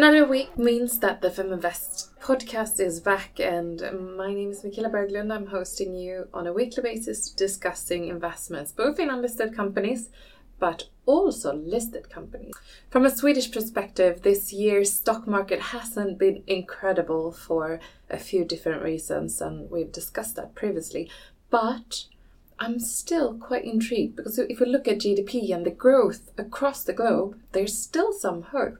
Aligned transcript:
Another 0.00 0.24
week 0.24 0.56
means 0.56 0.98
that 1.00 1.20
the 1.20 1.28
Feminvest 1.28 2.18
podcast 2.22 2.80
is 2.80 3.00
back, 3.00 3.38
and 3.38 3.82
my 4.16 4.32
name 4.32 4.50
is 4.50 4.64
Michaela 4.64 4.88
Berglund. 4.88 5.30
I'm 5.30 5.48
hosting 5.48 5.94
you 5.94 6.26
on 6.32 6.46
a 6.46 6.54
weekly 6.54 6.82
basis 6.82 7.28
discussing 7.28 8.08
investments, 8.08 8.72
both 8.72 8.98
in 8.98 9.10
unlisted 9.10 9.54
companies 9.54 10.08
but 10.58 10.84
also 11.04 11.52
listed 11.54 12.08
companies. 12.08 12.54
From 12.88 13.04
a 13.04 13.10
Swedish 13.10 13.52
perspective, 13.52 14.22
this 14.22 14.54
year's 14.54 14.90
stock 14.90 15.26
market 15.26 15.60
hasn't 15.60 16.18
been 16.18 16.44
incredible 16.46 17.30
for 17.30 17.78
a 18.08 18.16
few 18.16 18.46
different 18.46 18.82
reasons, 18.82 19.42
and 19.42 19.70
we've 19.70 19.92
discussed 19.92 20.34
that 20.36 20.54
previously. 20.54 21.10
But 21.50 22.06
I'm 22.58 22.78
still 22.80 23.34
quite 23.34 23.66
intrigued 23.66 24.16
because 24.16 24.38
if 24.38 24.60
we 24.60 24.66
look 24.66 24.88
at 24.88 25.00
GDP 25.00 25.54
and 25.54 25.66
the 25.66 25.70
growth 25.70 26.30
across 26.38 26.84
the 26.84 26.94
globe, 26.94 27.38
there's 27.52 27.76
still 27.76 28.14
some 28.14 28.44
hope. 28.44 28.78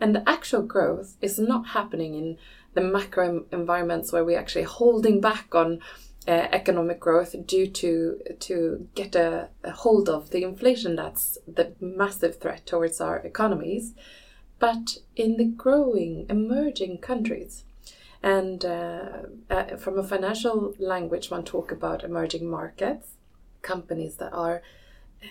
And 0.00 0.14
the 0.14 0.28
actual 0.28 0.62
growth 0.62 1.16
is 1.20 1.38
not 1.38 1.68
happening 1.68 2.14
in 2.14 2.38
the 2.74 2.80
macro 2.80 3.44
environments 3.52 4.12
where 4.12 4.24
we're 4.24 4.38
actually 4.38 4.64
holding 4.64 5.20
back 5.20 5.54
on 5.54 5.80
uh, 6.26 6.48
economic 6.52 7.00
growth 7.00 7.34
due 7.46 7.66
to 7.66 8.20
to 8.38 8.88
get 8.94 9.14
a, 9.14 9.48
a, 9.64 9.70
hold 9.70 10.08
of 10.08 10.30
the 10.30 10.42
inflation 10.44 10.94
that's 10.94 11.38
the 11.46 11.72
massive 11.80 12.38
threat 12.38 12.66
towards 12.66 13.00
our 13.00 13.18
economies, 13.18 13.94
but 14.58 14.98
in 15.16 15.36
the 15.36 15.44
growing 15.44 16.26
emerging 16.28 16.98
countries. 16.98 17.64
And 18.22 18.64
uh, 18.66 19.08
uh, 19.48 19.76
from 19.76 19.98
a 19.98 20.04
financial 20.04 20.74
language, 20.78 21.30
one 21.30 21.42
talk 21.42 21.72
about 21.72 22.04
emerging 22.04 22.50
markets, 22.50 23.12
companies 23.62 24.16
that 24.16 24.32
are 24.34 24.60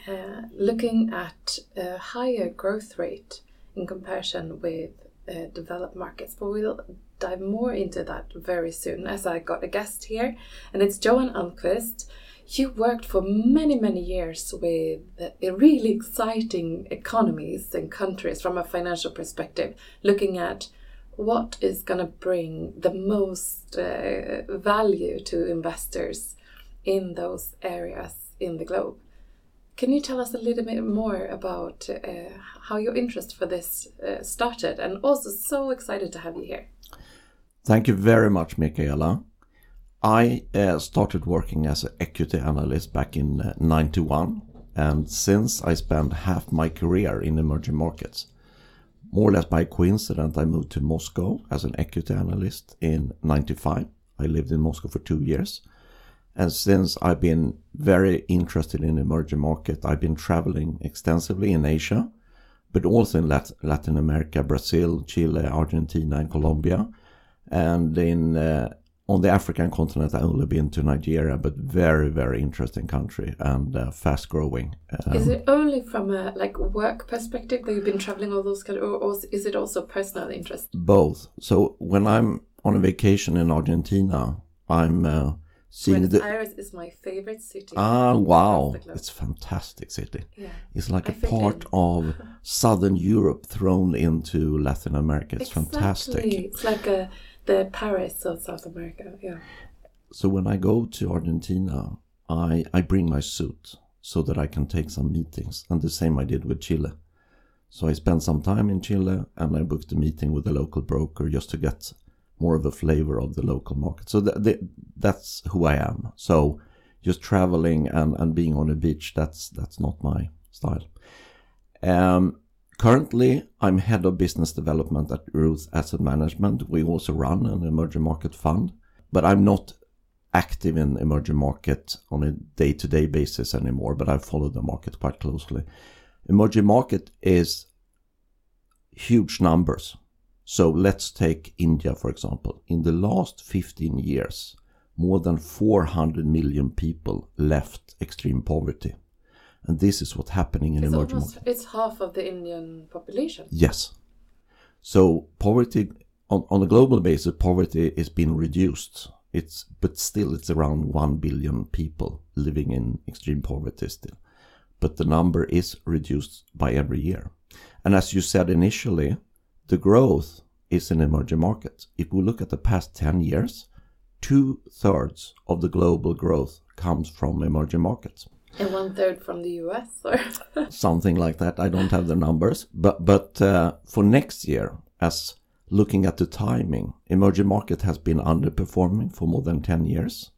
uh, 0.07 0.41
looking 0.57 1.11
at 1.13 1.59
a 1.77 1.97
higher 1.97 2.49
growth 2.49 2.97
rate 2.97 3.41
in 3.79 3.87
comparison 3.87 4.59
with 4.61 4.91
uh, 5.29 5.45
developed 5.53 5.95
markets. 5.95 6.35
But 6.39 6.49
we'll 6.49 6.79
dive 7.19 7.41
more 7.41 7.73
into 7.73 8.03
that 8.03 8.31
very 8.35 8.71
soon 8.71 9.07
as 9.07 9.25
I 9.25 9.39
got 9.39 9.63
a 9.63 9.67
guest 9.67 10.05
here, 10.05 10.35
and 10.73 10.81
it's 10.81 11.03
Johan 11.03 11.33
Elmquist. 11.33 12.07
You 12.51 12.71
worked 12.71 13.05
for 13.05 13.21
many, 13.21 13.79
many 13.79 14.01
years 14.01 14.51
with 14.59 15.01
really 15.39 15.91
exciting 15.91 16.87
economies 16.89 17.75
and 17.75 17.91
countries 17.91 18.41
from 18.41 18.57
a 18.57 18.63
financial 18.63 19.11
perspective, 19.11 19.75
looking 20.01 20.39
at 20.39 20.69
what 21.15 21.57
is 21.61 21.83
going 21.83 21.99
to 21.99 22.05
bring 22.05 22.73
the 22.75 22.93
most 22.93 23.77
uh, 23.77 24.41
value 24.47 25.19
to 25.19 25.51
investors 25.51 26.37
in 26.85 27.13
those 27.13 27.55
areas 27.61 28.13
in 28.39 28.57
the 28.57 28.65
globe. 28.65 28.95
Can 29.79 29.93
you 29.93 30.01
tell 30.01 30.19
us 30.19 30.33
a 30.33 30.37
little 30.37 30.65
bit 30.65 30.83
more 30.83 31.27
about 31.27 31.89
uh, 31.89 32.31
how 32.63 32.75
your 32.75 32.97
interest 32.97 33.37
for 33.37 33.45
this 33.45 33.87
uh, 34.05 34.21
started? 34.21 34.77
And 34.77 34.97
also, 35.05 35.29
so 35.29 35.69
excited 35.69 36.11
to 36.11 36.19
have 36.19 36.35
you 36.35 36.43
here. 36.43 36.67
Thank 37.63 37.87
you 37.87 37.93
very 37.93 38.29
much, 38.29 38.57
Michaela. 38.57 39.23
I 40.03 40.43
uh, 40.53 40.79
started 40.79 41.25
working 41.25 41.65
as 41.65 41.85
an 41.85 41.93
equity 41.97 42.39
analyst 42.39 42.91
back 42.91 43.15
in 43.15 43.39
uh, 43.39 43.53
91, 43.57 44.41
and 44.75 45.09
since 45.09 45.63
I 45.63 45.75
spent 45.75 46.25
half 46.27 46.51
my 46.51 46.67
career 46.67 47.21
in 47.21 47.39
emerging 47.39 47.77
markets. 47.77 48.27
More 49.13 49.29
or 49.29 49.31
less 49.31 49.45
by 49.45 49.63
coincidence, 49.63 50.37
I 50.37 50.43
moved 50.43 50.71
to 50.71 50.81
Moscow 50.81 51.39
as 51.49 51.63
an 51.63 51.75
equity 51.79 52.13
analyst 52.13 52.75
in 52.81 53.13
95. 53.23 53.87
I 54.19 54.25
lived 54.25 54.51
in 54.51 54.59
Moscow 54.59 54.89
for 54.89 54.99
two 54.99 55.23
years 55.23 55.61
and 56.39 56.53
since 56.53 56.97
I've 57.01 57.19
been 57.19 57.57
very 57.75 58.23
interested 58.29 58.81
in 58.81 58.97
emerging 58.97 59.39
market, 59.39 59.83
I've 59.83 59.99
been 59.99 60.15
traveling 60.15 60.77
extensively 60.79 61.51
in 61.51 61.65
Asia, 61.65 62.09
but 62.71 62.85
also 62.85 63.17
in 63.17 63.27
Latin 63.27 63.97
America, 63.97 64.41
Brazil, 64.41 65.01
Chile, 65.01 65.45
Argentina, 65.45 66.15
and 66.15 66.31
Colombia. 66.31 66.87
And 67.51 67.97
in 67.97 68.37
uh, 68.37 68.73
on 69.09 69.21
the 69.21 69.29
African 69.29 69.69
continent, 69.69 70.15
I've 70.15 70.23
only 70.23 70.45
been 70.45 70.69
to 70.69 70.81
Nigeria, 70.81 71.35
but 71.35 71.57
very, 71.57 72.09
very 72.09 72.41
interesting 72.41 72.87
country 72.87 73.35
and 73.39 73.75
uh, 73.75 73.91
fast 73.91 74.29
growing. 74.29 74.75
Um, 75.05 75.17
is 75.17 75.27
it 75.27 75.43
only 75.47 75.81
from 75.81 76.09
a 76.13 76.31
like 76.37 76.57
work 76.57 77.09
perspective 77.09 77.65
that 77.65 77.73
you've 77.73 77.83
been 77.83 77.97
traveling 77.97 78.31
all 78.31 78.43
those 78.43 78.63
countries, 78.63 78.85
or, 78.85 78.95
or 78.95 79.17
is 79.33 79.45
it 79.45 79.57
also 79.57 79.81
personal 79.81 80.29
interest? 80.29 80.69
Both. 80.73 81.27
So 81.41 81.75
when 81.79 82.07
I'm 82.07 82.41
on 82.63 82.77
a 82.77 82.79
vacation 82.79 83.35
in 83.35 83.51
Argentina, 83.51 84.37
I'm 84.69 85.05
uh, 85.05 85.33
seeing 85.69 86.07
Buenos 86.07 86.19
the 86.19 86.23
Aires 86.23 86.53
is 86.53 86.73
my 86.73 86.89
favorite 86.89 87.41
city. 87.41 87.73
Ah, 87.77 88.15
wow! 88.15 88.75
It's 88.87 89.09
a 89.09 89.13
fantastic 89.13 89.91
city. 89.91 90.23
Yeah. 90.35 90.49
It's 90.73 90.89
like 90.89 91.09
I 91.09 91.13
a 91.13 91.27
part 91.27 91.65
of 91.71 92.15
Southern 92.41 92.95
Europe 92.95 93.45
thrown 93.45 93.95
into 93.95 94.57
Latin 94.57 94.95
America. 94.95 95.35
It's 95.35 95.51
exactly. 95.51 95.71
fantastic. 95.71 96.25
It's 96.25 96.63
like 96.63 96.87
a, 96.87 97.09
the 97.45 97.69
Paris 97.71 98.25
of 98.25 98.41
South 98.41 98.65
America. 98.65 99.17
Yeah. 99.21 99.39
So 100.11 100.27
when 100.27 100.47
I 100.47 100.57
go 100.57 100.85
to 100.85 101.11
Argentina, 101.11 101.97
I 102.27 102.65
I 102.73 102.81
bring 102.81 103.09
my 103.09 103.19
suit 103.19 103.75
so 104.01 104.21
that 104.23 104.37
I 104.37 104.47
can 104.47 104.65
take 104.65 104.89
some 104.89 105.11
meetings, 105.11 105.65
and 105.69 105.81
the 105.81 105.89
same 105.89 106.17
I 106.17 106.23
did 106.23 106.45
with 106.45 106.61
Chile. 106.61 106.91
So 107.69 107.87
I 107.87 107.93
spent 107.93 108.23
some 108.23 108.41
time 108.41 108.69
in 108.69 108.81
Chile, 108.81 109.25
and 109.37 109.55
I 109.55 109.61
booked 109.61 109.91
a 109.91 109.95
meeting 109.95 110.31
with 110.31 110.47
a 110.47 110.53
local 110.53 110.81
broker 110.81 111.29
just 111.29 111.51
to 111.51 111.57
get 111.57 111.93
more 112.39 112.55
of 112.55 112.65
a 112.65 112.71
flavor 112.71 113.19
of 113.19 113.35
the 113.35 113.45
local 113.45 113.75
market. 113.75 114.09
So 114.09 114.21
th- 114.21 114.43
th- 114.43 114.59
that's 114.97 115.43
who 115.51 115.65
I 115.65 115.75
am. 115.75 116.11
So 116.15 116.59
just 117.01 117.21
traveling 117.21 117.87
and, 117.87 118.15
and 118.19 118.35
being 118.35 118.55
on 118.55 118.69
a 118.69 118.75
beach, 118.75 119.13
that's 119.15 119.49
that's 119.49 119.79
not 119.79 120.03
my 120.03 120.29
style. 120.51 120.85
Um, 121.81 122.41
currently, 122.77 123.43
I'm 123.61 123.77
head 123.77 124.05
of 124.05 124.17
business 124.17 124.51
development 124.51 125.11
at 125.11 125.23
Ruth 125.31 125.67
Asset 125.73 126.01
Management. 126.01 126.69
We 126.69 126.83
also 126.83 127.13
run 127.13 127.45
an 127.45 127.65
emerging 127.65 128.01
market 128.01 128.35
fund, 128.35 128.73
but 129.11 129.23
I'm 129.23 129.43
not 129.43 129.73
active 130.33 130.77
in 130.77 130.97
emerging 130.97 131.37
market 131.37 131.95
on 132.11 132.23
a 132.23 132.31
day-to-day 132.31 133.07
basis 133.07 133.55
anymore. 133.55 133.95
But 133.95 134.09
I 134.09 134.17
follow 134.17 134.49
the 134.49 134.61
market 134.61 134.99
quite 134.99 135.19
closely. 135.19 135.63
Emerging 136.27 136.65
market 136.65 137.11
is 137.21 137.67
huge 138.91 139.39
numbers 139.39 139.95
so 140.51 140.71
let's 140.71 141.11
take 141.11 141.53
India, 141.59 141.93
for 141.93 142.09
example. 142.09 142.63
In 142.65 142.81
the 142.81 142.91
last 142.91 143.43
15 143.43 143.99
years, 143.99 144.55
more 144.97 145.19
than 145.19 145.37
400 145.37 146.25
million 146.25 146.71
people 146.71 147.29
left 147.37 147.93
extreme 148.01 148.41
poverty. 148.41 148.95
And 149.67 149.79
this 149.79 150.01
is 150.01 150.17
what's 150.17 150.31
happening 150.31 150.73
in 150.73 150.83
it's 150.83 150.91
emerging 150.91 151.17
almost, 151.17 151.35
markets. 151.35 151.61
It's 151.61 151.71
half 151.71 152.01
of 152.01 152.15
the 152.15 152.27
Indian 152.27 152.87
population. 152.89 153.45
Yes. 153.51 153.93
So 154.81 155.27
poverty, 155.37 155.91
on, 156.31 156.47
on 156.49 156.63
a 156.63 156.65
global 156.65 156.99
basis, 156.99 157.35
poverty 157.37 157.89
is 157.89 158.09
being 158.09 158.35
reduced. 158.35 159.11
It's, 159.31 159.65
but 159.81 159.99
still 159.99 160.33
it's 160.33 160.49
around 160.49 160.85
1 160.85 161.17
billion 161.17 161.65
people 161.65 162.23
living 162.33 162.71
in 162.71 162.97
extreme 163.07 163.43
poverty 163.43 163.87
still. 163.87 164.17
But 164.79 164.97
the 164.97 165.05
number 165.05 165.43
is 165.43 165.77
reduced 165.85 166.45
by 166.55 166.71
every 166.71 166.99
year. 166.99 167.29
And 167.85 167.93
as 167.93 168.15
you 168.15 168.21
said 168.21 168.49
initially, 168.49 169.15
the 169.69 169.77
growth 169.77 170.41
is 170.71 170.89
in 170.89 170.99
emerging 170.99 171.39
markets. 171.39 171.87
If 171.97 172.11
we 172.11 172.23
look 172.23 172.41
at 172.41 172.49
the 172.49 172.57
past 172.57 172.95
10 172.95 173.21
years, 173.21 173.67
two 174.19 174.61
thirds 174.71 175.35
of 175.47 175.61
the 175.61 175.69
global 175.69 176.15
growth 176.15 176.61
comes 176.75 177.07
from 177.07 177.43
emerging 177.43 177.81
markets. 177.81 178.27
And 178.57 178.73
one 178.73 178.95
third 178.95 179.23
from 179.23 179.43
the 179.43 179.51
US, 179.63 179.87
or 180.03 180.19
something 180.71 181.15
like 181.15 181.37
that. 181.37 181.59
I 181.59 181.69
don't 181.69 181.91
have 181.91 182.07
the 182.07 182.15
numbers, 182.15 182.65
but 182.73 183.05
but 183.05 183.39
uh, 183.41 183.73
for 183.85 184.03
next 184.03 184.47
year, 184.47 184.75
as 184.99 185.35
looking 185.69 186.03
at 186.03 186.17
the 186.17 186.25
timing, 186.25 186.93
emerging 187.05 187.47
market 187.47 187.83
has 187.83 187.99
been 187.99 188.17
underperforming 188.17 189.15
for 189.15 189.27
more 189.27 189.43
than 189.43 189.61
ten 189.61 189.85
years, 189.85 190.31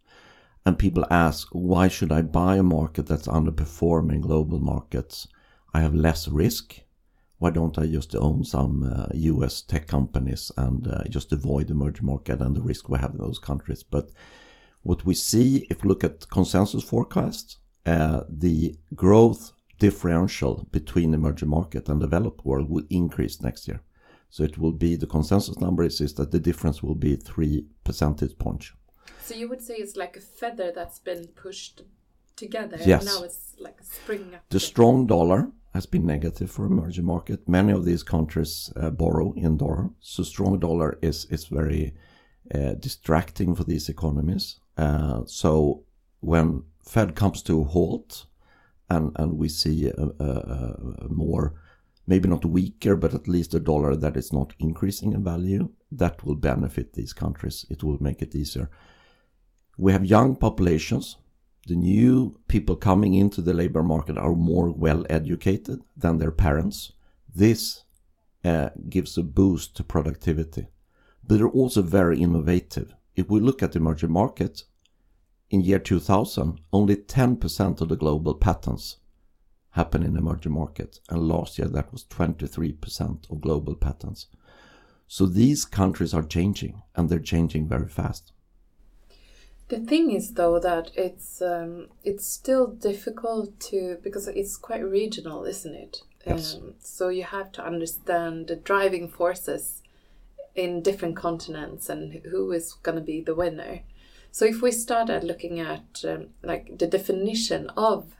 and 0.65 0.77
people 0.77 1.05
ask, 1.09 1.47
why 1.53 1.87
should 1.87 2.11
I 2.11 2.21
buy 2.21 2.57
a 2.57 2.63
market 2.63 3.07
that's 3.07 3.27
underperforming 3.27 4.21
global 4.21 4.59
markets? 4.59 5.25
I 5.73 5.79
have 5.79 5.95
less 5.95 6.27
risk 6.27 6.81
why 7.41 7.49
don't 7.49 7.79
I 7.79 7.87
just 7.87 8.15
own 8.15 8.43
some 8.43 8.83
uh, 8.83 9.07
US 9.13 9.63
tech 9.63 9.87
companies 9.87 10.51
and 10.57 10.87
uh, 10.87 11.03
just 11.09 11.31
avoid 11.31 11.67
the 11.67 11.73
emerging 11.73 12.05
market 12.05 12.39
and 12.39 12.55
the 12.55 12.61
risk 12.61 12.87
we 12.87 12.99
have 12.99 13.13
in 13.13 13.17
those 13.17 13.39
countries? 13.39 13.81
But 13.81 14.11
what 14.83 15.05
we 15.07 15.15
see, 15.15 15.65
if 15.71 15.81
we 15.81 15.89
look 15.89 16.03
at 16.03 16.29
consensus 16.29 16.83
forecasts, 16.83 17.57
uh, 17.87 18.21
the 18.29 18.75
growth 18.93 19.53
differential 19.79 20.67
between 20.71 21.09
the 21.09 21.17
emerging 21.17 21.49
market 21.49 21.89
and 21.89 21.99
developed 21.99 22.45
world 22.45 22.69
will 22.69 22.85
increase 22.91 23.41
next 23.41 23.67
year. 23.67 23.81
So 24.29 24.43
it 24.43 24.59
will 24.59 24.71
be 24.71 24.95
the 24.95 25.07
consensus 25.07 25.57
number 25.59 25.81
is, 25.83 25.99
is 25.99 26.13
that 26.15 26.29
the 26.29 26.39
difference 26.39 26.83
will 26.83 26.99
be 27.07 27.15
three 27.15 27.65
percentage 27.83 28.37
points. 28.37 28.71
So 29.23 29.33
you 29.33 29.49
would 29.49 29.63
say 29.63 29.77
it's 29.77 29.95
like 29.95 30.15
a 30.15 30.21
feather 30.21 30.71
that's 30.71 30.99
been 30.99 31.25
pushed 31.29 31.81
together. 32.35 32.77
Yes. 32.85 33.03
now 33.03 33.23
it's 33.23 33.55
like 33.57 33.79
springing 33.81 34.35
up. 34.35 34.43
The 34.49 34.59
strong 34.59 35.07
dollar 35.07 35.51
has 35.73 35.85
been 35.85 36.05
negative 36.05 36.51
for 36.51 36.65
emerging 36.65 37.05
market. 37.05 37.47
Many 37.47 37.73
of 37.73 37.85
these 37.85 38.03
countries 38.03 38.71
uh, 38.75 38.89
borrow 38.89 39.33
in 39.33 39.57
dollar, 39.57 39.89
so 39.99 40.23
strong 40.23 40.59
dollar 40.59 40.97
is 41.01 41.25
is 41.29 41.45
very 41.45 41.93
uh, 42.53 42.73
distracting 42.79 43.55
for 43.55 43.63
these 43.63 43.89
economies. 43.89 44.59
Uh, 44.77 45.21
so 45.25 45.83
when 46.19 46.63
Fed 46.83 47.15
comes 47.15 47.41
to 47.43 47.61
a 47.61 47.63
halt, 47.63 48.25
and 48.89 49.11
and 49.15 49.37
we 49.37 49.49
see 49.49 49.87
a, 49.87 50.07
a, 50.19 50.29
a 51.05 51.09
more 51.09 51.53
maybe 52.07 52.27
not 52.27 52.45
weaker, 52.45 52.95
but 52.95 53.13
at 53.13 53.27
least 53.27 53.53
a 53.53 53.59
dollar 53.59 53.95
that 53.95 54.17
is 54.17 54.33
not 54.33 54.53
increasing 54.59 55.13
in 55.13 55.23
value, 55.23 55.69
that 55.91 56.23
will 56.25 56.35
benefit 56.35 56.93
these 56.93 57.13
countries. 57.13 57.65
It 57.69 57.83
will 57.83 57.97
make 58.01 58.21
it 58.21 58.35
easier. 58.35 58.69
We 59.77 59.93
have 59.93 60.05
young 60.05 60.35
populations. 60.35 61.17
The 61.67 61.75
new 61.75 62.39
people 62.47 62.75
coming 62.75 63.13
into 63.13 63.41
the 63.41 63.53
labor 63.53 63.83
market 63.83 64.17
are 64.17 64.33
more 64.33 64.71
well 64.71 65.05
educated 65.09 65.81
than 65.95 66.17
their 66.17 66.31
parents. 66.31 66.93
This 67.33 67.83
uh, 68.43 68.69
gives 68.89 69.17
a 69.17 69.23
boost 69.23 69.75
to 69.75 69.83
productivity. 69.83 70.67
But 71.23 71.37
they're 71.37 71.47
also 71.47 71.81
very 71.81 72.19
innovative. 72.19 72.95
If 73.15 73.29
we 73.29 73.39
look 73.39 73.61
at 73.61 73.73
the 73.73 73.79
emerging 73.79 74.11
markets, 74.11 74.65
in 75.51 75.61
year 75.61 75.79
2000, 75.79 76.59
only 76.73 76.95
10% 76.95 77.81
of 77.81 77.89
the 77.89 77.95
global 77.95 78.33
patents 78.33 78.97
happen 79.71 80.03
in 80.03 80.17
emerging 80.17 80.53
markets. 80.53 80.99
And 81.09 81.27
last 81.27 81.59
year, 81.59 81.67
that 81.67 81.91
was 81.91 82.05
23% 82.05 83.29
of 83.29 83.41
global 83.41 83.75
patents. 83.75 84.27
So 85.07 85.25
these 85.25 85.65
countries 85.65 86.13
are 86.13 86.23
changing, 86.23 86.81
and 86.95 87.09
they're 87.09 87.19
changing 87.19 87.67
very 87.67 87.87
fast. 87.87 88.31
The 89.71 89.79
thing 89.79 90.11
is, 90.11 90.33
though, 90.33 90.59
that 90.59 90.91
it's 90.95 91.41
um, 91.41 91.87
it's 92.03 92.27
still 92.27 92.67
difficult 92.67 93.57
to 93.71 93.99
because 94.03 94.27
it's 94.27 94.57
quite 94.57 94.83
regional, 94.83 95.45
isn't 95.45 95.73
it? 95.73 96.01
Yes. 96.27 96.55
Um, 96.55 96.73
so 96.79 97.07
you 97.07 97.23
have 97.23 97.53
to 97.53 97.65
understand 97.65 98.47
the 98.47 98.57
driving 98.57 99.07
forces 99.07 99.81
in 100.55 100.81
different 100.81 101.15
continents 101.15 101.87
and 101.87 102.21
who 102.31 102.51
is 102.51 102.73
going 102.83 102.97
to 102.97 103.01
be 103.01 103.21
the 103.21 103.33
winner. 103.33 103.79
So 104.29 104.43
if 104.43 104.61
we 104.61 104.73
started 104.73 105.23
looking 105.23 105.61
at 105.61 106.03
um, 106.05 106.31
like 106.43 106.77
the 106.77 106.87
definition 106.87 107.69
of 107.77 108.17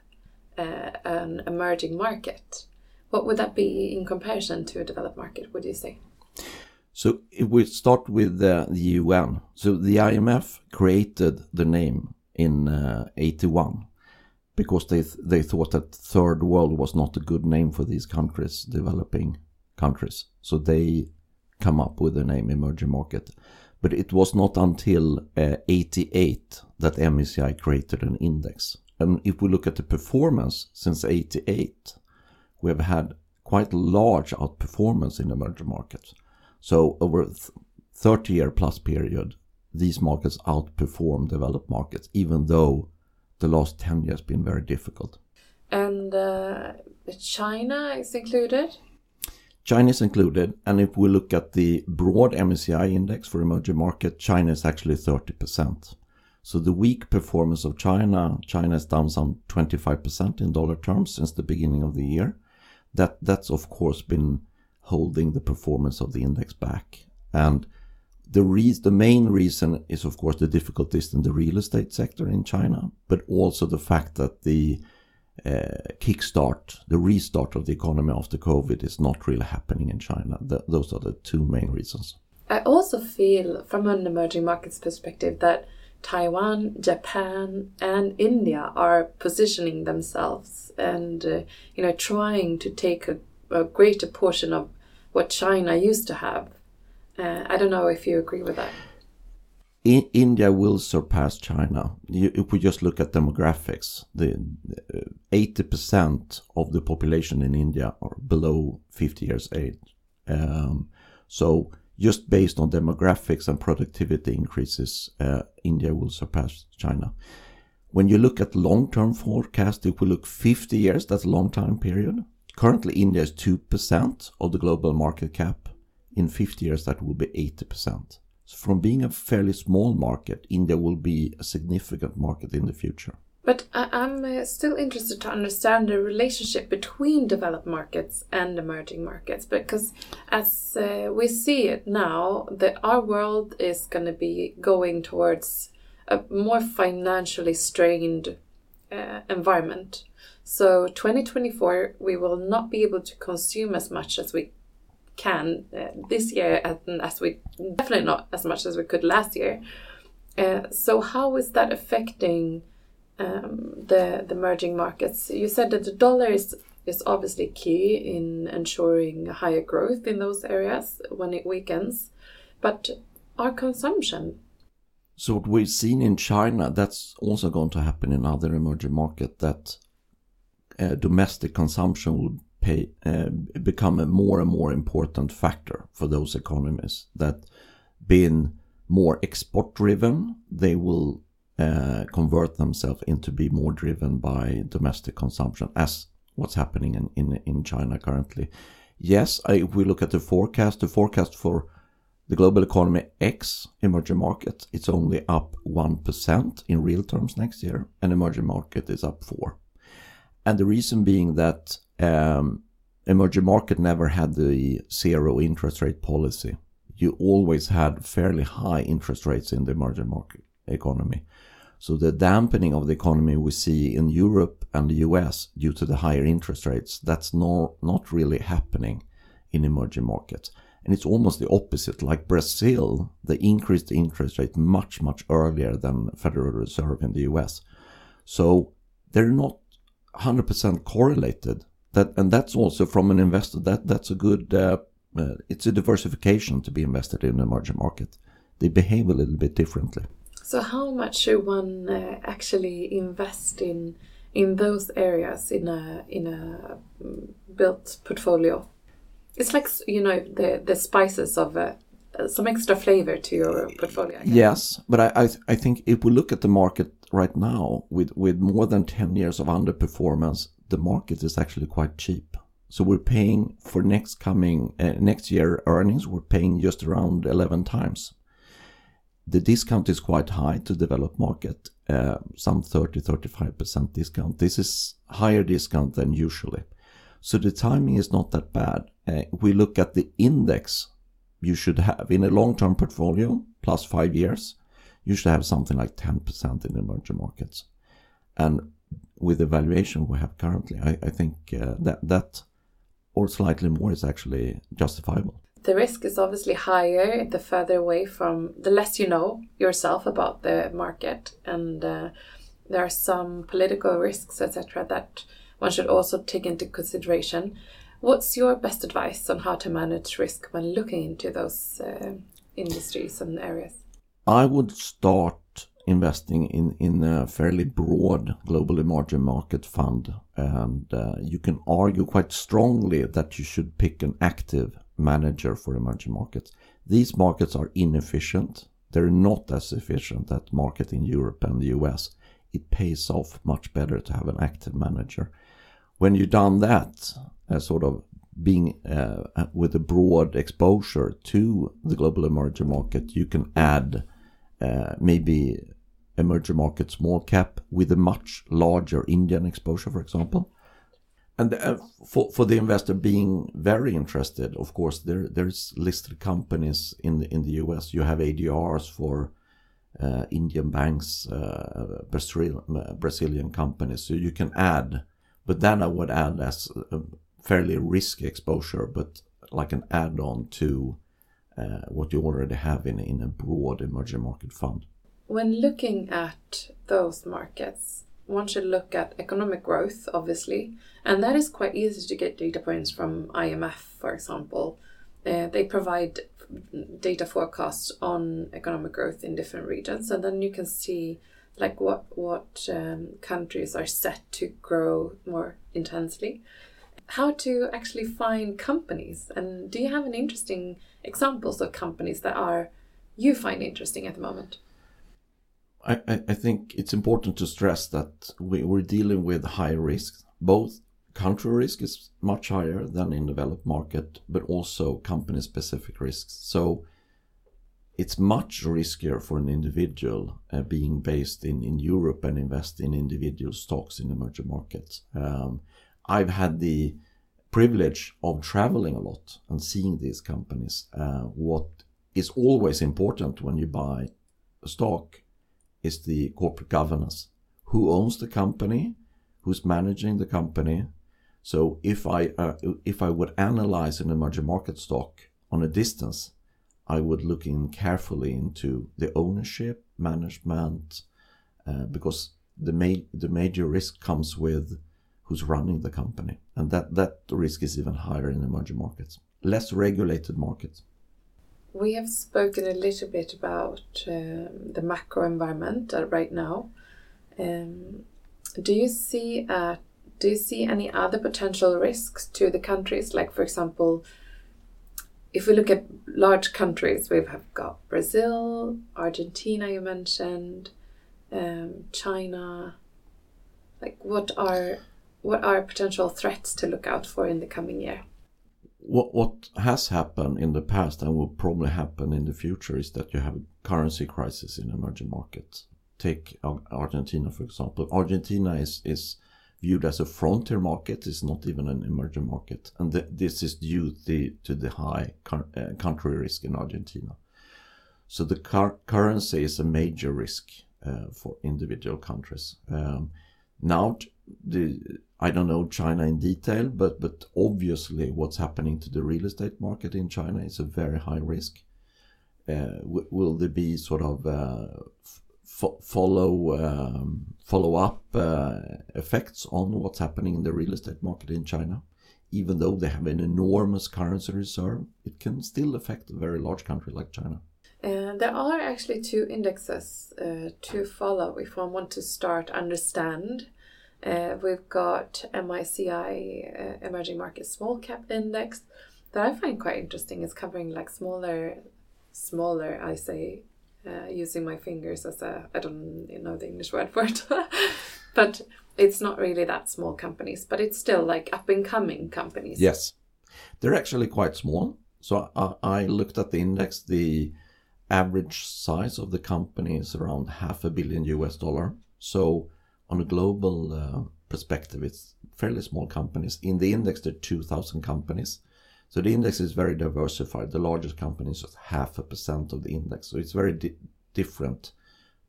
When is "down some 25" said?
58.85-60.41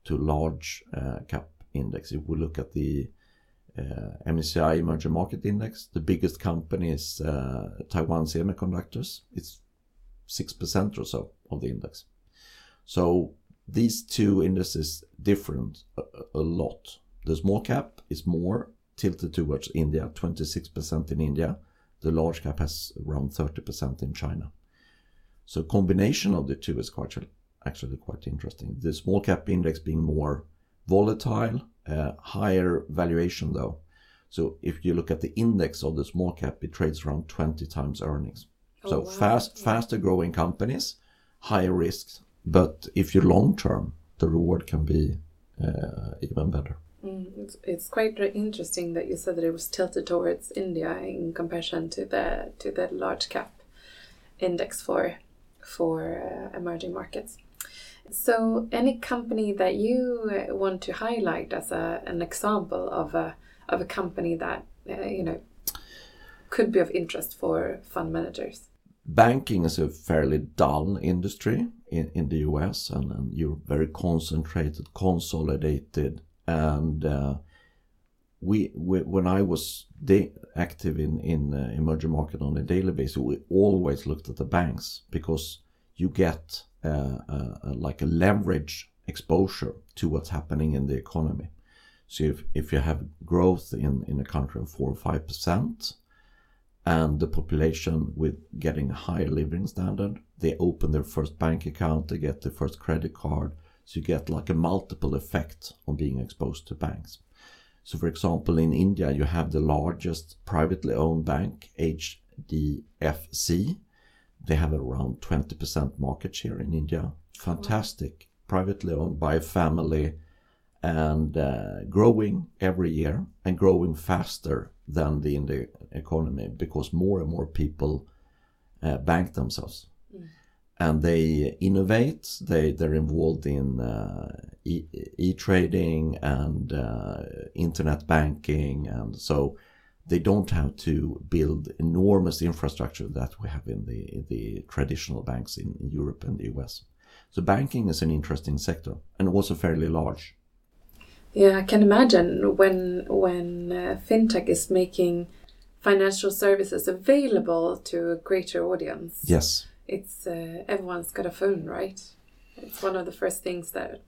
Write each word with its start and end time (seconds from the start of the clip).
to 0.04 0.18
large 0.18 0.82
uh, 0.92 1.20
cap 1.28 1.48
index. 1.72 2.10
If 2.10 2.22
we 2.26 2.36
look 2.36 2.58
at 2.58 2.72
the 2.72 3.08
uh, 3.78 4.18
MSCI 4.26 4.78
Emerging 4.78 5.12
Market 5.12 5.46
Index, 5.46 5.86
the 5.92 6.00
biggest 6.00 6.40
company 6.40 6.90
is 6.90 7.20
uh, 7.20 7.70
Taiwan 7.88 8.24
Semiconductors. 8.24 9.20
It's 9.32 9.60
6% 10.28 10.98
or 10.98 11.04
so 11.04 11.30
of 11.50 11.60
the 11.60 11.68
index. 11.68 12.06
So 12.84 13.34
these 13.68 14.02
two 14.02 14.42
indices 14.42 15.04
different 15.22 15.84
a, 15.96 16.02
a 16.34 16.40
lot. 16.40 16.98
The 17.24 17.36
small 17.36 17.60
cap 17.60 18.00
is 18.10 18.26
more 18.26 18.70
tilted 18.96 19.32
towards 19.32 19.70
India, 19.74 20.10
26% 20.14 21.10
in 21.12 21.20
India. 21.20 21.58
The 22.00 22.10
large 22.10 22.42
cap 22.42 22.58
has 22.58 22.92
around 23.06 23.30
30% 23.30 24.02
in 24.02 24.12
China. 24.12 24.52
So 25.46 25.62
combination 25.62 26.34
of 26.34 26.46
the 26.46 26.56
two 26.56 26.78
is 26.78 26.90
quite 26.90 27.16
actually 27.64 27.96
quite 27.96 28.26
interesting. 28.26 28.76
The 28.78 28.92
small 28.92 29.20
cap 29.20 29.48
index 29.48 29.78
being 29.78 30.02
more 30.02 30.44
volatile, 30.86 31.62
uh, 31.86 32.12
higher 32.18 32.84
valuation 32.88 33.52
though. 33.52 33.78
So 34.30 34.56
if 34.62 34.84
you 34.84 34.94
look 34.94 35.10
at 35.10 35.20
the 35.20 35.32
index 35.36 35.84
of 35.84 35.96
the 35.96 36.04
small 36.04 36.32
cap, 36.32 36.64
it 36.64 36.72
trades 36.72 37.04
around 37.04 37.28
20 37.28 37.66
times 37.66 38.00
earnings. 38.00 38.46
Oh, 38.84 38.90
so 38.90 39.00
wow. 39.00 39.10
fast, 39.10 39.58
faster 39.58 39.98
growing 39.98 40.32
companies, 40.32 40.96
higher 41.38 41.72
risks, 41.72 42.22
but 42.44 42.88
if 42.94 43.14
you're 43.14 43.24
long 43.24 43.56
term, 43.56 43.94
the 44.18 44.28
reward 44.28 44.66
can 44.66 44.84
be 44.84 45.18
uh, 45.62 46.12
even 46.20 46.50
better. 46.50 46.78
Mm, 47.04 47.36
it's, 47.36 47.56
it's 47.64 47.88
quite 47.88 48.18
interesting 48.18 48.94
that 48.94 49.08
you 49.08 49.16
said 49.16 49.36
that 49.36 49.44
it 49.44 49.50
was 49.52 49.66
tilted 49.66 50.06
towards 50.06 50.52
India 50.52 50.96
in 50.98 51.32
comparison 51.34 51.90
to 51.90 52.04
the 52.04 52.52
to 52.60 52.70
the 52.70 52.88
large 52.92 53.28
cap 53.28 53.60
index 54.38 54.80
for 54.80 55.16
for 55.60 56.52
uh, 56.52 56.56
emerging 56.56 56.92
markets. 56.92 57.38
So, 58.10 58.68
any 58.72 58.98
company 58.98 59.52
that 59.52 59.74
you 59.76 60.30
uh, 60.30 60.54
want 60.54 60.82
to 60.82 60.92
highlight 60.92 61.52
as 61.52 61.72
a, 61.72 62.02
an 62.06 62.22
example 62.22 62.88
of 62.90 63.14
a 63.14 63.36
of 63.68 63.80
a 63.80 63.84
company 63.84 64.36
that 64.36 64.64
uh, 64.88 65.02
you 65.02 65.22
know 65.24 65.40
could 66.50 66.70
be 66.70 66.78
of 66.78 66.90
interest 66.90 67.38
for 67.38 67.80
fund 67.82 68.12
managers? 68.12 68.68
Banking 69.04 69.64
is 69.64 69.78
a 69.78 69.88
fairly 69.88 70.38
dull 70.38 70.96
industry 71.02 71.66
in, 71.90 72.10
in 72.14 72.28
the 72.28 72.38
US, 72.38 72.90
and, 72.90 73.10
and 73.10 73.32
you're 73.32 73.58
very 73.66 73.88
concentrated, 73.88 74.94
consolidated 74.94 76.20
and 76.46 77.04
uh, 77.04 77.34
we, 78.40 78.70
we, 78.74 79.00
when 79.00 79.26
I 79.26 79.42
was 79.42 79.86
active 80.56 80.98
in 80.98 81.20
in 81.20 81.54
uh, 81.54 81.72
emerging 81.76 82.10
market 82.10 82.42
on 82.42 82.56
a 82.56 82.62
daily 82.62 82.92
basis, 82.92 83.16
we 83.16 83.38
always 83.48 84.06
looked 84.06 84.28
at 84.28 84.36
the 84.36 84.44
banks 84.44 85.02
because 85.10 85.60
you 85.96 86.08
get 86.08 86.64
uh, 86.84 87.18
like 87.64 88.02
a 88.02 88.06
leverage 88.06 88.90
exposure 89.06 89.74
to 89.94 90.08
what's 90.08 90.30
happening 90.30 90.74
in 90.74 90.86
the 90.86 90.96
economy. 90.96 91.48
So 92.08 92.24
if, 92.24 92.44
if 92.54 92.72
you 92.72 92.80
have 92.80 93.06
growth 93.24 93.72
in, 93.72 94.04
in 94.06 94.20
a 94.20 94.24
country 94.24 94.60
of 94.60 94.70
four 94.70 94.90
or 94.90 94.96
five 94.96 95.26
percent, 95.26 95.94
and 96.84 97.20
the 97.20 97.28
population 97.28 98.12
with 98.16 98.36
getting 98.58 98.90
a 98.90 98.94
higher 98.94 99.28
living 99.28 99.66
standard, 99.66 100.18
they 100.38 100.56
open 100.58 100.90
their 100.90 101.04
first 101.04 101.38
bank 101.38 101.64
account, 101.66 102.08
they 102.08 102.18
get 102.18 102.40
their 102.40 102.52
first 102.52 102.80
credit 102.80 103.14
card, 103.14 103.52
so 103.84 104.00
you 104.00 104.06
get 104.06 104.28
like 104.28 104.50
a 104.50 104.54
multiple 104.54 105.14
effect 105.14 105.72
on 105.86 105.96
being 105.96 106.18
exposed 106.18 106.66
to 106.68 106.74
banks. 106.74 107.18
So 107.84 107.98
for 107.98 108.06
example, 108.06 108.58
in 108.58 108.72
India, 108.72 109.10
you 109.10 109.24
have 109.24 109.50
the 109.50 109.60
largest 109.60 110.36
privately 110.44 110.94
owned 110.94 111.24
bank, 111.24 111.70
HDFC. 111.78 113.78
They 114.44 114.54
have 114.54 114.72
around 114.72 115.20
20% 115.20 115.98
market 115.98 116.34
share 116.34 116.58
in 116.58 116.72
India. 116.72 117.12
Fantastic. 117.38 118.28
Privately 118.46 118.94
owned 118.94 119.18
by 119.18 119.34
a 119.34 119.40
family 119.40 120.14
and 120.82 121.36
uh, 121.36 121.84
growing 121.88 122.48
every 122.60 122.90
year 122.90 123.26
and 123.44 123.58
growing 123.58 123.94
faster 123.94 124.72
than 124.86 125.20
the 125.20 125.36
Indian 125.36 125.68
economy 125.92 126.48
because 126.48 126.92
more 126.92 127.20
and 127.20 127.30
more 127.30 127.46
people 127.46 128.06
uh, 128.82 128.98
bank 128.98 129.34
themselves 129.34 129.86
and 130.82 131.02
they 131.02 131.56
innovate. 131.60 132.24
They 132.40 132.72
they're 132.72 133.02
involved 133.04 133.46
in 133.46 133.80
uh, 133.80 134.28
e 134.64 135.32
trading 135.34 136.18
and 136.22 136.72
uh, 136.72 137.22
internet 137.54 138.06
banking, 138.06 138.88
and 138.88 139.16
so 139.16 139.56
they 140.10 140.18
don't 140.18 140.50
have 140.50 140.74
to 140.88 140.94
build 141.28 141.68
enormous 141.78 142.42
infrastructure 142.42 143.08
that 143.08 143.32
we 143.40 143.48
have 143.48 143.66
in 143.74 143.80
the 143.90 144.24
the 144.32 144.64
traditional 144.74 145.22
banks 145.22 145.56
in, 145.56 145.68
in 145.80 145.90
Europe 145.90 146.24
and 146.24 146.38
the 146.38 146.50
US. 146.54 146.72
So 147.30 147.42
banking 147.42 147.88
is 147.88 148.02
an 148.02 148.10
interesting 148.10 148.58
sector 148.58 148.94
and 149.18 149.28
also 149.28 149.54
fairly 149.54 149.88
large. 149.88 150.36
Yeah, 151.32 151.58
I 151.58 151.62
can 151.62 151.82
imagine 151.82 152.56
when 152.60 153.06
when 153.08 153.72
uh, 153.72 154.00
fintech 154.08 154.48
is 154.48 154.70
making 154.70 155.28
financial 155.80 156.30
services 156.30 156.88
available 156.88 157.76
to 157.90 157.96
a 158.12 158.16
greater 158.16 158.60
audience. 158.72 159.14
Yes 159.36 159.66
it's 159.86 160.26
uh, 160.26 160.64
everyone's 160.68 161.10
got 161.10 161.26
a 161.26 161.30
phone, 161.30 161.66
right? 161.66 162.00
It's 162.56 162.82
one 162.82 162.96
of 162.96 163.06
the 163.06 163.12
first 163.12 163.42
things 163.42 163.72
that 163.72 164.02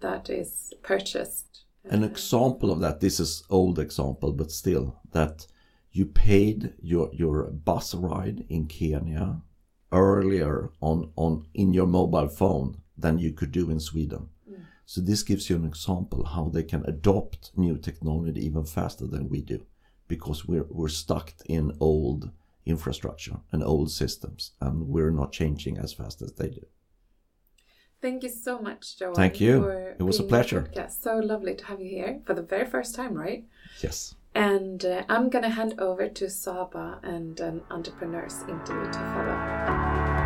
that 0.00 0.30
is 0.30 0.74
purchased. 0.82 1.64
An 1.84 2.04
example 2.04 2.70
of 2.70 2.80
that. 2.80 3.00
This 3.00 3.18
is 3.18 3.44
old 3.48 3.78
example, 3.78 4.32
but 4.32 4.52
still 4.52 5.00
that 5.12 5.46
you 5.92 6.06
paid 6.06 6.74
your 6.82 7.10
your 7.12 7.44
bus 7.50 7.94
ride 7.94 8.44
in 8.48 8.66
Kenya 8.66 9.40
earlier 9.90 10.70
on 10.80 11.10
on 11.16 11.46
in 11.54 11.72
your 11.72 11.86
mobile 11.86 12.28
phone 12.28 12.82
than 12.96 13.18
you 13.18 13.32
could 13.32 13.52
do 13.52 13.70
in 13.70 13.80
Sweden. 13.80 14.28
Mm. 14.50 14.64
So 14.86 15.00
this 15.00 15.22
gives 15.22 15.48
you 15.48 15.56
an 15.56 15.64
example 15.64 16.24
how 16.24 16.48
they 16.48 16.62
can 16.62 16.84
adopt 16.86 17.52
new 17.56 17.78
technology 17.78 18.44
even 18.44 18.64
faster 18.64 19.06
than 19.06 19.28
we 19.28 19.40
do 19.40 19.64
because 20.08 20.46
we're 20.46 20.66
we're 20.68 20.88
stuck 20.88 21.32
in 21.46 21.72
old 21.80 22.30
infrastructure 22.68 23.38
and 23.52 23.62
old 23.62 23.90
systems, 23.90 24.52
and 24.60 24.88
we're 24.88 25.10
not 25.10 25.32
changing 25.32 25.78
as 25.78 25.92
fast 25.92 26.22
as 26.22 26.32
they 26.32 26.48
do. 26.48 26.66
Thank 28.00 28.22
you 28.22 28.28
so 28.28 28.60
much, 28.60 28.94
Johan. 29.00 29.14
Thank 29.14 29.40
you. 29.40 29.64
It 29.98 30.02
was 30.02 30.20
a 30.20 30.22
pleasure. 30.22 30.70
Yeah, 30.72 30.86
so 30.86 31.16
lovely 31.16 31.54
to 31.56 31.64
have 31.66 31.80
you 31.80 31.88
here 31.88 32.20
for 32.26 32.34
the 32.34 32.42
very 32.42 32.66
first 32.66 32.94
time, 32.94 33.14
right? 33.14 33.44
Yes. 33.82 34.14
And 34.34 34.84
uh, 34.84 35.02
I'm 35.08 35.30
going 35.30 35.42
to 35.42 35.50
hand 35.50 35.74
over 35.80 36.08
to 36.08 36.30
Saba 36.30 37.00
and 37.02 37.40
an 37.40 37.62
entrepreneur's 37.70 38.42
interview 38.42 38.92
to 38.92 38.98
follow. 38.98 40.17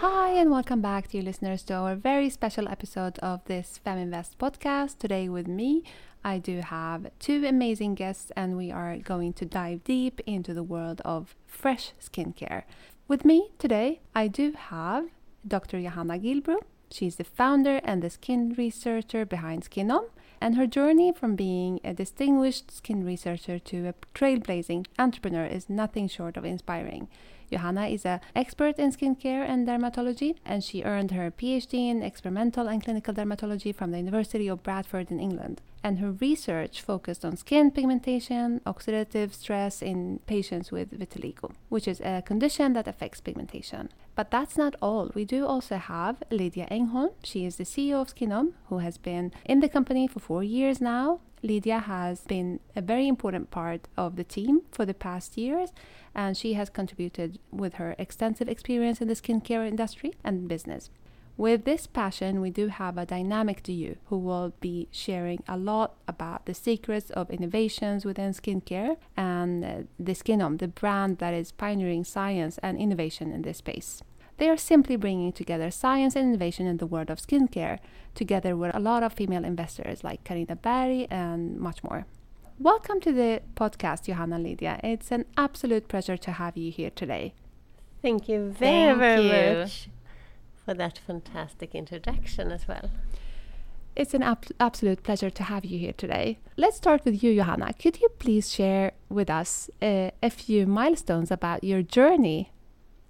And 0.00 0.52
welcome 0.52 0.80
back, 0.80 1.08
dear 1.08 1.22
listeners, 1.22 1.64
to 1.64 1.74
our 1.74 1.96
very 1.96 2.30
special 2.30 2.68
episode 2.68 3.18
of 3.18 3.44
this 3.46 3.80
Feminvest 3.84 4.36
podcast. 4.38 4.98
Today, 4.98 5.28
with 5.28 5.48
me, 5.48 5.82
I 6.22 6.38
do 6.38 6.60
have 6.60 7.10
two 7.18 7.44
amazing 7.44 7.96
guests, 7.96 8.30
and 8.36 8.56
we 8.56 8.70
are 8.70 8.98
going 8.98 9.32
to 9.32 9.44
dive 9.44 9.82
deep 9.82 10.20
into 10.26 10.54
the 10.54 10.62
world 10.62 11.02
of 11.04 11.34
fresh 11.44 11.90
skincare. 12.00 12.62
With 13.08 13.24
me 13.24 13.50
today, 13.58 14.00
I 14.14 14.28
do 14.28 14.52
have 14.52 15.08
Dr. 15.46 15.82
Johanna 15.82 16.20
Gillbro. 16.20 16.58
She's 16.92 17.16
the 17.16 17.24
founder 17.24 17.80
and 17.82 18.00
the 18.00 18.10
skin 18.10 18.54
researcher 18.56 19.26
behind 19.26 19.68
Skinome, 19.68 20.10
And 20.40 20.54
her 20.54 20.68
journey 20.68 21.12
from 21.12 21.34
being 21.34 21.80
a 21.82 21.92
distinguished 21.92 22.70
skin 22.70 23.04
researcher 23.04 23.58
to 23.58 23.88
a 23.88 23.94
trailblazing 24.14 24.86
entrepreneur 25.00 25.46
is 25.46 25.68
nothing 25.68 26.06
short 26.06 26.36
of 26.36 26.44
inspiring. 26.44 27.08
Johanna 27.50 27.86
is 27.86 28.04
an 28.04 28.20
expert 28.36 28.78
in 28.78 28.92
skincare 28.92 29.48
and 29.48 29.66
dermatology, 29.66 30.36
and 30.44 30.62
she 30.62 30.82
earned 30.82 31.12
her 31.12 31.30
PhD 31.30 31.90
in 31.90 32.02
experimental 32.02 32.68
and 32.68 32.82
clinical 32.82 33.14
dermatology 33.14 33.74
from 33.74 33.90
the 33.90 33.98
University 33.98 34.48
of 34.48 34.62
Bradford 34.62 35.10
in 35.10 35.18
England. 35.18 35.60
And 35.82 36.00
her 36.00 36.10
research 36.10 36.82
focused 36.82 37.24
on 37.24 37.36
skin 37.36 37.70
pigmentation, 37.70 38.60
oxidative 38.66 39.32
stress 39.32 39.80
in 39.80 40.20
patients 40.26 40.72
with 40.72 40.98
vitiligo, 40.98 41.52
which 41.68 41.86
is 41.86 42.00
a 42.00 42.22
condition 42.22 42.72
that 42.72 42.88
affects 42.88 43.20
pigmentation. 43.20 43.88
But 44.16 44.32
that's 44.32 44.56
not 44.56 44.74
all. 44.82 45.12
We 45.14 45.24
do 45.24 45.46
also 45.46 45.76
have 45.76 46.22
Lydia 46.30 46.66
Engholm. 46.70 47.12
She 47.22 47.44
is 47.44 47.56
the 47.56 47.64
CEO 47.64 48.00
of 48.00 48.14
Skinome, 48.14 48.54
who 48.68 48.78
has 48.78 48.98
been 48.98 49.32
in 49.44 49.60
the 49.60 49.68
company 49.68 50.08
for 50.08 50.18
four 50.18 50.42
years 50.42 50.80
now. 50.80 51.20
Lydia 51.42 51.78
has 51.78 52.22
been 52.22 52.58
a 52.74 52.82
very 52.82 53.06
important 53.06 53.52
part 53.52 53.86
of 53.96 54.16
the 54.16 54.24
team 54.24 54.62
for 54.72 54.84
the 54.84 54.94
past 54.94 55.38
years, 55.38 55.70
and 56.14 56.36
she 56.36 56.54
has 56.54 56.68
contributed 56.68 57.38
with 57.52 57.74
her 57.74 57.94
extensive 57.96 58.48
experience 58.48 59.00
in 59.00 59.06
the 59.06 59.14
skincare 59.14 59.66
industry 59.66 60.12
and 60.24 60.48
business. 60.48 60.90
With 61.38 61.64
this 61.64 61.86
passion, 61.86 62.40
we 62.40 62.50
do 62.50 62.66
have 62.66 62.98
a 62.98 63.06
dynamic 63.06 63.62
duo 63.62 63.94
who 64.06 64.18
will 64.18 64.54
be 64.58 64.88
sharing 64.90 65.44
a 65.46 65.56
lot 65.56 65.94
about 66.08 66.46
the 66.46 66.52
secrets 66.52 67.10
of 67.10 67.30
innovations 67.30 68.04
within 68.04 68.32
skincare 68.32 68.96
and 69.16 69.64
uh, 69.64 69.74
the 70.00 70.14
Skinome, 70.14 70.58
the 70.58 70.66
brand 70.66 71.18
that 71.18 71.34
is 71.34 71.52
pioneering 71.52 72.02
science 72.02 72.58
and 72.58 72.76
innovation 72.76 73.30
in 73.30 73.42
this 73.42 73.58
space. 73.58 74.02
They 74.38 74.48
are 74.48 74.56
simply 74.56 74.96
bringing 74.96 75.30
together 75.30 75.70
science 75.70 76.16
and 76.16 76.28
innovation 76.28 76.66
in 76.66 76.78
the 76.78 76.86
world 76.86 77.08
of 77.08 77.18
skincare, 77.18 77.78
together 78.16 78.56
with 78.56 78.74
a 78.74 78.80
lot 78.80 79.04
of 79.04 79.12
female 79.12 79.44
investors 79.44 80.02
like 80.02 80.24
Karina 80.24 80.56
Berg 80.56 81.06
and 81.08 81.56
much 81.56 81.84
more. 81.84 82.04
Welcome 82.58 82.98
to 83.02 83.12
the 83.12 83.42
podcast, 83.54 84.06
Johanna 84.06 84.40
Lydia. 84.40 84.80
It's 84.82 85.12
an 85.12 85.24
absolute 85.36 85.86
pleasure 85.86 86.16
to 86.16 86.32
have 86.32 86.56
you 86.56 86.72
here 86.72 86.90
today. 86.90 87.34
Thank 88.02 88.28
you 88.28 88.50
very, 88.50 88.98
Thank 88.98 88.98
very 88.98 89.22
you. 89.22 89.58
much 89.60 89.88
for 90.68 90.74
that 90.74 90.98
fantastic 90.98 91.74
introduction 91.74 92.52
as 92.52 92.68
well. 92.68 92.90
It's 93.96 94.12
an 94.12 94.22
ab- 94.22 94.52
absolute 94.60 95.02
pleasure 95.02 95.30
to 95.30 95.42
have 95.44 95.64
you 95.64 95.78
here 95.78 95.94
today. 95.94 96.36
Let's 96.58 96.76
start 96.76 97.06
with 97.06 97.22
you, 97.22 97.34
Johanna. 97.34 97.72
Could 97.72 98.02
you 98.02 98.10
please 98.18 98.52
share 98.52 98.92
with 99.08 99.30
us 99.30 99.70
uh, 99.80 100.10
a 100.22 100.28
few 100.28 100.66
milestones 100.66 101.30
about 101.30 101.64
your 101.64 101.80
journey 101.80 102.52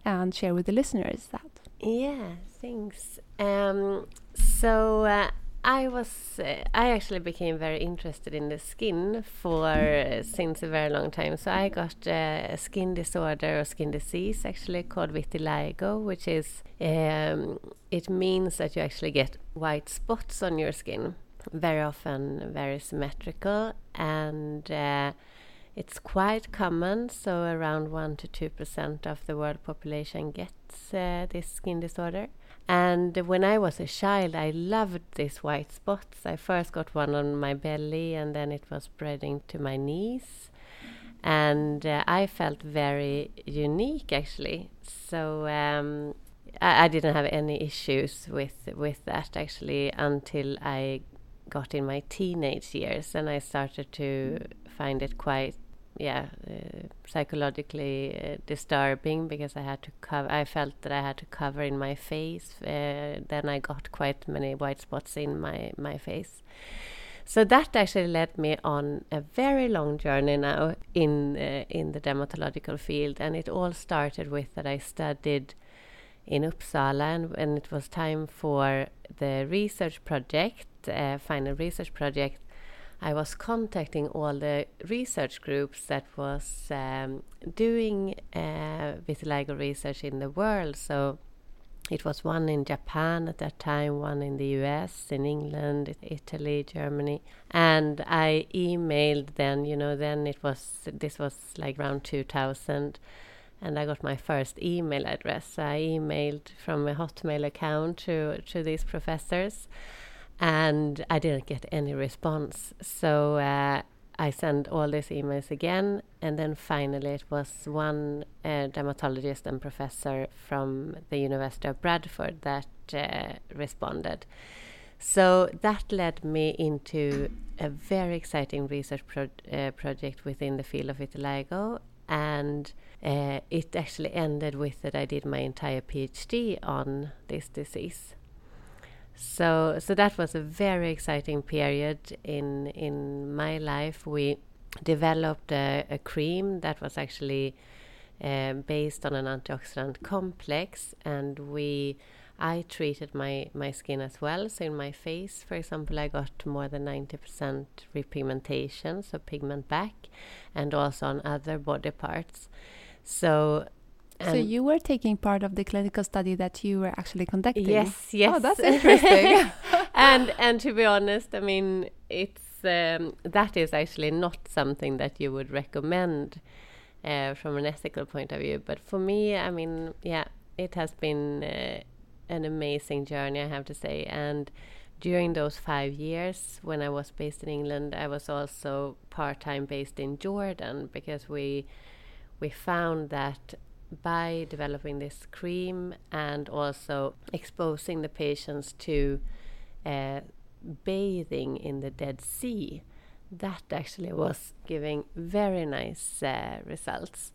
and 0.05 0.33
share 0.33 0.55
with 0.55 0.67
the 0.67 0.73
listeners 0.73 1.27
that? 1.33 1.51
Yeah, 1.81 2.37
thanks. 2.61 3.19
Um, 3.41 4.07
so 4.35 5.05
uh, 5.05 5.31
I 5.65 5.89
was, 5.89 6.39
uh, 6.39 6.63
I 6.73 6.91
actually 6.91 7.19
became 7.19 7.59
very 7.59 7.79
interested 7.79 8.33
in 8.33 8.49
the 8.49 8.59
skin 8.59 9.23
for 9.23 10.23
since 10.23 10.63
a 10.63 10.69
very 10.69 10.89
long 10.89 11.11
time. 11.11 11.37
So 11.37 11.51
I 11.51 11.69
got 11.69 11.97
uh, 12.07 12.47
a 12.51 12.57
skin 12.57 12.95
disorder 12.95 13.61
or 13.61 13.65
skin 13.65 13.91
disease 13.91 14.45
actually 14.45 14.85
called 14.85 15.13
vitiligo, 15.13 16.03
which 16.03 16.29
is 16.29 16.63
um, 16.81 17.59
it 17.91 18.09
means 18.09 18.57
that 18.59 18.77
you 18.77 18.83
actually 18.83 19.11
get 19.11 19.37
white 19.55 19.89
spots 19.89 20.43
on 20.43 20.59
your 20.59 20.73
skin, 20.73 21.17
very 21.53 21.83
often 21.83 22.51
very 22.53 22.79
symmetrical 22.79 23.73
and. 23.95 24.71
Uh, 24.71 25.13
it's 25.77 26.01
quite 26.01 26.51
common, 26.51 27.09
so 27.09 27.43
around 27.45 27.93
1 27.93 28.17
to 28.17 28.27
2% 28.51 29.07
of 29.07 29.25
the 29.27 29.37
world 29.37 29.63
population 29.63 30.33
gets 30.33 30.93
uh, 30.93 31.27
this 31.31 31.47
skin 31.47 31.79
disorder. 31.79 32.27
And 32.69 33.17
when 33.17 33.45
I 33.45 33.57
was 33.57 33.81
a 33.81 33.87
child, 33.87 34.35
I 34.35 34.51
loved 34.51 35.01
these 35.15 35.39
white 35.39 35.73
spots. 35.73 36.27
I 36.27 36.37
first 36.37 36.73
got 36.73 36.95
one 36.95 37.15
on 37.15 37.35
my 37.35 37.55
belly, 37.55 38.15
and 38.15 38.35
then 38.35 38.53
it 38.53 38.65
was 38.71 38.85
spreading 38.85 39.41
to 39.49 39.59
my 39.59 39.77
knees. 39.77 40.51
And 41.25 41.85
uh, 41.87 42.05
I 42.07 42.27
felt 42.27 42.63
very 42.63 43.31
unique, 43.47 44.13
actually. 44.13 44.71
So 44.83 45.47
um, 45.49 46.15
I, 46.61 46.85
I 46.85 46.89
didn't 46.89 47.15
have 47.15 47.29
any 47.33 47.63
issues 47.63 48.29
with 48.31 48.69
with 48.77 49.05
that 49.07 49.37
actually 49.37 49.91
until 49.97 50.59
I 50.61 51.01
got 51.49 51.75
in 51.75 51.87
my 51.87 52.03
teenage 52.11 52.75
years, 52.75 53.15
and 53.15 53.31
I 53.31 53.39
started 53.39 53.91
to 53.93 54.41
find 54.77 55.03
it 55.03 55.17
quite 55.17 55.57
yeah, 55.99 56.27
uh, 56.49 56.87
psychologically 57.07 58.17
uh, 58.17 58.37
disturbing 58.47 59.29
because 59.29 59.57
I 59.57 59.63
had 59.63 59.83
to 59.83 59.91
cover. 60.01 60.31
I 60.31 60.45
felt 60.45 60.81
that 60.83 60.93
I 60.93 61.03
had 61.03 61.17
to 61.19 61.27
cover 61.27 61.63
in 61.63 61.79
my 61.79 61.95
face. 61.95 62.55
Uh, 62.63 63.21
then 63.29 63.49
I 63.49 63.59
got 63.59 63.91
quite 63.91 64.29
many 64.29 64.55
white 64.55 64.81
spots 64.81 65.17
in 65.17 65.41
my 65.41 65.73
my 65.77 65.99
face. 65.99 66.43
So 67.25 67.45
that 67.45 67.77
actually 67.77 68.07
led 68.07 68.39
me 68.39 68.57
on 68.65 69.05
a 69.13 69.21
very 69.21 69.69
long 69.69 69.99
journey 69.99 70.37
now 70.37 70.77
in 70.95 71.37
uh, 71.37 71.65
in 71.69 71.93
the 71.93 72.01
dermatological 72.01 72.79
field, 72.79 73.17
and 73.21 73.37
it 73.37 73.49
all 73.49 73.73
started 73.73 74.31
with 74.31 74.55
that 74.55 74.67
I 74.67 74.79
studied 74.79 75.55
in 76.27 76.43
Uppsala, 76.43 77.15
and 77.15 77.37
when 77.37 77.57
it 77.57 77.73
was 77.73 77.89
time 77.89 78.27
for 78.27 78.87
the 79.19 79.47
research 79.51 80.05
project, 80.05 80.89
uh, 80.89 81.19
final 81.19 81.55
research 81.55 81.93
project, 81.93 82.39
I 83.01 83.15
was 83.15 83.35
contacting 83.35 84.09
all 84.09 84.39
the 84.39 84.67
research 84.89 85.41
groups 85.41 85.87
that 85.87 86.05
was 86.17 86.67
um, 86.71 87.23
doing 87.55 88.17
uh, 88.35 88.95
vitiligo 89.07 89.59
research 89.59 90.03
in 90.03 90.19
the 90.19 90.31
world. 90.31 90.77
So 90.77 91.19
it 91.91 92.05
was 92.05 92.25
one 92.25 92.49
in 92.49 92.65
Japan 92.65 93.29
at 93.29 93.39
that 93.39 93.59
time, 93.61 94.01
one 94.01 94.21
in 94.21 94.37
the 94.37 94.47
US, 94.63 95.07
in 95.11 95.25
England, 95.25 95.95
Italy, 96.03 96.65
Germany. 96.65 97.23
And 97.53 98.03
I 98.07 98.47
emailed 98.53 99.37
then, 99.37 99.65
you 99.65 99.77
know, 99.77 99.97
then 99.97 100.27
it 100.27 100.43
was, 100.43 100.89
this 100.93 101.19
was 101.19 101.37
like 101.57 101.79
around 101.79 102.03
2000 102.03 102.99
and 103.61 103.79
I 103.79 103.87
got 103.87 104.03
my 104.03 104.17
first 104.17 104.61
email 104.61 105.07
address. 105.07 105.59
I 105.59 105.81
emailed 105.81 106.49
from 106.65 106.87
a 106.87 106.95
Hotmail 106.95 107.45
account 107.45 107.97
to, 107.99 108.41
to 108.43 108.63
these 108.63 108.85
professors 108.85 109.69
and 110.41 111.05
I 111.11 111.19
didn't 111.19 111.47
get 111.47 111.67
any 111.73 111.95
response. 111.95 112.75
So 112.81 113.37
uh, 113.37 113.83
I 114.19 114.31
sent 114.31 114.69
all 114.69 114.91
these 114.91 115.09
emails 115.09 115.51
again, 115.51 116.03
and 116.21 116.39
then 116.39 116.55
finally 116.55 117.11
it 117.11 117.25
was 117.31 117.51
one 117.67 118.25
uh, 118.45 118.67
dermatologist 118.69 119.47
and 119.47 119.61
professor 119.61 120.27
from 120.49 120.97
the 121.11 121.19
University 121.19 121.69
of 121.69 121.81
Bradford 121.81 122.43
that 122.43 122.67
uh, 122.93 123.35
responded. 123.55 124.27
So 124.99 125.49
that 125.61 125.93
led 125.93 126.25
me 126.25 126.51
into 126.59 127.31
a 127.61 127.69
very 127.69 128.17
exciting 128.17 128.67
research 128.67 129.07
pro 129.07 129.29
uh, 129.53 129.71
project 129.73 130.25
within 130.25 130.57
the 130.57 130.65
field 130.65 130.91
of 130.91 130.99
vitiligo, 130.99 131.79
and 132.09 132.73
uh, 133.05 133.41
it 133.51 133.77
actually 133.77 134.13
ended 134.13 134.57
with 134.57 134.83
that 134.83 134.97
I 134.97 135.05
did 135.05 135.25
my 135.25 135.39
entire 135.39 135.81
PhD 135.81 136.59
on 136.63 137.13
this 137.29 137.49
disease. 137.49 138.15
So 139.19 139.79
so 139.81 139.95
that 139.97 140.17
was 140.17 140.35
a 140.35 140.41
very 140.41 140.91
exciting 140.93 141.43
period 141.43 142.17
in 142.23 142.69
in 142.69 143.35
my 143.35 143.59
life. 143.59 144.07
We 144.07 144.37
developed 144.85 145.51
a, 145.51 145.85
a 145.91 145.99
cream 145.99 146.61
that 146.61 146.81
was 146.81 146.97
actually 146.97 147.57
uh, 148.23 148.53
based 148.53 149.05
on 149.05 149.15
an 149.15 149.27
antioxidant 149.27 150.03
complex, 150.03 150.95
and 151.05 151.39
we 151.39 151.97
I 152.39 152.65
treated 152.69 153.13
my 153.13 153.51
my 153.55 153.73
skin 153.73 154.01
as 154.01 154.21
well. 154.21 154.49
So 154.49 154.65
in 154.67 154.77
my 154.77 154.93
face, 154.93 155.45
for 155.49 155.57
example, 155.57 155.99
I 155.99 156.07
got 156.07 156.47
more 156.47 156.69
than 156.69 156.85
ninety 156.85 157.17
percent 157.17 157.87
repigmentation, 157.97 159.03
so 159.03 159.19
pigment 159.19 159.67
back, 159.67 159.95
and 160.55 160.73
also 160.75 161.07
on 161.07 161.23
other 161.25 161.59
body 161.59 161.91
parts. 161.91 162.49
So 163.03 163.67
so 164.25 164.35
you 164.35 164.63
were 164.63 164.79
taking 164.79 165.17
part 165.17 165.43
of 165.43 165.55
the 165.55 165.65
clinical 165.65 166.03
study 166.03 166.35
that 166.35 166.65
you 166.65 166.81
were 166.81 166.95
actually 166.99 167.27
conducting. 167.27 167.69
Yes, 167.69 168.09
yes. 168.13 168.35
Oh, 168.35 168.39
that's 168.41 168.61
interesting. 168.61 169.51
and 169.95 170.35
and 170.39 170.61
to 170.61 170.73
be 170.73 170.85
honest, 170.85 171.35
I 171.35 171.41
mean, 171.41 171.91
it's 172.11 172.65
um, 172.65 173.15
that 173.23 173.57
is 173.57 173.73
actually 173.73 174.11
not 174.11 174.39
something 174.49 174.97
that 174.97 175.21
you 175.21 175.33
would 175.33 175.51
recommend 175.51 176.41
uh, 177.05 177.35
from 177.35 177.57
an 177.57 177.67
ethical 177.67 178.05
point 178.05 178.33
of 178.33 178.41
view. 178.41 178.61
But 178.65 178.81
for 178.81 178.99
me, 178.99 179.37
I 179.37 179.51
mean, 179.51 179.95
yeah, 180.03 180.25
it 180.57 180.75
has 180.75 180.93
been 180.93 181.45
uh, 181.45 181.81
an 182.29 182.45
amazing 182.45 183.05
journey, 183.05 183.41
I 183.41 183.47
have 183.47 183.65
to 183.67 183.75
say. 183.75 184.05
And 184.05 184.51
during 185.01 185.35
those 185.35 185.57
five 185.57 185.93
years, 185.93 186.59
when 186.63 186.83
I 186.83 186.89
was 186.89 187.13
based 187.13 187.43
in 187.43 187.49
England, 187.49 187.95
I 187.95 188.09
was 188.09 188.29
also 188.29 188.97
part 189.11 189.41
time 189.41 189.65
based 189.65 190.01
in 190.01 190.19
Jordan 190.19 190.91
because 190.93 191.29
we 191.29 191.67
we 192.41 192.49
found 192.51 193.11
that 193.11 193.55
by 194.03 194.47
developing 194.49 194.99
this 194.99 195.27
cream 195.31 195.95
and 196.13 196.49
also 196.49 197.15
exposing 197.33 198.03
the 198.03 198.09
patients 198.09 198.73
to 198.75 199.21
uh, 199.87 200.21
bathing 200.85 201.57
in 201.57 201.81
the 201.81 201.91
Dead 201.91 202.21
Sea, 202.21 202.83
that 203.31 203.63
actually 203.71 204.13
was 204.13 204.55
giving 204.67 205.05
very 205.15 205.67
nice 205.67 206.23
uh, 206.23 206.59
results. 206.65 207.33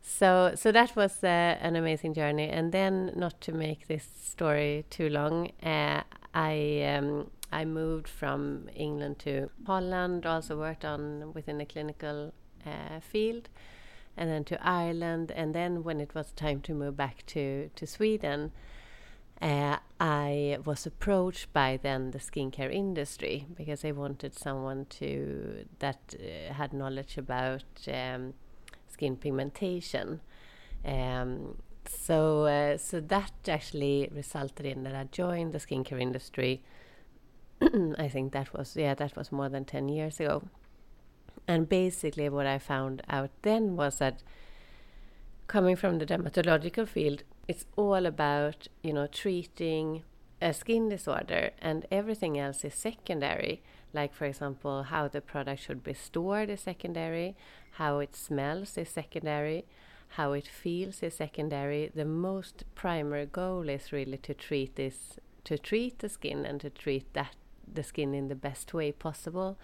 So, 0.00 0.52
so 0.54 0.70
that 0.70 0.94
was 0.96 1.24
uh, 1.24 1.56
an 1.60 1.76
amazing 1.76 2.14
journey. 2.14 2.48
And 2.48 2.72
then, 2.72 3.12
not 3.16 3.40
to 3.42 3.52
make 3.52 3.88
this 3.88 4.06
story 4.22 4.84
too 4.90 5.08
long, 5.08 5.50
uh, 5.62 6.02
I 6.34 6.82
um, 6.96 7.30
I 7.54 7.64
moved 7.64 8.08
from 8.08 8.68
England 8.74 9.20
to 9.20 9.48
Holland, 9.66 10.26
also 10.26 10.58
worked 10.58 10.84
on 10.84 11.32
within 11.34 11.58
the 11.58 11.64
clinical 11.64 12.34
uh, 12.66 12.98
field, 13.00 13.48
and 14.16 14.30
then 14.30 14.44
to 14.44 14.66
Ireland. 14.66 15.32
And 15.32 15.54
then 15.54 15.82
when 15.84 16.00
it 16.00 16.14
was 16.14 16.32
time 16.32 16.60
to 16.62 16.74
move 16.74 16.96
back 16.96 17.24
to, 17.26 17.70
to 17.74 17.86
Sweden, 17.86 18.52
uh, 19.42 19.78
I 20.00 20.58
was 20.64 20.86
approached 20.86 21.52
by 21.52 21.78
then 21.82 22.12
the 22.12 22.18
skincare 22.18 22.72
industry 22.72 23.46
because 23.56 23.82
they 23.82 23.92
wanted 23.92 24.34
someone 24.34 24.86
to 24.90 25.66
that 25.80 26.14
uh, 26.14 26.52
had 26.54 26.72
knowledge 26.72 27.18
about 27.18 27.64
um, 27.92 28.34
skin 28.88 29.16
pigmentation. 29.16 30.20
Um, 30.84 31.56
so 31.86 32.44
uh, 32.44 32.78
so 32.78 33.00
that 33.00 33.32
actually 33.48 34.08
resulted 34.12 34.66
in 34.66 34.84
that 34.84 34.94
I 34.94 35.04
joined 35.04 35.52
the 35.52 35.58
skincare 35.58 36.00
industry. 36.00 36.62
I 37.60 38.08
think 38.08 38.32
that 38.32 38.52
was 38.54 38.76
yeah 38.76 38.94
that 38.94 39.16
was 39.16 39.32
more 39.32 39.48
than 39.48 39.64
ten 39.64 39.88
years 39.88 40.20
ago, 40.20 40.42
and 41.46 41.68
basically 41.68 42.28
what 42.28 42.46
I 42.46 42.58
found 42.58 43.02
out 43.08 43.30
then 43.42 43.76
was 43.76 43.98
that 43.98 44.22
coming 45.46 45.76
from 45.76 45.98
the 45.98 46.06
dermatological 46.06 46.88
field, 46.88 47.22
it's 47.46 47.66
all 47.76 48.06
about 48.06 48.68
you 48.82 48.92
know 48.92 49.06
treating 49.06 50.02
a 50.40 50.52
skin 50.52 50.88
disorder 50.88 51.50
and 51.60 51.86
everything 51.90 52.38
else 52.38 52.64
is 52.64 52.74
secondary 52.74 53.62
like 53.92 54.12
for 54.12 54.24
example 54.24 54.82
how 54.82 55.06
the 55.06 55.20
product 55.20 55.62
should 55.62 55.82
be 55.82 55.94
stored 55.94 56.50
is 56.50 56.60
secondary 56.60 57.36
how 57.72 58.00
it 58.00 58.16
smells 58.16 58.76
is 58.76 58.88
secondary 58.88 59.64
how 60.14 60.32
it 60.32 60.46
feels 60.46 61.02
is 61.02 61.14
secondary. 61.14 61.90
The 61.94 62.04
most 62.04 62.64
primary 62.74 63.26
goal 63.26 63.68
is 63.68 63.92
really 63.92 64.18
to 64.18 64.34
treat 64.34 64.76
this, 64.76 65.18
to 65.44 65.58
treat 65.58 65.98
the 65.98 66.08
skin 66.08 66.44
and 66.44 66.60
to 66.60 66.70
treat 66.70 67.12
that 67.14 67.34
the 67.72 67.82
skin 67.82 68.14
in 68.14 68.28
the 68.28 68.36
best 68.36 68.72
way 68.72 68.92
possible. 68.92 69.58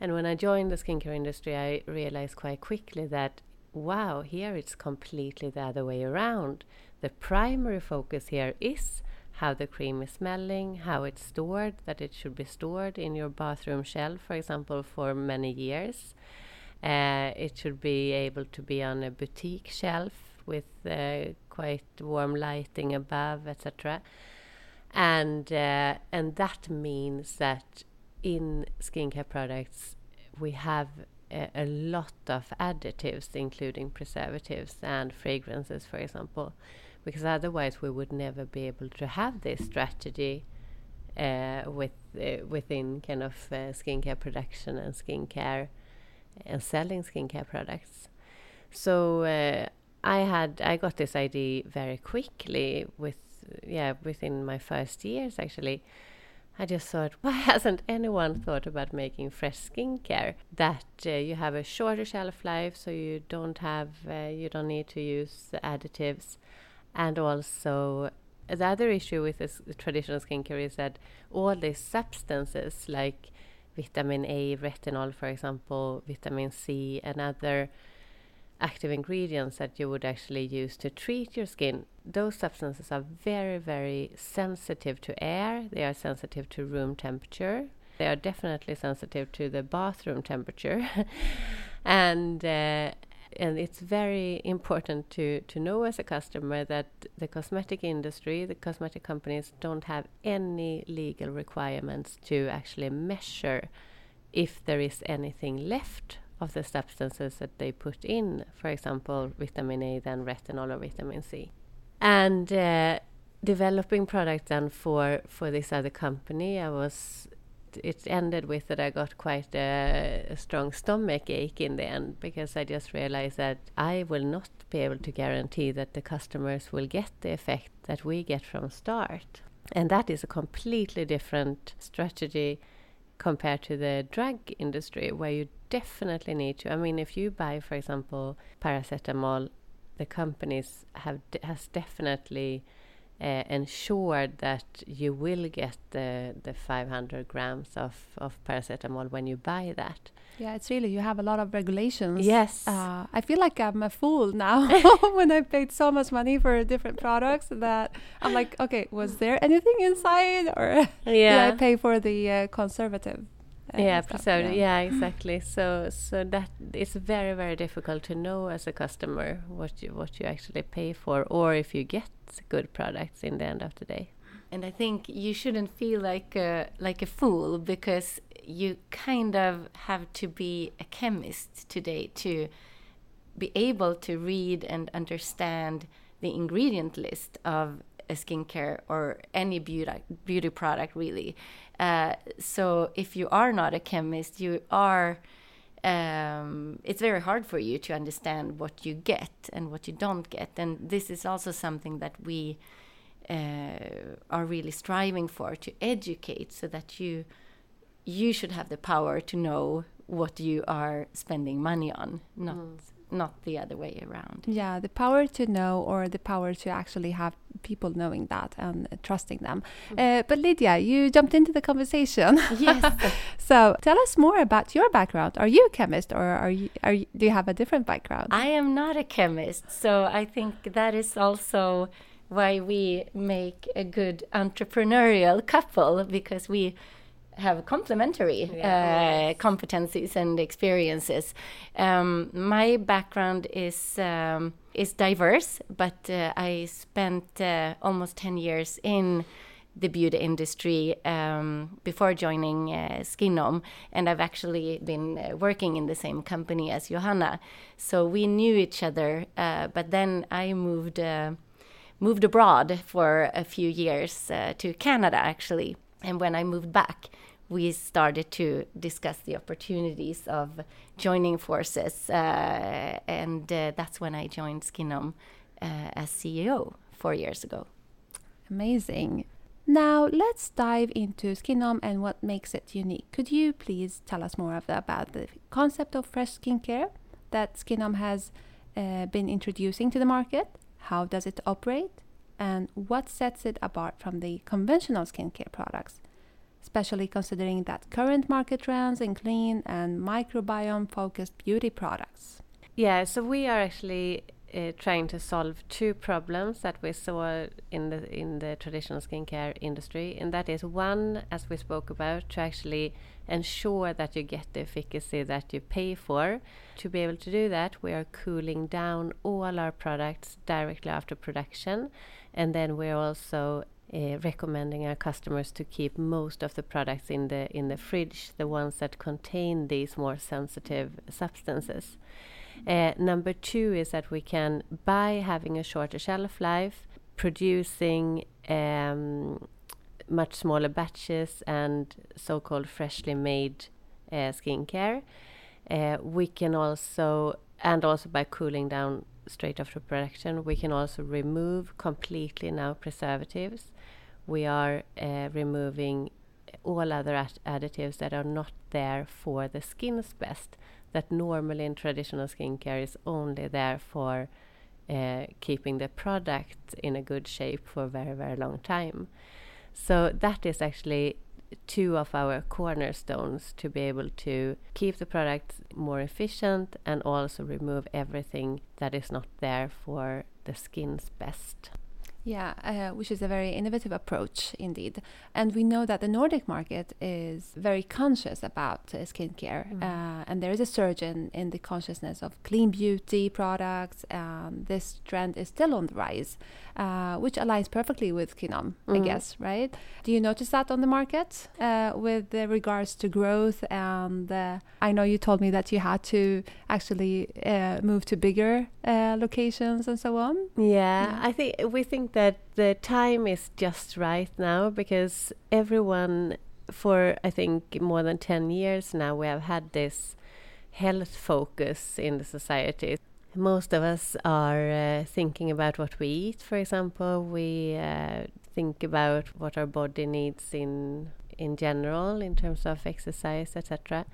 And 0.00 0.12
when 0.12 0.26
I 0.26 0.34
joined 0.34 0.70
the 0.70 0.76
skincare 0.76 1.14
industry, 1.14 1.56
I 1.56 1.82
realized 1.86 2.36
quite 2.36 2.60
quickly 2.60 3.06
that 3.06 3.40
wow, 3.72 4.20
here 4.20 4.54
it's 4.54 4.74
completely 4.74 5.50
the 5.50 5.62
other 5.62 5.84
way 5.84 6.04
around. 6.04 6.64
The 7.00 7.08
primary 7.08 7.80
focus 7.80 8.28
here 8.28 8.54
is 8.60 9.02
how 9.32 9.54
the 9.54 9.66
cream 9.66 10.02
is 10.02 10.10
smelling, 10.10 10.76
how 10.76 11.04
it's 11.04 11.24
stored, 11.24 11.74
that 11.86 12.00
it 12.00 12.12
should 12.12 12.34
be 12.34 12.44
stored 12.44 12.98
in 12.98 13.16
your 13.16 13.28
bathroom 13.28 13.82
shelf, 13.82 14.20
for 14.26 14.34
example, 14.34 14.82
for 14.82 15.14
many 15.14 15.50
years. 15.50 16.14
Uh, 16.82 17.32
it 17.36 17.56
should 17.56 17.80
be 17.80 18.12
able 18.12 18.44
to 18.44 18.62
be 18.62 18.82
on 18.82 19.02
a 19.02 19.10
boutique 19.10 19.68
shelf 19.68 20.12
with 20.46 20.64
uh, 20.88 21.24
quite 21.48 21.84
warm 22.00 22.34
lighting 22.34 22.94
above, 22.94 23.46
etc. 23.46 24.02
And 24.92 25.50
uh, 25.52 25.94
and 26.10 26.36
that 26.36 26.68
means 26.68 27.36
that 27.36 27.84
in 28.22 28.66
skincare 28.80 29.28
products 29.28 29.96
we 30.38 30.52
have 30.52 30.88
a, 31.30 31.50
a, 31.54 31.64
lot 31.64 32.12
of 32.26 32.46
additives, 32.60 33.28
including 33.34 33.90
preservatives 33.90 34.76
and 34.82 35.12
fragrances, 35.12 35.84
for 35.86 35.96
example, 35.96 36.52
because 37.04 37.24
otherwise 37.24 37.82
we 37.82 37.90
would 37.90 38.12
never 38.12 38.44
be 38.44 38.66
able 38.66 38.88
to 38.88 39.06
have 39.06 39.40
this 39.40 39.64
strategy 39.64 40.44
uh, 41.16 41.62
with 41.66 41.92
uh, 42.18 42.44
within 42.48 43.00
kind 43.00 43.22
of 43.22 43.34
uh, 43.50 43.72
skincare 43.72 44.18
production 44.18 44.78
and 44.78 44.94
skincare 44.94 45.68
and 46.46 46.62
selling 46.62 47.02
skincare 47.02 47.46
products. 47.46 48.08
So 48.70 49.22
uh, 49.24 49.66
I 50.04 50.20
had 50.20 50.62
I 50.64 50.76
got 50.76 50.96
this 50.96 51.14
idea 51.14 51.64
very 51.66 51.98
quickly 51.98 52.86
with 52.96 53.16
yeah 53.66 53.94
within 54.02 54.44
my 54.44 54.58
first 54.58 55.04
years 55.04 55.38
actually. 55.38 55.82
I 56.58 56.66
just 56.66 56.88
thought, 56.88 57.12
why 57.22 57.32
hasn't 57.32 57.82
anyone 57.88 58.40
thought 58.40 58.66
about 58.66 58.92
making 58.92 59.30
fresh 59.30 59.58
skincare? 59.58 60.34
That 60.54 60.84
uh, 61.06 61.10
you 61.10 61.34
have 61.36 61.54
a 61.54 61.64
shorter 61.64 62.04
shelf 62.04 62.44
life, 62.44 62.76
so 62.76 62.90
you 62.90 63.22
don't 63.28 63.58
have 63.58 63.90
uh, 64.08 64.28
you 64.28 64.48
don't 64.48 64.68
need 64.68 64.88
to 64.88 65.00
use 65.00 65.48
additives, 65.62 66.36
and 66.94 67.18
also 67.18 68.10
the 68.48 68.66
other 68.66 68.90
issue 68.90 69.22
with 69.22 69.38
this 69.38 69.62
traditional 69.78 70.20
skincare 70.20 70.62
is 70.64 70.76
that 70.76 70.98
all 71.30 71.54
these 71.54 71.78
substances 71.78 72.86
like 72.88 73.30
vitamin 73.76 74.26
A, 74.26 74.56
retinol, 74.56 75.14
for 75.14 75.28
example, 75.28 76.02
vitamin 76.06 76.50
C, 76.50 77.00
and 77.02 77.20
other 77.20 77.70
active 78.60 78.90
ingredients 78.90 79.56
that 79.56 79.78
you 79.78 79.88
would 79.88 80.04
actually 80.04 80.44
use 80.44 80.76
to 80.76 80.90
treat 80.90 81.36
your 81.36 81.46
skin, 81.46 81.86
those 82.04 82.34
substances 82.34 82.90
are 82.90 83.04
very, 83.24 83.58
very 83.58 84.12
sensitive 84.16 85.00
to 85.02 85.22
air. 85.22 85.68
They 85.72 85.84
are 85.84 85.94
sensitive 85.94 86.48
to 86.50 86.64
room 86.64 86.96
temperature. 86.96 87.68
They 87.98 88.06
are 88.06 88.16
definitely 88.16 88.74
sensitive 88.74 89.30
to 89.32 89.48
the 89.48 89.62
bathroom 89.62 90.22
temperature. 90.22 90.88
and 91.84 92.44
uh, 92.44 92.92
and 93.36 93.58
it's 93.58 93.80
very 93.80 94.40
important 94.44 95.08
to, 95.10 95.40
to 95.42 95.58
know 95.58 95.84
as 95.84 95.98
a 95.98 96.04
customer 96.04 96.64
that 96.64 96.86
the 97.16 97.28
cosmetic 97.28 97.82
industry, 97.82 98.44
the 98.44 98.54
cosmetic 98.54 99.02
companies, 99.02 99.52
don't 99.60 99.84
have 99.84 100.06
any 100.22 100.84
legal 100.86 101.30
requirements 101.30 102.18
to 102.26 102.48
actually 102.48 102.90
measure 102.90 103.68
if 104.32 104.64
there 104.64 104.80
is 104.80 105.02
anything 105.06 105.68
left 105.68 106.18
of 106.40 106.52
the 106.54 106.64
substances 106.64 107.36
that 107.36 107.58
they 107.58 107.70
put 107.72 108.04
in, 108.04 108.44
for 108.54 108.68
example, 108.68 109.32
vitamin 109.38 109.82
A, 109.82 109.98
then 109.98 110.24
retinol 110.24 110.74
or 110.74 110.78
vitamin 110.78 111.22
C. 111.22 111.52
And 112.02 112.52
uh, 112.52 112.98
developing 113.44 114.06
products 114.06 114.48
then 114.48 114.70
for, 114.70 115.20
for 115.28 115.52
this 115.52 115.72
other 115.72 115.88
company, 115.88 116.58
I 116.58 116.68
was 116.68 117.28
it 117.82 118.02
ended 118.06 118.44
with 118.46 118.66
that 118.66 118.78
I 118.78 118.90
got 118.90 119.16
quite 119.16 119.54
a, 119.54 120.26
a, 120.28 120.36
strong 120.36 120.72
stomach 120.72 121.30
ache 121.30 121.58
in 121.58 121.76
the 121.76 121.84
end 121.84 122.20
because 122.20 122.54
I 122.54 122.64
just 122.64 122.92
realized 122.92 123.38
that 123.38 123.58
I 123.78 124.04
will 124.06 124.24
not 124.24 124.50
be 124.68 124.80
able 124.80 124.98
to 124.98 125.10
guarantee 125.10 125.70
that 125.70 125.94
the 125.94 126.02
customers 126.02 126.70
will 126.70 126.86
get 126.86 127.10
the 127.22 127.30
effect 127.30 127.70
that 127.84 128.04
we 128.04 128.24
get 128.24 128.44
from 128.44 128.68
start. 128.68 129.40
And 129.70 129.88
that 129.88 130.10
is 130.10 130.22
a 130.22 130.26
completely 130.26 131.06
different 131.06 131.72
strategy 131.78 132.60
compared 133.16 133.62
to 133.62 133.76
the 133.78 134.06
drug 134.10 134.38
industry 134.58 135.12
where 135.12 135.30
you 135.30 135.48
definitely 135.70 136.34
need 136.34 136.58
to 136.58 136.72
I 136.72 136.76
mean 136.76 136.98
if 136.98 137.16
you 137.16 137.30
buy 137.30 137.60
for 137.60 137.76
example 137.76 138.36
paracetamol 138.60 139.48
the 139.98 140.06
companies 140.06 140.86
have 140.94 141.20
has 141.42 141.68
definitely 141.68 142.64
uh, 143.22 143.44
ensured 143.48 144.38
that 144.38 144.82
you 144.86 145.12
will 145.12 145.48
get 145.48 145.76
the, 145.90 146.34
the 146.42 146.52
500 146.52 147.28
grams 147.28 147.68
of, 147.76 147.94
of 148.18 148.36
paracetamol 148.44 149.10
when 149.10 149.26
you 149.26 149.36
buy 149.36 149.72
that. 149.76 150.10
Yeah, 150.38 150.54
it's 150.54 150.70
really, 150.70 150.88
you 150.88 151.00
have 151.00 151.20
a 151.20 151.22
lot 151.22 151.38
of 151.38 151.54
regulations. 151.54 152.26
Yes. 152.26 152.66
Uh, 152.66 153.06
I 153.12 153.20
feel 153.20 153.38
like 153.38 153.60
I'm 153.60 153.82
a 153.82 153.90
fool 153.90 154.32
now 154.32 154.66
when 155.14 155.30
I 155.30 155.42
paid 155.42 155.70
so 155.70 155.92
much 155.92 156.10
money 156.10 156.38
for 156.38 156.64
different 156.64 156.98
products 156.98 157.46
that 157.50 157.94
I'm 158.20 158.32
like, 158.32 158.58
okay, 158.58 158.88
was 158.90 159.16
there 159.16 159.38
anything 159.44 159.76
inside 159.80 160.48
or 160.56 160.88
yeah. 161.06 161.50
did 161.50 161.54
I 161.54 161.56
pay 161.56 161.76
for 161.76 162.00
the 162.00 162.30
uh, 162.30 162.46
conservative? 162.48 163.24
Yeah 163.78 164.00
preserved 164.00 164.54
yeah. 164.54 164.78
yeah 164.78 164.78
exactly. 164.88 165.40
So 165.40 165.88
so 165.90 166.24
that 166.24 166.50
it's 166.72 166.94
very 166.94 167.34
very 167.34 167.56
difficult 167.56 168.02
to 168.04 168.14
know 168.14 168.48
as 168.48 168.66
a 168.66 168.72
customer 168.72 169.42
what 169.48 169.82
you 169.82 169.92
what 169.94 170.20
you 170.20 170.26
actually 170.26 170.62
pay 170.62 170.92
for 170.92 171.24
or 171.30 171.54
if 171.54 171.74
you 171.74 171.84
get 171.84 172.10
good 172.48 172.72
products 172.72 173.22
in 173.22 173.38
the 173.38 173.44
end 173.44 173.62
of 173.62 173.74
the 173.76 173.84
day. 173.84 174.10
And 174.50 174.66
i 174.66 174.70
think 174.70 175.08
you 175.08 175.32
shouldn't 175.32 175.70
feel 175.72 176.00
like 176.00 176.36
a, 176.36 176.68
like 176.78 177.00
a 177.00 177.06
fool 177.06 177.58
because 177.58 178.20
you 178.44 178.76
kind 178.90 179.34
of 179.34 179.68
have 179.86 180.12
to 180.14 180.28
be 180.28 180.72
a 180.78 180.84
chemist 180.84 181.68
today 181.68 182.10
to 182.16 182.48
be 183.38 183.50
able 183.54 183.94
to 183.94 184.18
read 184.18 184.64
and 184.64 184.90
understand 184.92 185.86
the 186.20 186.34
ingredient 186.34 186.96
list 186.96 187.38
of 187.44 187.82
a 188.10 188.14
skincare 188.14 188.80
or 188.88 189.18
any 189.32 189.58
beauty 189.58 189.90
beauty 190.24 190.50
product 190.50 190.94
really 190.94 191.34
uh, 191.82 192.14
so 192.38 192.64
if 192.94 193.16
you 193.16 193.26
are 193.30 193.52
not 193.52 193.74
a 193.74 193.80
chemist, 193.80 194.40
you 194.40 194.52
are. 194.70 195.18
Um, 195.84 196.78
it's 196.84 197.00
very 197.00 197.20
hard 197.20 197.44
for 197.44 197.58
you 197.58 197.76
to 197.86 197.92
understand 197.92 198.46
what 198.60 198.74
you 198.86 198.94
get 198.94 199.34
and 199.52 199.64
what 199.72 199.88
you 199.88 199.94
don't 200.06 200.28
get, 200.30 200.50
and 200.62 200.70
this 200.94 201.10
is 201.10 201.26
also 201.26 201.50
something 201.52 201.98
that 201.98 202.14
we 202.28 202.56
uh, 203.28 204.34
are 204.36 204.46
really 204.54 204.70
striving 204.70 205.28
for 205.28 205.56
to 205.56 205.70
educate, 205.80 206.52
so 206.52 206.68
that 206.68 206.88
you 207.00 207.24
you 208.04 208.32
should 208.32 208.52
have 208.52 208.68
the 208.68 208.76
power 208.76 209.20
to 209.20 209.36
know 209.36 209.84
what 210.06 210.40
you 210.40 210.62
are 210.68 211.06
spending 211.12 211.62
money 211.62 211.90
on, 212.02 212.20
not 212.36 212.56
mm 212.56 212.91
not 213.12 213.42
the 213.42 213.58
other 213.58 213.76
way 213.76 214.02
around. 214.06 214.44
Yeah, 214.46 214.80
the 214.80 214.88
power 214.88 215.26
to 215.26 215.46
know 215.46 215.82
or 215.86 216.08
the 216.08 216.18
power 216.18 216.54
to 216.54 216.70
actually 216.70 217.12
have 217.12 217.34
people 217.62 217.90
knowing 217.94 218.26
that 218.26 218.54
and 218.58 218.88
uh, 218.90 218.96
trusting 219.02 219.38
them. 219.38 219.62
Mm. 219.90 220.20
Uh, 220.20 220.22
but 220.26 220.38
Lydia, 220.38 220.78
you 220.78 221.10
jumped 221.10 221.34
into 221.34 221.52
the 221.52 221.60
conversation. 221.60 222.38
Yes. 222.58 223.12
so 223.38 223.76
tell 223.80 223.98
us 223.98 224.16
more 224.16 224.38
about 224.38 224.74
your 224.74 224.88
background. 224.90 225.36
Are 225.38 225.46
you 225.46 225.66
a 225.66 225.70
chemist 225.70 226.12
or 226.12 226.22
are 226.22 226.50
you, 226.50 226.70
are 226.82 226.92
you, 226.92 227.06
do 227.16 227.26
you 227.26 227.32
have 227.32 227.48
a 227.48 227.54
different 227.54 227.86
background? 227.86 228.28
I 228.30 228.46
am 228.46 228.74
not 228.74 228.96
a 228.96 229.04
chemist. 229.04 229.70
So 229.70 230.04
I 230.04 230.24
think 230.24 230.72
that 230.72 230.94
is 230.94 231.16
also 231.16 231.88
why 232.28 232.60
we 232.60 233.04
make 233.12 233.68
a 233.76 233.84
good 233.84 234.24
entrepreneurial 234.32 235.46
couple 235.46 236.02
because 236.04 236.48
we 236.48 236.74
have 237.36 237.64
complementary 237.64 238.50
Yeah. 238.54 239.32
uh, 239.32 239.34
competencies 239.34 240.16
and 240.16 240.38
experiences. 240.40 241.34
Um, 241.76 242.30
my 242.32 242.76
background 242.76 243.46
is 243.52 243.98
um, 243.98 244.52
is 244.74 244.92
diverse, 244.94 245.60
but 245.76 246.08
uh, 246.10 246.32
I 246.36 246.66
spent 246.66 247.40
uh, 247.40 247.74
almost 247.82 248.16
ten 248.16 248.36
years 248.36 248.78
in 248.82 249.24
the 249.80 249.88
beauty 249.88 250.18
industry 250.18 250.94
um, 251.04 251.78
before 251.84 252.14
joining 252.14 252.68
uh, 252.68 253.00
Skinome, 253.02 253.62
and 253.92 254.08
I've 254.08 254.20
actually 254.20 254.78
been 254.84 255.18
uh, 255.18 255.36
working 255.36 255.76
in 255.76 255.86
the 255.86 255.94
same 255.94 256.22
company 256.22 256.70
as 256.70 256.88
Johanna. 256.88 257.40
So 257.76 258.06
we 258.06 258.26
knew 258.26 258.54
each 258.54 258.82
other, 258.82 259.24
uh, 259.36 259.68
but 259.68 259.90
then 259.90 260.26
I 260.30 260.52
moved 260.52 261.00
uh, 261.00 261.32
moved 262.00 262.24
abroad 262.24 262.80
for 262.84 263.30
a 263.34 263.44
few 263.44 263.68
years 263.70 264.30
uh, 264.30 264.52
to 264.58 264.74
Canada, 264.74 265.16
actually. 265.16 265.76
And 266.02 266.20
when 266.20 266.34
I 266.34 266.44
moved 266.44 266.72
back, 266.72 267.08
we 267.48 267.70
started 267.72 268.30
to 268.32 268.64
discuss 268.78 269.18
the 269.18 269.36
opportunities 269.36 270.26
of 270.26 270.60
joining 270.96 271.36
forces, 271.38 272.08
uh, 272.08 272.98
and 273.06 273.52
uh, 273.52 273.72
that's 273.76 274.00
when 274.00 274.14
I 274.14 274.26
joined 274.26 274.62
Skinome 274.62 275.12
uh, 275.60 275.90
as 275.94 276.10
CEO 276.10 276.74
four 276.92 277.14
years 277.14 277.44
ago. 277.44 277.66
Amazing. 278.50 279.26
Now 279.66 280.06
let's 280.06 280.50
dive 280.50 280.90
into 280.94 281.28
Skinome 281.34 281.78
and 281.82 282.02
what 282.02 282.22
makes 282.22 282.52
it 282.54 282.74
unique. 282.74 283.06
Could 283.12 283.30
you 283.30 283.52
please 283.52 284.02
tell 284.06 284.24
us 284.24 284.36
more 284.36 284.60
about 284.68 285.12
the 285.12 285.28
concept 285.50 285.94
of 285.94 286.06
fresh 286.06 286.38
skincare 286.38 286.90
that 287.30 287.54
Skinome 287.54 287.96
has 287.96 288.32
uh, 288.76 289.06
been 289.06 289.28
introducing 289.28 289.90
to 289.90 289.98
the 289.98 290.04
market? 290.04 290.48
How 290.88 291.04
does 291.04 291.26
it 291.26 291.38
operate? 291.46 292.01
And 292.42 292.68
what 292.74 293.08
sets 293.08 293.46
it 293.46 293.56
apart 293.62 293.94
from 294.02 294.18
the 294.18 294.42
conventional 294.44 295.04
skincare 295.04 295.52
products? 295.52 296.00
Especially 296.60 297.06
considering 297.06 297.62
that 297.64 297.88
current 297.90 298.28
market 298.28 298.62
trends 298.62 299.00
in 299.00 299.14
clean 299.14 299.62
and 299.64 300.00
microbiome 300.00 300.90
focused 300.90 301.34
beauty 301.44 301.70
products. 301.70 302.42
Yeah, 302.74 303.04
so 303.04 303.22
we 303.22 303.46
are 303.46 303.60
actually 303.60 304.24
uh, 304.52 304.72
trying 304.76 305.06
to 305.08 305.20
solve 305.20 305.62
two 305.68 305.94
problems 305.94 306.62
that 306.62 306.76
we 306.82 306.92
saw 306.92 307.46
in 307.70 307.90
the 307.90 308.00
in 308.12 308.40
the 308.40 308.56
traditional 308.56 309.00
skincare 309.00 309.56
industry, 309.60 310.18
and 310.20 310.34
that 310.34 310.48
is 310.48 310.64
one, 310.64 311.22
as 311.30 311.48
we 311.48 311.56
spoke 311.56 311.90
about, 311.90 312.28
to 312.30 312.40
actually 312.40 312.92
ensure 313.28 313.94
that 313.94 314.16
you 314.16 314.22
get 314.22 314.46
the 314.52 314.60
efficacy 314.60 315.22
that 315.22 315.52
you 315.52 315.60
pay 315.60 315.94
for. 315.94 316.40
To 316.78 316.88
be 316.88 317.00
able 317.04 317.16
to 317.16 317.30
do 317.30 317.48
that, 317.48 317.82
we 317.82 317.92
are 317.92 318.06
cooling 318.24 318.66
down 318.66 319.12
all 319.22 319.58
our 319.58 319.72
products 319.72 320.38
directly 320.44 320.90
after 320.90 321.14
production, 321.14 321.90
and 322.34 322.54
then 322.54 322.76
we're 322.76 322.96
also 322.96 323.64
uh, 323.92 324.18
recommending 324.22 324.86
our 324.86 324.94
customers 324.94 325.52
to 325.52 325.64
keep 325.64 325.98
most 325.98 326.42
of 326.42 326.54
the 326.54 326.62
products 326.62 327.10
in 327.10 327.28
the 327.28 327.46
in 327.50 327.68
the 327.68 327.76
fridge, 327.76 328.30
the 328.38 328.48
ones 328.48 328.76
that 328.76 328.98
contain 328.98 329.68
these 329.68 329.96
more 329.96 330.18
sensitive 330.18 330.92
substances. 331.10 331.98
Uh, 332.66 332.92
number 332.98 333.32
two 333.32 333.74
is 333.74 333.90
that 333.90 334.10
we 334.10 334.20
can, 334.20 334.62
by 334.84 335.22
having 335.24 335.58
a 335.58 335.62
shorter 335.62 335.98
shelf 335.98 336.40
life, 336.40 336.86
producing 337.16 338.24
um, 338.48 339.48
much 340.08 340.34
smaller 340.34 340.68
batches 340.68 341.42
and 341.46 341.94
so-called 342.14 342.68
freshly 342.68 343.14
made 343.14 343.66
uh, 344.12 344.32
skincare, 344.32 345.02
we 346.02 346.26
can 346.26 346.54
also, 346.54 347.34
and 347.62 347.84
also 347.84 348.08
by 348.08 348.24
cooling 348.24 348.68
down 348.68 349.04
straight 349.26 349.60
after 349.60 349.80
production, 349.80 350.44
we 350.44 350.56
can 350.56 350.72
also 350.72 351.02
remove 351.02 351.76
completely 351.78 352.50
now 352.50 352.74
preservatives. 352.74 353.72
We 354.26 354.46
are 354.46 354.82
uh, 355.00 355.28
removing 355.32 356.10
all 356.64 356.92
other 356.92 357.14
ad- 357.14 357.38
additives 357.46 357.98
that 357.98 358.12
are 358.12 358.24
not 358.24 358.52
there 358.70 359.06
for 359.08 359.48
the 359.48 359.62
skin's 359.62 360.12
best 360.12 360.56
that 360.92 361.10
normally 361.10 361.64
in 361.64 361.74
traditional 361.74 362.26
skincare 362.26 362.82
is 362.82 362.96
only 363.06 363.48
there 363.48 363.78
for 363.78 364.28
uh, 364.90 365.26
keeping 365.40 365.78
the 365.78 365.88
product 365.88 366.74
in 366.82 366.96
a 366.96 367.02
good 367.02 367.26
shape 367.26 367.66
for 367.66 367.84
a 367.84 367.88
very 367.88 368.14
very 368.14 368.36
long 368.36 368.58
time. 368.58 369.08
So 369.72 370.10
that 370.20 370.44
is 370.44 370.60
actually 370.60 371.16
two 371.66 371.96
of 371.96 372.14
our 372.14 372.42
cornerstones 372.48 373.52
to 373.56 373.68
be 373.68 373.80
able 373.82 374.10
to 374.16 374.56
keep 374.74 374.96
the 374.96 375.06
product 375.06 375.54
more 375.74 376.00
efficient 376.00 376.76
and 376.84 377.02
also 377.02 377.44
remove 377.44 377.86
everything 377.92 378.60
that 378.76 378.94
is 378.94 379.10
not 379.10 379.26
there 379.40 379.70
for 379.84 380.24
the 380.44 380.54
skin's 380.54 381.10
best. 381.18 381.70
Yeah, 382.24 382.54
uh, 382.62 382.90
which 382.94 383.10
is 383.10 383.20
a 383.20 383.26
very 383.28 383.50
innovative 383.50 383.90
approach 383.90 384.54
indeed. 384.58 385.02
And 385.34 385.54
we 385.54 385.64
know 385.64 385.84
that 385.86 386.00
the 386.00 386.06
Nordic 386.08 386.46
market 386.46 386.92
is 387.00 387.52
very 387.56 387.82
conscious 387.82 388.42
about 388.44 388.94
uh, 388.94 388.98
skincare. 388.98 389.72
Mm. 389.72 389.82
Uh, 389.82 390.24
and 390.28 390.40
there 390.42 390.52
is 390.52 390.60
a 390.60 390.66
surge 390.66 391.02
in, 391.02 391.30
in 391.34 391.50
the 391.50 391.58
consciousness 391.58 392.22
of 392.22 392.40
clean 392.44 392.70
beauty 392.70 393.28
products. 393.28 394.04
Um, 394.10 394.64
this 394.68 395.00
trend 395.04 395.36
is 395.36 395.48
still 395.48 395.74
on 395.74 395.86
the 395.86 395.94
rise, 395.94 396.38
uh, 396.76 397.16
which 397.16 397.34
aligns 397.34 397.68
perfectly 397.68 398.12
with 398.12 398.36
Skinome, 398.36 398.74
I 398.86 398.92
Mhm. 398.98 399.04
guess, 399.04 399.36
right? 399.40 399.74
Do 400.04 400.12
you 400.12 400.20
notice 400.20 400.50
that 400.50 400.70
on 400.70 400.80
the 400.80 400.86
market 400.86 401.48
uh, 401.58 401.92
with 401.96 402.32
regards 402.34 402.94
to 402.96 403.08
growth? 403.08 403.64
And 403.70 404.30
uh, 404.30 404.60
I 404.80 404.92
know 404.92 405.02
you 405.02 405.18
told 405.18 405.40
me 405.40 405.50
that 405.50 405.72
you 405.72 405.80
had 405.80 406.02
to 406.04 406.44
actually 406.68 407.28
uh, 407.44 407.80
move 407.82 408.04
to 408.04 408.16
bigger 408.16 408.68
uh, 408.86 409.16
locations 409.18 409.88
and 409.88 409.98
so 409.98 410.16
on. 410.18 410.36
Yeah, 410.56 410.72
Yeah. 410.82 411.18
I 411.28 411.32
think 411.32 411.54
we 411.72 411.82
think 411.84 412.11
that 412.12 412.38
the 412.54 412.76
time 412.80 413.26
is 413.26 413.50
just 413.56 413.96
right 413.96 414.30
now 414.38 414.70
because 414.70 415.32
everyone, 415.50 416.36
for 416.70 417.16
I 417.24 417.30
think 417.30 417.80
more 417.80 418.02
than 418.02 418.18
10 418.18 418.50
years 418.50 418.94
now, 418.94 419.14
we 419.14 419.26
have 419.26 419.42
had 419.42 419.72
this 419.72 420.16
health 420.72 421.16
focus 421.16 421.98
in 421.98 422.18
the 422.18 422.24
society. 422.24 422.98
Most 423.34 423.72
of 423.72 423.82
us 423.82 424.16
are 424.24 424.70
uh, 424.70 425.04
thinking 425.04 425.50
about 425.50 425.78
what 425.78 425.98
we 425.98 426.08
eat, 426.08 426.42
for 426.42 426.56
example. 426.56 427.24
We 427.24 427.76
uh, 427.76 428.24
think 428.54 428.82
about 428.82 429.28
what 429.38 429.56
our 429.56 429.66
body 429.66 430.06
needs 430.06 430.52
in 430.52 431.12
in 431.38 431.56
general 431.56 432.20
in 432.20 432.36
terms 432.36 432.66
of 432.66 432.86
exercise, 432.86 433.56
etc. 433.56 434.04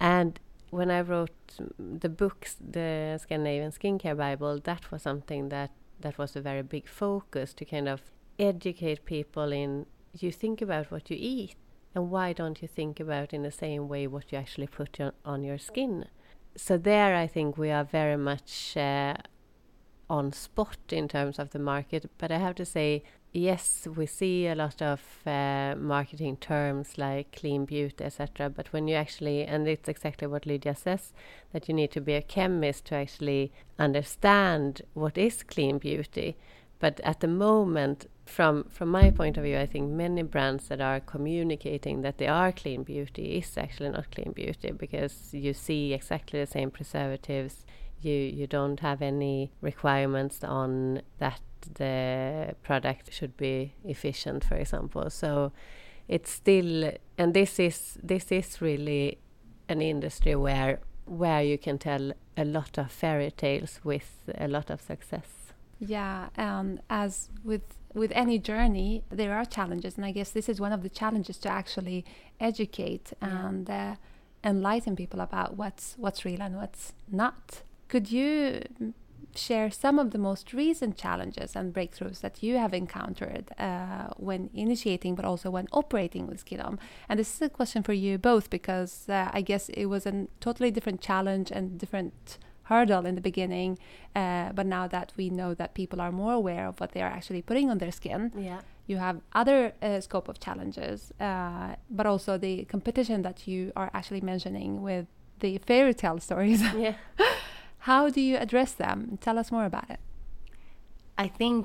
And 0.00 0.40
when 0.70 0.90
I 0.90 1.00
wrote 1.02 1.30
the 1.78 2.08
books, 2.08 2.56
the 2.60 3.18
Scandinavian 3.22 3.70
Skincare 3.70 4.16
Bible, 4.16 4.60
that 4.64 4.90
was 4.90 5.02
something 5.02 5.48
that 5.50 5.70
that 6.04 6.18
was 6.18 6.36
a 6.36 6.40
very 6.40 6.62
big 6.62 6.86
focus 6.86 7.52
to 7.54 7.64
kind 7.64 7.88
of 7.88 8.00
educate 8.38 9.04
people 9.04 9.50
in 9.52 9.86
you 10.16 10.30
think 10.30 10.62
about 10.62 10.90
what 10.92 11.10
you 11.10 11.16
eat 11.18 11.56
and 11.94 12.10
why 12.10 12.32
don't 12.32 12.62
you 12.62 12.68
think 12.68 13.00
about 13.00 13.32
in 13.32 13.42
the 13.42 13.50
same 13.50 13.88
way 13.88 14.06
what 14.06 14.30
you 14.30 14.38
actually 14.38 14.66
put 14.66 15.00
on, 15.00 15.12
on 15.24 15.42
your 15.42 15.58
skin? 15.58 16.04
So 16.56 16.78
there 16.78 17.16
i 17.16 17.26
think 17.26 17.58
we 17.58 17.70
are 17.70 17.84
very 17.84 18.16
much 18.16 18.76
uh, 18.76 19.14
on 20.08 20.32
spot 20.32 20.78
in 20.90 21.08
terms 21.08 21.38
of 21.40 21.50
the 21.50 21.58
market 21.58 22.10
but 22.18 22.30
i 22.30 22.38
have 22.38 22.54
to 22.54 22.64
say 22.64 23.02
yes 23.34 23.88
we 23.96 24.06
see 24.06 24.46
a 24.46 24.54
lot 24.54 24.80
of 24.80 25.02
uh, 25.26 25.74
marketing 25.76 26.36
terms 26.36 26.96
like 26.96 27.32
clean 27.32 27.64
beauty 27.64 28.04
etc 28.04 28.48
but 28.48 28.72
when 28.72 28.86
you 28.86 28.94
actually 28.94 29.42
and 29.42 29.66
it's 29.66 29.88
exactly 29.88 30.26
what 30.26 30.46
lydia 30.46 30.74
says 30.74 31.12
that 31.52 31.68
you 31.68 31.74
need 31.74 31.90
to 31.90 32.00
be 32.00 32.14
a 32.14 32.22
chemist 32.22 32.84
to 32.84 32.94
actually 32.94 33.52
understand 33.78 34.82
what 34.94 35.18
is 35.18 35.42
clean 35.42 35.78
beauty. 35.78 36.36
But 36.80 37.00
at 37.00 37.20
the 37.20 37.28
moment 37.28 38.06
from 38.26 38.64
from 38.64 38.88
my 38.88 39.10
point 39.10 39.36
of 39.36 39.44
view 39.44 39.58
i 39.58 39.66
think 39.66 39.90
many 39.90 40.22
brands 40.22 40.68
that 40.68 40.80
are 40.80 41.00
communicating 41.00 42.00
that 42.02 42.16
they 42.18 42.26
are 42.26 42.52
clean 42.52 42.82
beauty 42.82 43.36
is 43.38 43.58
actually 43.58 43.90
not 43.90 44.10
clean 44.10 44.32
beauty 44.32 44.70
because 44.72 45.34
you 45.34 45.52
see 45.52 45.92
exactly 45.92 46.40
the 46.40 46.46
same 46.46 46.70
preservatives 46.70 47.64
you 48.04 48.14
you 48.14 48.46
don't 48.46 48.80
have 48.80 49.02
any 49.02 49.50
requirements 49.60 50.44
on 50.44 51.02
that 51.18 51.40
the 51.74 52.54
product 52.62 53.12
should 53.12 53.36
be 53.36 53.72
efficient 53.84 54.44
for 54.44 54.56
example. 54.56 55.10
So 55.10 55.52
it's 56.08 56.30
still 56.30 56.92
and 57.16 57.34
this 57.34 57.58
is 57.58 57.98
this 58.02 58.30
is 58.30 58.60
really 58.60 59.18
an 59.68 59.80
industry 59.80 60.34
where 60.34 60.80
where 61.06 61.42
you 61.42 61.58
can 61.58 61.78
tell 61.78 62.12
a 62.36 62.44
lot 62.44 62.78
of 62.78 62.90
fairy 62.90 63.30
tales 63.30 63.80
with 63.84 64.30
a 64.36 64.48
lot 64.48 64.70
of 64.70 64.80
success. 64.80 65.52
Yeah, 65.78 66.28
and 66.36 66.80
as 66.88 67.30
with 67.42 67.62
with 67.94 68.10
any 68.14 68.38
journey, 68.38 69.04
there 69.10 69.34
are 69.34 69.44
challenges, 69.44 69.96
and 69.96 70.04
I 70.04 70.12
guess 70.12 70.30
this 70.30 70.48
is 70.48 70.60
one 70.60 70.72
of 70.72 70.82
the 70.82 70.88
challenges 70.88 71.38
to 71.38 71.48
actually 71.48 72.04
educate 72.40 73.12
and 73.20 73.70
uh, 73.70 73.94
enlighten 74.42 74.96
people 74.96 75.20
about 75.20 75.56
what's 75.56 75.94
what's 75.98 76.24
real 76.24 76.42
and 76.42 76.56
what's 76.56 76.92
not. 77.10 77.62
Could 77.88 78.10
you 78.10 78.62
share 79.34 79.68
some 79.70 79.98
of 79.98 80.12
the 80.12 80.18
most 80.18 80.52
recent 80.52 80.96
challenges 80.96 81.56
and 81.56 81.74
breakthroughs 81.74 82.20
that 82.20 82.42
you 82.42 82.56
have 82.56 82.72
encountered 82.72 83.50
uh, 83.58 84.08
when 84.16 84.48
initiating, 84.54 85.14
but 85.16 85.24
also 85.24 85.50
when 85.50 85.66
operating 85.72 86.26
with 86.26 86.44
Skinome? 86.44 86.78
And 87.08 87.18
this 87.18 87.34
is 87.34 87.42
a 87.42 87.48
question 87.48 87.82
for 87.82 87.92
you 87.92 88.18
both 88.18 88.48
because 88.50 89.08
uh, 89.08 89.30
I 89.32 89.40
guess 89.40 89.68
it 89.70 89.86
was 89.86 90.06
a 90.06 90.26
totally 90.40 90.70
different 90.70 91.00
challenge 91.00 91.50
and 91.50 91.78
different 91.78 92.38
hurdle 92.64 93.04
in 93.04 93.14
the 93.14 93.20
beginning 93.20 93.78
uh, 94.16 94.50
but 94.54 94.64
now 94.64 94.86
that 94.86 95.12
we 95.18 95.28
know 95.28 95.52
that 95.52 95.74
people 95.74 96.00
are 96.00 96.10
more 96.10 96.32
aware 96.32 96.66
of 96.66 96.80
what 96.80 96.92
they 96.92 97.02
are 97.02 97.10
actually 97.10 97.42
putting 97.42 97.68
on 97.68 97.76
their 97.76 97.92
skin 97.92 98.32
yeah 98.34 98.60
you 98.86 98.98
have 98.98 99.20
other 99.32 99.72
uh, 99.82 100.00
scope 100.00 100.28
of 100.28 100.38
challenges, 100.40 101.12
uh, 101.20 101.76
but 101.90 102.06
also 102.06 102.36
the 102.36 102.64
competition 102.66 103.22
that 103.22 103.48
you 103.48 103.72
are 103.76 103.90
actually 103.94 104.20
mentioning 104.20 104.82
with 104.82 105.06
the 105.40 105.58
fairy 105.58 105.94
tale 105.94 106.20
stories. 106.20 106.62
Yeah. 106.76 106.94
How 107.84 108.08
do 108.08 108.20
you 108.20 108.38
address 108.38 108.72
them? 108.72 109.18
Tell 109.20 109.38
us 109.38 109.52
more 109.52 109.66
about 109.66 109.90
it. 109.90 110.00
I 111.18 111.28
think 111.28 111.64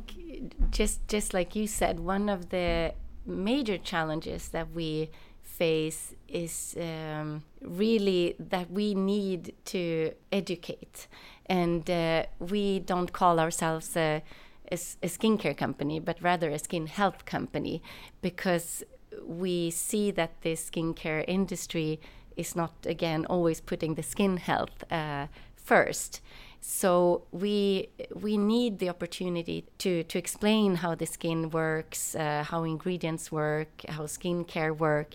just 0.69 1.07
just 1.07 1.33
like 1.33 1.55
you 1.55 1.65
said, 1.65 1.99
one 1.99 2.27
of 2.27 2.49
the 2.49 2.93
major 3.25 3.77
challenges 3.77 4.49
that 4.49 4.67
we 4.73 5.09
face 5.41 6.15
is 6.27 6.75
um, 6.77 7.43
really 7.61 8.35
that 8.37 8.69
we 8.69 8.93
need 8.93 9.53
to 9.65 10.11
educate, 10.31 11.07
and 11.45 11.89
uh, 11.89 12.23
we 12.39 12.79
don't 12.79 13.11
call 13.13 13.39
ourselves 13.39 13.95
a, 13.95 14.21
a, 14.69 14.75
a 14.75 15.07
skincare 15.07 15.55
company, 15.55 16.01
but 16.01 16.17
rather 16.21 16.49
a 16.49 16.59
skin 16.59 16.87
health 16.87 17.23
company, 17.23 17.81
because 18.21 18.83
we 19.25 19.71
see 19.71 20.11
that 20.11 20.31
the 20.41 20.53
skincare 20.55 21.23
industry 21.27 21.99
is 22.35 22.55
not 22.55 22.73
again 22.85 23.25
always 23.25 23.61
putting 23.61 23.95
the 23.95 24.03
skin 24.03 24.37
health 24.37 24.83
uh, 24.91 25.27
first. 25.71 26.21
So 26.61 27.23
we 27.31 27.87
we 28.25 28.33
need 28.37 28.79
the 28.79 28.89
opportunity 28.95 29.59
to 29.83 29.91
to 30.11 30.17
explain 30.23 30.69
how 30.83 30.91
the 30.95 31.05
skin 31.05 31.39
works, 31.61 32.01
uh, 32.15 32.43
how 32.51 32.59
ingredients 32.73 33.31
work, 33.31 33.71
how 33.95 34.05
skincare 34.17 34.73
work, 34.87 35.09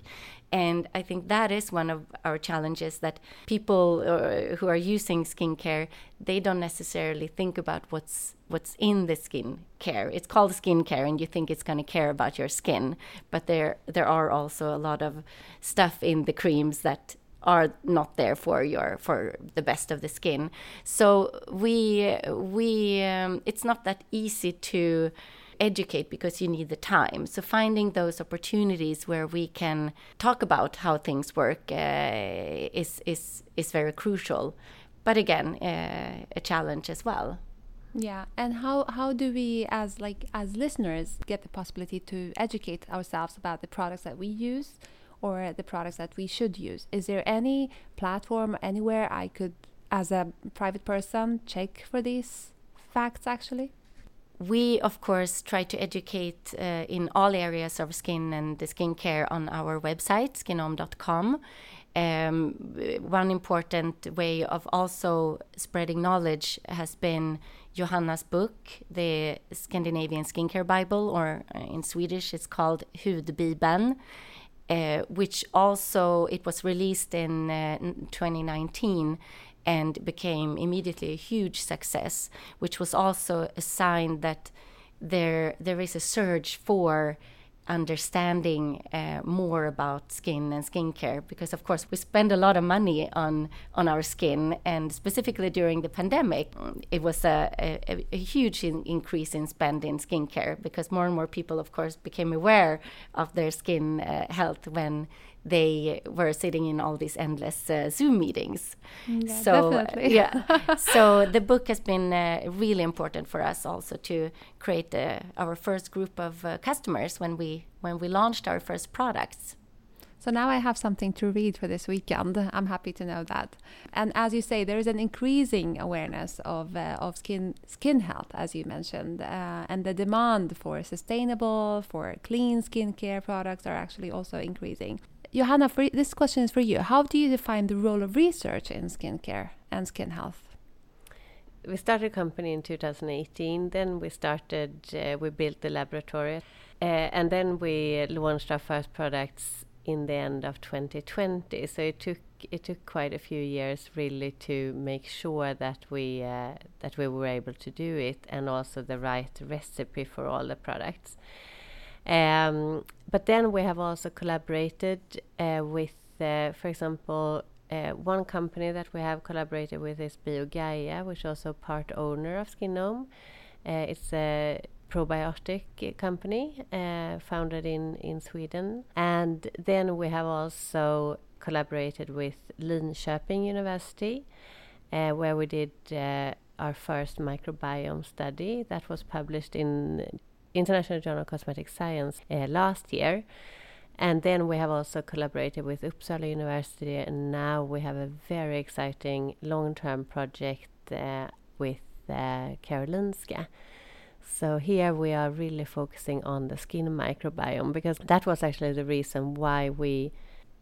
and 0.55 0.89
I 0.95 1.03
think 1.03 1.29
that 1.29 1.51
is 1.51 1.73
one 1.73 1.91
of 1.91 2.01
our 2.25 2.39
challenges 2.39 2.99
that 2.99 3.19
people 3.47 3.87
uh, 4.07 4.57
who 4.57 4.69
are 4.69 4.83
using 4.97 5.25
skincare 5.25 5.89
they 6.21 6.41
don't 6.41 6.61
necessarily 6.61 7.27
think 7.27 7.59
about 7.59 7.83
what's 7.91 8.35
what's 8.49 8.77
in 8.79 9.07
the 9.07 9.17
skincare. 9.17 10.09
It's 10.13 10.27
called 10.27 10.53
skincare, 10.53 11.09
and 11.09 11.21
you 11.21 11.27
think 11.27 11.51
it's 11.51 11.63
going 11.63 11.79
to 11.85 11.93
care 11.93 12.11
about 12.11 12.39
your 12.39 12.49
skin, 12.49 12.97
but 13.31 13.47
there 13.47 13.77
there 13.87 14.07
are 14.07 14.31
also 14.31 14.75
a 14.75 14.79
lot 14.79 15.03
of 15.03 15.23
stuff 15.61 16.03
in 16.03 16.25
the 16.25 16.33
creams 16.33 16.79
that 16.81 17.17
are 17.45 17.73
not 17.85 18.17
there 18.17 18.35
for 18.35 18.63
your 18.63 18.99
for 19.01 19.37
the 19.55 19.63
best 19.63 19.91
of 19.91 20.01
the 20.01 20.09
skin. 20.09 20.51
So 20.83 21.31
we 21.51 22.19
we 22.29 23.03
um, 23.03 23.43
it's 23.47 23.65
not 23.65 23.85
that 23.85 24.05
easy 24.11 24.53
to 24.53 25.11
educate 25.61 26.11
because 26.11 26.41
you 26.41 26.49
need 26.49 26.69
the 26.69 26.77
time. 26.77 27.27
So 27.27 27.43
finding 27.43 27.93
those 27.93 28.21
opportunities 28.21 29.07
where 29.07 29.27
we 29.27 29.47
can 29.47 29.93
talk 30.19 30.43
about 30.43 30.77
how 30.77 30.99
things 30.99 31.37
work 31.37 31.71
uh, 31.71 32.69
is 32.73 33.01
is 33.07 33.43
is 33.57 33.73
very 33.73 33.93
crucial. 33.93 34.57
But 35.05 35.17
again, 35.17 35.57
uh, 35.57 36.25
a 36.35 36.41
challenge 36.41 36.89
as 36.91 37.05
well. 37.05 37.39
Yeah, 37.95 38.25
and 38.37 38.55
how 38.55 38.87
how 38.89 39.13
do 39.13 39.33
we 39.33 39.67
as 39.69 40.01
like 40.01 40.25
as 40.35 40.57
listeners 40.57 41.19
get 41.27 41.43
the 41.43 41.49
possibility 41.49 42.01
to 42.01 42.33
educate 42.37 42.87
ourselves 42.91 43.37
about 43.37 43.61
the 43.61 43.69
products 43.69 44.03
that 44.03 44.19
we 44.19 44.27
use? 44.27 44.79
Or 45.29 45.55
the 45.61 45.67
products 45.73 45.97
that 45.97 46.13
we 46.19 46.27
should 46.27 46.55
use. 46.59 46.83
Is 46.93 47.07
there 47.07 47.23
any 47.27 47.71
platform 47.97 48.51
anywhere 48.71 49.07
I 49.11 49.29
could, 49.29 49.55
as 49.91 50.13
a 50.13 50.23
private 50.61 50.85
person, 50.85 51.41
check 51.47 51.71
for 51.91 52.03
these 52.03 52.53
facts 52.93 53.27
actually? 53.27 53.73
We, 54.39 54.81
of 54.81 55.01
course, 55.01 55.43
try 55.43 55.63
to 55.65 55.77
educate 55.89 56.55
uh, 56.59 56.85
in 56.97 57.09
all 57.15 57.35
areas 57.35 57.81
of 57.81 57.95
skin 57.95 58.33
and 58.33 58.59
the 58.59 58.67
skincare 58.67 59.27
on 59.31 59.49
our 59.49 59.81
website, 59.81 60.33
skinome.com. 60.43 61.41
Um, 61.97 62.55
one 63.01 63.31
important 63.31 64.17
way 64.17 64.43
of 64.43 64.69
also 64.73 65.39
spreading 65.57 66.03
knowledge 66.03 66.59
has 66.69 66.97
been 66.97 67.39
Johanna's 67.73 68.25
book, 68.25 68.55
the 68.91 69.39
Scandinavian 69.53 70.25
Skincare 70.25 70.67
Bible, 70.67 71.09
or 71.09 71.45
uh, 71.55 71.61
in 71.61 71.85
Swedish 71.85 72.35
it's 72.35 72.49
called 72.49 72.83
Hudbibeln 72.95 73.97
uh, 74.71 75.03
which 75.09 75.45
also 75.53 76.27
it 76.27 76.47
was 76.47 76.65
released 76.65 77.15
in 77.15 77.51
uh, 77.51 77.79
2019 78.11 79.19
and 79.67 80.05
became 80.05 80.57
immediately 80.57 81.13
a 81.13 81.17
huge 81.17 81.61
success, 81.61 82.31
which 82.59 82.79
was 82.79 82.95
also 82.95 83.49
a 83.57 83.61
sign 83.61 84.21
that 84.21 84.51
there 85.01 85.55
there 85.61 85.81
is 85.81 85.95
a 85.95 86.01
surge 86.01 86.57
for 86.57 87.19
understanding 87.67 88.83
uh, 88.93 89.21
more 89.25 89.67
about 89.67 90.13
skin 90.13 90.53
and 90.53 90.65
skincare 90.65 91.23
because 91.27 91.53
of 91.53 91.65
course 91.65 91.87
we 91.91 91.97
spend 91.97 92.31
a 92.31 92.37
lot 92.37 92.57
of 92.57 92.65
money 92.65 93.09
on 93.15 93.49
on 93.75 93.89
our 93.89 94.03
skin 94.03 94.57
and 94.65 94.93
specifically 94.93 95.49
during 95.49 95.81
the 95.81 95.89
pandemic 95.89 96.53
it 96.91 97.03
was 97.03 97.25
a, 97.25 97.51
a, 97.59 98.07
a 98.13 98.17
huge 98.17 98.65
in 98.65 98.83
increase 98.85 99.35
in 99.35 99.47
spend 99.47 99.85
in 99.85 99.99
skincare 99.99 100.61
because 100.63 100.93
more 100.93 101.07
and 101.07 101.15
more 101.15 101.27
people 101.27 101.59
of 101.59 101.73
course 101.73 101.97
became 101.97 102.33
aware 102.33 102.81
of 103.15 103.33
their 103.35 103.51
skin 103.51 104.01
uh, 104.01 104.27
health 104.31 104.69
when 104.69 105.07
they 105.45 106.01
were 106.07 106.33
sitting 106.33 106.67
in 106.67 106.81
all 106.81 106.97
these 106.97 107.17
endless 107.17 107.69
uh, 107.69 107.91
Zoom 107.91 108.19
meetings. 108.19 108.77
Mm, 109.07 109.29
yeah, 109.29 109.41
so 109.43 109.71
definitely. 109.71 110.15
yeah, 110.15 110.77
so 110.77 111.27
the 111.27 111.41
book 111.41 111.69
has 111.69 111.81
been 111.81 112.13
uh, 112.13 112.43
really 112.47 112.83
important 112.83 113.29
for 113.29 113.43
us 113.43 113.67
also 113.67 113.97
to 113.97 114.31
create 114.59 114.95
uh, 114.95 115.21
our 115.37 115.55
first 115.55 115.91
group 115.91 116.19
of 116.19 116.45
uh, 116.45 116.59
customers 116.59 117.21
when 117.21 117.37
we 117.37 117.67
when 117.81 117.99
we 117.99 118.09
launched 118.09 118.49
our 118.49 118.61
first 118.61 118.93
products. 118.93 119.57
So 120.25 120.31
now 120.31 120.49
I 120.49 120.57
have 120.57 120.79
something 120.79 121.13
to 121.15 121.31
read 121.31 121.59
for 121.59 121.69
this 121.69 121.87
weekend. 121.87 122.39
I'm 122.51 122.69
happy 122.69 122.95
to 122.95 123.05
know 123.05 123.25
that. 123.25 123.57
And 123.93 124.11
as 124.15 124.33
you 124.33 124.41
say, 124.41 124.65
there 124.65 124.79
is 124.79 124.87
an 124.87 124.99
increasing 124.99 125.79
awareness 125.79 126.41
of 126.47 126.75
uh, 126.75 126.97
of 126.99 127.19
skin 127.19 127.55
skin 127.67 128.01
health, 128.01 128.31
as 128.33 128.55
you 128.55 128.65
mentioned, 128.65 129.21
uh, 129.21 129.67
and 129.69 129.85
the 129.85 129.93
demand 129.93 130.57
for 130.57 130.83
sustainable, 130.83 131.85
for 131.87 132.17
clean 132.23 132.63
skincare 132.63 133.23
products 133.23 133.67
are 133.67 133.77
actually 133.77 134.11
also 134.11 134.39
increasing. 134.39 134.99
Johanna, 135.35 135.69
for, 135.69 135.89
this 135.91 136.15
question 136.15 136.45
is 136.45 136.53
for 136.53 136.61
you. 136.61 136.79
How 136.79 137.03
do 137.03 137.19
you 137.19 137.29
define 137.29 137.67
the 137.67 137.75
role 137.75 138.05
of 138.05 138.15
research 138.15 138.71
in 138.71 138.85
skincare 138.85 139.51
and 139.69 139.89
skin 139.89 140.11
health? 140.11 140.55
We 141.67 141.77
started 141.77 142.07
a 142.07 142.11
company 142.11 142.53
in 142.53 142.63
2018. 142.63 143.71
Then 143.71 143.99
we 143.99 144.11
started, 144.11 144.95
uh, 144.95 145.17
we 145.19 145.31
built 145.31 145.61
the 145.61 145.71
laboratory, 145.71 146.37
uh, 146.81 146.85
and 146.85 147.31
then 147.31 147.59
we 147.59 148.07
launched 148.11 148.53
our 148.53 148.61
first 148.61 148.93
products 148.93 149.65
in 149.85 150.07
the 150.07 150.13
end 150.13 150.45
of 150.45 150.61
2020. 150.61 151.67
So 151.67 151.83
it 151.83 151.99
took 151.99 152.19
it 152.51 152.63
took 152.63 152.85
quite 152.85 153.15
a 153.15 153.19
few 153.19 153.41
years 153.41 153.89
really 153.97 154.33
to 154.33 154.73
make 154.75 155.07
sure 155.07 155.55
that 155.55 155.87
we 155.91 156.23
uh, 156.23 156.55
that 156.79 156.97
we 156.97 157.09
were 157.09 157.27
able 157.27 157.55
to 157.55 157.71
do 157.73 157.97
it, 157.97 158.25
and 158.29 158.49
also 158.49 158.83
the 158.83 158.99
right 158.99 159.41
recipe 159.43 160.05
for 160.05 160.27
all 160.27 160.47
the 160.47 160.57
products. 160.57 161.17
Um, 162.07 162.85
but 163.11 163.27
then 163.27 163.53
we 163.53 163.63
have 163.63 163.79
also 163.79 164.11
collaborated 164.11 165.01
uh, 165.39 165.61
with, 165.63 165.95
uh, 166.21 166.53
for 166.53 166.69
example, 166.69 167.43
uh, 167.71 167.91
one 167.91 168.25
company 168.25 168.73
that 168.73 168.93
we 168.93 169.01
have 169.01 169.25
collaborated 169.25 169.81
with 169.81 170.01
is 170.01 170.19
BioGaia, 170.27 171.05
which 171.05 171.21
is 171.21 171.25
also 171.25 171.53
part 171.53 171.93
owner 171.97 172.39
of 172.39 172.49
Skinome. 172.49 173.07
Uh, 173.67 173.87
it's 173.89 174.13
a 174.13 174.61
probiotic 174.91 175.97
company 175.97 176.65
uh, 176.73 177.19
founded 177.19 177.65
in, 177.65 177.97
in 177.97 178.21
Sweden. 178.21 178.85
And 178.97 179.49
then 179.59 179.97
we 179.97 180.09
have 180.09 180.27
also 180.27 181.19
collaborated 181.41 182.11
with 182.11 182.37
Linköping 182.61 183.47
University, 183.47 184.27
uh, 184.93 185.11
where 185.11 185.37
we 185.37 185.47
did 185.47 185.71
our 186.59 186.75
first 186.75 187.19
microbiome 187.19 188.05
study 188.05 188.65
that 188.69 188.89
was 188.89 189.03
published 189.03 189.57
in 189.57 190.07
International 190.55 191.01
Journal 191.01 191.23
of 191.23 191.27
Cosmetic 191.27 191.69
Science 191.69 192.21
uh, 192.31 192.47
last 192.49 192.93
year. 192.93 193.25
And 193.97 194.23
then 194.23 194.49
we 194.49 194.57
have 194.57 194.71
also 194.71 195.03
collaborated 195.03 195.65
with 195.65 195.83
Uppsala 195.83 196.29
University, 196.29 196.97
and 196.97 197.31
now 197.31 197.63
we 197.63 197.81
have 197.81 197.95
a 197.95 198.09
very 198.29 198.59
exciting 198.59 199.37
long 199.41 199.75
term 199.75 200.05
project 200.05 200.91
uh, 200.91 201.29
with 201.59 201.79
uh, 202.09 202.57
Karolinska. 202.63 203.47
So 204.21 204.59
here 204.59 204.93
we 204.93 205.13
are 205.13 205.31
really 205.31 205.65
focusing 205.65 206.25
on 206.25 206.49
the 206.49 206.57
skin 206.57 206.89
microbiome 206.89 207.73
because 207.73 207.99
that 207.99 208.27
was 208.27 208.43
actually 208.43 208.73
the 208.73 208.85
reason 208.85 209.35
why 209.35 209.71
we 209.71 210.13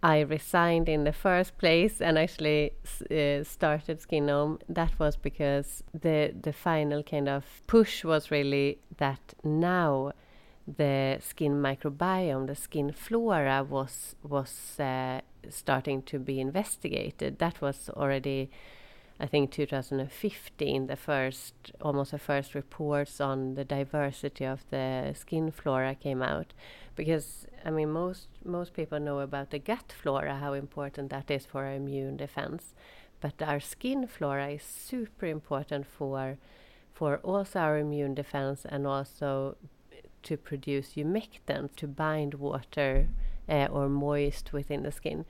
I 0.03 0.21
resigned 0.21 0.89
in 0.89 1.05
the 1.05 1.13
first 1.13 1.57
place 1.59 2.01
and 2.01 2.19
actually 2.19 2.73
uh, 3.11 3.45
started 3.45 4.01
Skinome, 4.01 4.59
that 4.69 4.99
was 4.99 5.17
because 5.17 5.85
the 5.95 6.35
the 6.43 6.53
final 6.53 7.05
kind 7.05 7.29
of 7.29 7.45
push 7.69 8.05
was 8.05 8.31
really 8.31 8.79
that 8.99 9.35
now 9.45 10.13
the 10.67 11.19
skin 11.21 11.55
microbiome, 11.63 12.47
the 12.47 12.55
skin 12.57 12.93
flora 12.93 13.65
was 13.65 14.17
was 14.23 14.79
uh, 14.81 15.21
starting 15.49 16.03
to 16.03 16.19
be 16.19 16.41
investigated. 16.41 17.39
That 17.39 17.61
was 17.61 17.91
already, 17.91 18.51
I 19.21 19.27
think, 19.27 19.51
2015. 19.51 20.87
The 20.87 20.97
first, 20.97 21.55
almost 21.81 22.13
the 22.13 22.19
first 22.19 22.55
reports 22.55 23.21
on 23.21 23.55
the 23.55 23.65
diversity 23.65 24.45
of 24.45 24.65
the 24.71 25.13
skin 25.15 25.51
flora 25.51 25.95
came 25.95 26.23
out, 26.23 26.53
because 26.95 27.47
I 27.65 27.71
mean 27.71 27.91
most 27.91 28.29
most 28.45 28.75
people 28.75 29.01
know 29.01 29.21
about 29.21 29.51
the 29.51 29.59
gut 29.59 29.95
flora, 30.03 30.37
how 30.37 30.53
important 30.53 31.11
that 31.11 31.31
is 31.31 31.47
for 31.47 31.65
our 31.65 31.75
immune 31.75 32.17
defense, 32.17 32.75
but 33.21 33.41
our 33.43 33.61
skin 33.61 34.07
flora 34.07 34.51
is 34.51 34.63
super 34.63 35.27
important 35.27 35.87
for 35.87 36.39
for 36.93 37.19
also 37.19 37.59
our 37.59 37.79
immune 37.79 38.15
defense 38.15 38.65
and 38.69 38.87
also 38.87 39.57
to 40.23 40.37
produce 40.37 40.95
humectant 40.95 41.75
to 41.77 41.87
bind 41.89 42.35
water 42.35 43.09
uh, 43.49 43.67
or 43.71 43.89
moist 43.89 44.53
within 44.53 44.83
the 44.83 44.93
skin. 44.93 45.25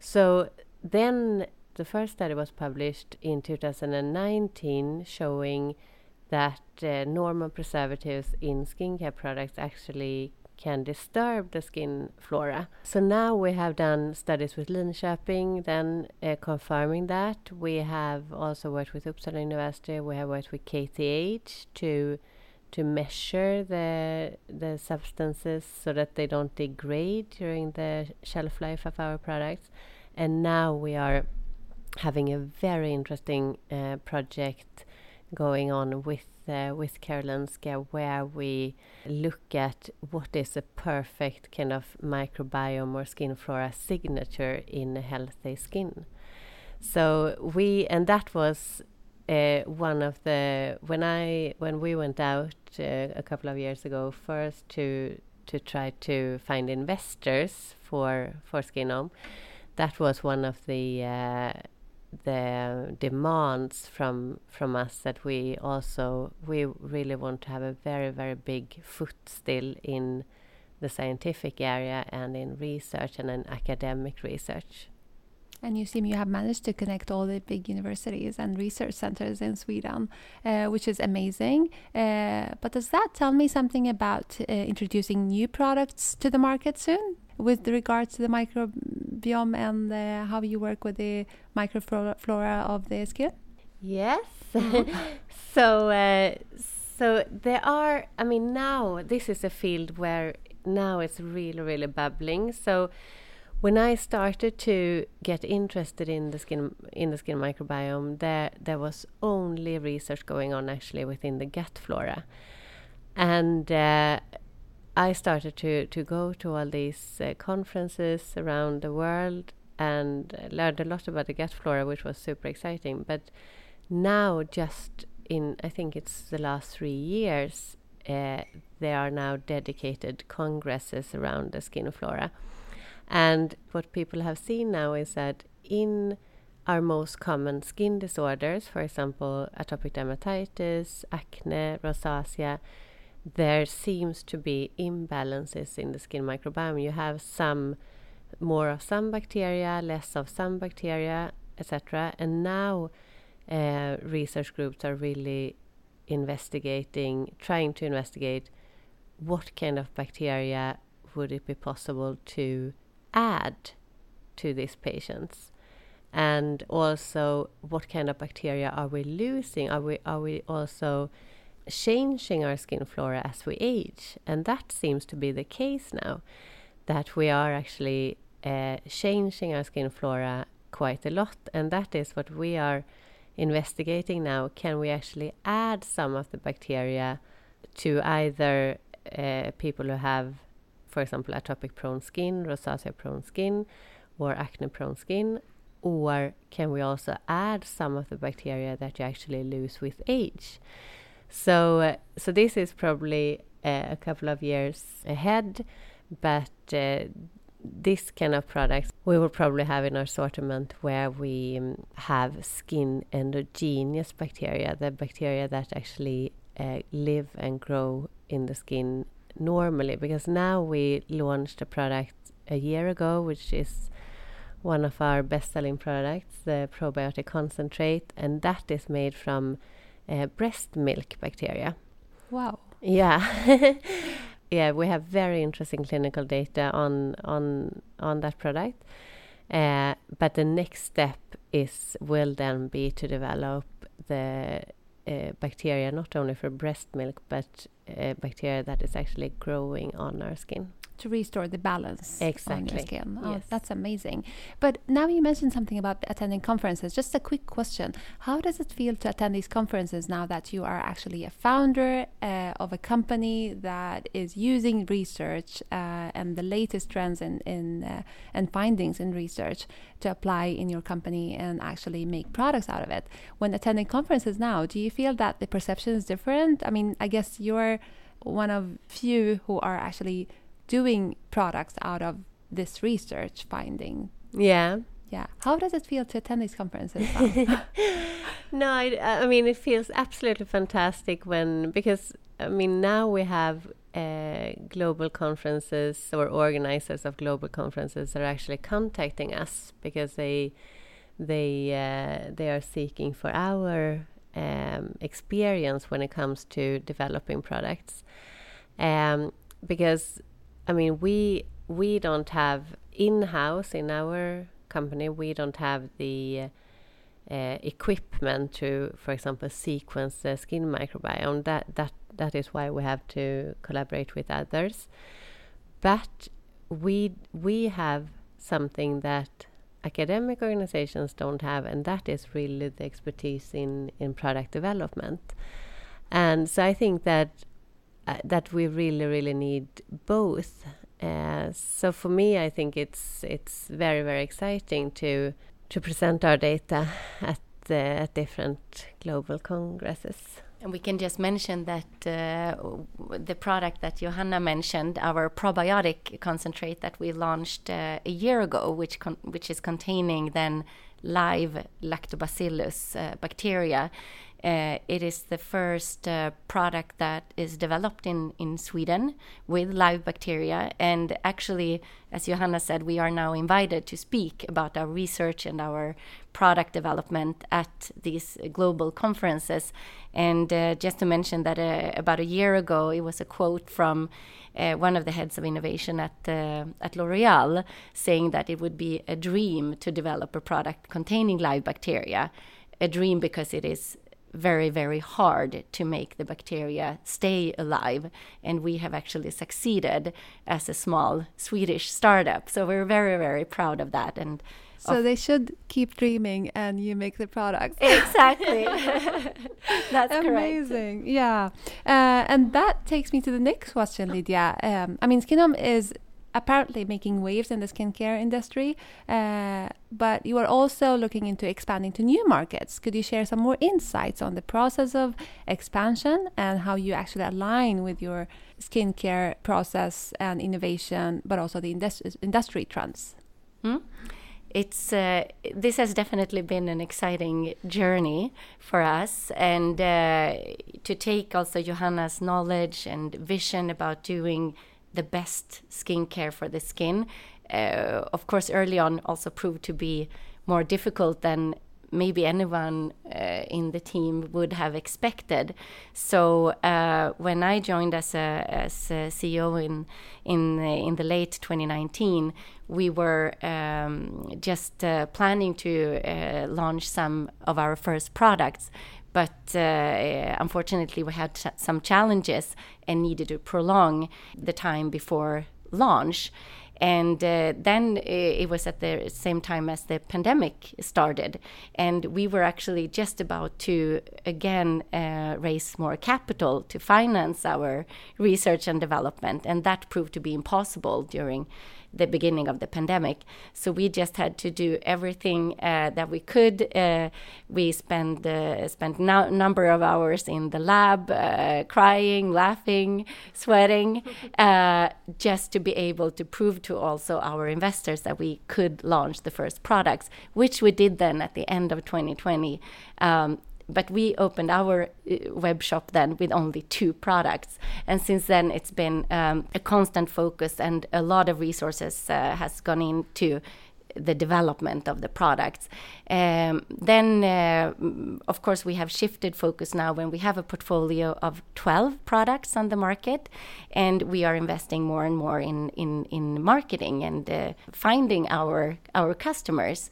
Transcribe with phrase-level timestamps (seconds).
[0.00, 0.50] So
[0.82, 5.74] then the first study was published in 2019 showing
[6.30, 10.32] that uh, normal preservatives in skincare products actually
[10.62, 12.68] can disturb the skin flora.
[12.84, 17.50] So now we have done studies with Linköping, then uh, confirming that.
[17.66, 19.98] We have also worked with Uppsala University.
[19.98, 22.18] We have worked with KTH to
[22.76, 28.94] to measure the the substances so that they don't degrade during the shelf life of
[29.00, 29.66] our products.
[30.16, 31.26] And now we are
[31.98, 34.84] having a very interesting uh, project
[35.34, 38.74] going on with uh, with Karolinska where we
[39.06, 45.00] look at what is a perfect kind of microbiome or skin flora signature in a
[45.00, 46.06] healthy skin.
[46.80, 48.82] So we and that was
[49.28, 53.84] uh, one of the when I when we went out uh, a couple of years
[53.84, 59.10] ago first to to try to find investors for for Skinome.
[59.76, 61.04] That was one of the
[62.24, 68.10] the demands from from us that we also we really want to have a very
[68.10, 70.24] very big foot still in
[70.80, 74.88] the scientific area and in research and in academic research.
[75.62, 79.40] And you seem you have managed to connect all the big universities and research centers
[79.40, 80.08] in Sweden,
[80.44, 81.70] uh, which is amazing.
[81.94, 86.78] Uh, but does that tell me something about uh, introducing new products to the market
[86.78, 87.16] soon?
[87.38, 93.04] with regards to the microbiome and uh, how you work with the microflora of the
[93.04, 93.32] skin?
[93.80, 94.24] Yes.
[95.52, 96.34] so, uh,
[96.96, 98.06] so there are.
[98.18, 100.34] I mean, now this is a field where
[100.64, 102.52] now it's really, really bubbling.
[102.52, 102.90] So,
[103.62, 108.78] when I started to get interested in the skin in the skin microbiome, there there
[108.78, 112.24] was only research going on actually within the gut flora,
[113.14, 114.18] and uh,
[114.96, 120.80] I started to, to go to all these uh, conferences around the world and learned
[120.80, 123.04] a lot about the gut flora, which was super exciting.
[123.06, 123.30] But
[123.88, 127.76] now, just in I think it's the last three years,
[128.08, 128.42] uh,
[128.80, 132.32] there are now dedicated congresses around the skin flora.
[133.12, 136.16] And what people have seen now is that in
[136.66, 142.58] our most common skin disorders, for example, atopic dermatitis, acne, rosacea,
[143.34, 146.82] there seems to be imbalances in the skin microbiome.
[146.82, 147.76] You have some
[148.40, 152.14] more of some bacteria, less of some bacteria, etc.
[152.18, 152.90] And now
[153.50, 155.56] uh, research groups are really
[156.08, 158.48] investigating, trying to investigate
[159.18, 160.78] what kind of bacteria
[161.14, 162.72] would it be possible to
[163.14, 163.72] add
[164.36, 165.50] to these patients
[166.12, 171.10] and also what kind of bacteria are we losing are we are we also
[171.68, 174.16] changing our skin flora as we age.
[174.26, 176.22] And that seems to be the case now,
[176.86, 181.36] that we are actually uh, changing our skin flora quite a lot.
[181.54, 182.84] And that is what we are
[183.36, 184.50] investigating now.
[184.54, 187.20] Can we actually add some of the bacteria
[187.76, 188.78] to either
[189.16, 190.34] uh, people who have,
[190.92, 193.66] for example, atopic prone skin, rosacea prone skin,
[194.18, 195.40] or acne prone skin?
[195.80, 200.60] Or can we also add some of the bacteria that you actually lose with age?
[201.28, 205.64] So, uh, so this is probably uh, a couple of years ahead,
[206.20, 207.04] but uh,
[207.64, 212.44] this kind of products we will probably have in our assortment where we um, have
[212.44, 219.06] skin endogenous bacteria, the bacteria that actually uh, live and grow in the skin
[219.38, 219.96] normally.
[219.96, 222.14] Because now we launched a product
[222.48, 223.90] a year ago, which is
[224.62, 229.58] one of our best-selling products, the probiotic concentrate, and that is made from
[230.08, 231.74] uh, breast milk bacteria.
[232.30, 232.60] Wow.
[232.80, 233.26] Yeah.
[234.50, 238.82] yeah, we have very interesting clinical data on on on that product.
[239.50, 241.18] Uh, but the next step
[241.52, 243.64] is will then be to develop
[244.08, 244.62] the
[245.06, 247.66] uh, bacteria not only for breast milk but
[247.98, 252.54] uh, bacteria that is actually growing on our skin to restore the balance exactly.
[252.54, 253.18] on your skin.
[253.22, 253.42] Oh, yes.
[253.48, 254.24] that's amazing.
[254.60, 256.94] But now you mentioned something about attending conferences.
[256.94, 260.64] Just a quick question: How does it feel to attend these conferences now that you
[260.64, 266.42] are actually a founder uh, of a company that is using research uh, and the
[266.42, 268.02] latest trends in, in uh,
[268.34, 269.66] and findings in research
[270.00, 273.06] to apply in your company and actually make products out of it?
[273.38, 276.62] When attending conferences now, do you feel that the perception is different?
[276.66, 277.78] I mean, I guess you're
[278.24, 280.28] one of few who are actually
[280.66, 282.18] doing products out of
[282.50, 284.10] this research finding.
[284.32, 284.78] Yeah.
[285.10, 285.26] Yeah.
[285.40, 287.06] How does it feel to attend these conferences?
[288.52, 293.70] no, I, I, mean it feels absolutely fantastic when because I mean now we have
[293.94, 300.54] uh, global conferences or organizers of global conferences are actually contacting us because they
[301.18, 308.02] they uh, they are seeking for our um, experience when it comes to developing products.
[308.78, 309.32] Um,
[309.66, 310.22] because
[310.66, 316.50] I mean we we don't have in house in our company we don't have the
[317.30, 321.44] uh, equipment to, for example, sequence the skin microbiome.
[321.44, 324.88] That that that is why we have to collaborate with others.
[325.80, 326.28] But
[326.68, 328.08] we we have
[328.38, 329.46] something that
[329.84, 335.34] academic organizations don't have, and that is really the expertise in in product development.
[336.10, 337.30] And so I think that
[338.12, 339.66] uh, that we really really need
[340.06, 340.64] both.
[341.02, 345.32] Uh, so for me, I think it's it's very very exciting to
[345.68, 346.88] to present our data
[347.20, 347.40] at
[347.70, 350.42] uh, at different global congresses.
[350.62, 352.54] And we can just mention that uh,
[353.18, 358.70] the product that Johanna mentioned, our probiotic concentrate that we launched uh, a year ago,
[358.70, 360.64] which which is containing then
[361.02, 363.90] live lactobacillus uh, bacteria,
[364.44, 369.14] uh, it is the first uh, product that is developed in, in Sweden
[369.46, 370.72] with live bacteria.
[370.80, 371.80] And actually,
[372.10, 375.94] as Johanna said, we are now invited to speak about our research and our
[376.32, 379.72] product development at these global conferences.
[380.12, 383.70] And uh, just to mention that uh, about a year ago, it was a quote
[383.70, 384.10] from
[384.56, 387.64] uh, one of the heads of innovation at uh, at L'Oreal
[387.94, 392.30] saying that it would be a dream to develop a product containing live bacteria.
[392.80, 393.96] A dream because it is
[394.34, 398.10] very, very hard to make the bacteria stay alive.
[398.42, 400.12] And we have actually succeeded
[400.46, 402.48] as a small Swedish startup.
[402.48, 404.18] So we're very, very proud of that.
[404.18, 404.42] And
[404.78, 407.78] so they should keep dreaming and you make the product.
[408.02, 408.64] Exactly.
[409.90, 411.02] That's Amazing.
[411.02, 411.06] Correct.
[411.06, 411.50] Yeah.
[411.86, 414.56] Uh, and that takes me to the next question, Lydia.
[414.62, 415.92] Um, I mean, Skinome is
[416.34, 418.76] apparently making waves in the skincare industry,
[419.08, 422.78] uh, but you are also looking into expanding to new markets.
[422.78, 425.14] Could you share some more insights on the process of
[425.46, 428.28] expansion and how you actually align with your
[428.60, 433.14] skincare process and innovation, but also the industri industry trends?
[433.62, 433.78] Hmm?
[434.54, 435.24] It's uh,
[435.54, 440.36] this has definitely been an exciting journey for us, and uh,
[440.84, 444.54] to take also Johanna's knowledge and vision about doing
[444.94, 447.06] the best skincare for the skin.
[447.50, 450.08] Uh, of course, early on also proved to be
[450.46, 451.54] more difficult than
[451.92, 455.54] maybe anyone uh, in the team would have expected.
[455.92, 459.86] So uh, when I joined as a, as a CEO in
[460.24, 462.32] in in the late 2019,
[462.68, 468.70] we were um, just uh, planning to uh, launch some of our first products,
[469.12, 472.56] but uh, unfortunately, we had some challenges
[472.86, 476.32] and needed to prolong the time before launch.
[476.80, 481.38] And uh, then it was at the same time as the pandemic started.
[481.76, 487.86] And we were actually just about to again uh, raise more capital to finance our
[488.18, 489.46] research and development.
[489.46, 491.46] And that proved to be impossible during
[491.94, 493.18] the beginning of the pandemic.
[493.52, 496.74] So we just had to do everything uh, that we could.
[496.74, 497.10] Uh,
[497.48, 504.02] we spent uh, spent no number of hours in the lab, uh, crying, laughing, sweating,
[504.38, 504.88] uh,
[505.18, 509.30] just to be able to prove to also our investors that we could launch the
[509.30, 512.60] first products, which we did then at the end of 2020.
[512.98, 513.38] Um,
[513.72, 518.50] but we opened our uh, web shop then with only two products and since then
[518.50, 523.40] it's been um, a constant focus and a lot of resources uh, has gone into
[523.94, 525.68] the development of the products.
[526.08, 527.72] Um, then, uh,
[528.28, 532.56] of course, we have shifted focus now when we have a portfolio of 12 products
[532.56, 533.28] on the market,
[533.70, 538.78] and we are investing more and more in in, in marketing and uh, finding our
[538.94, 539.90] our customers.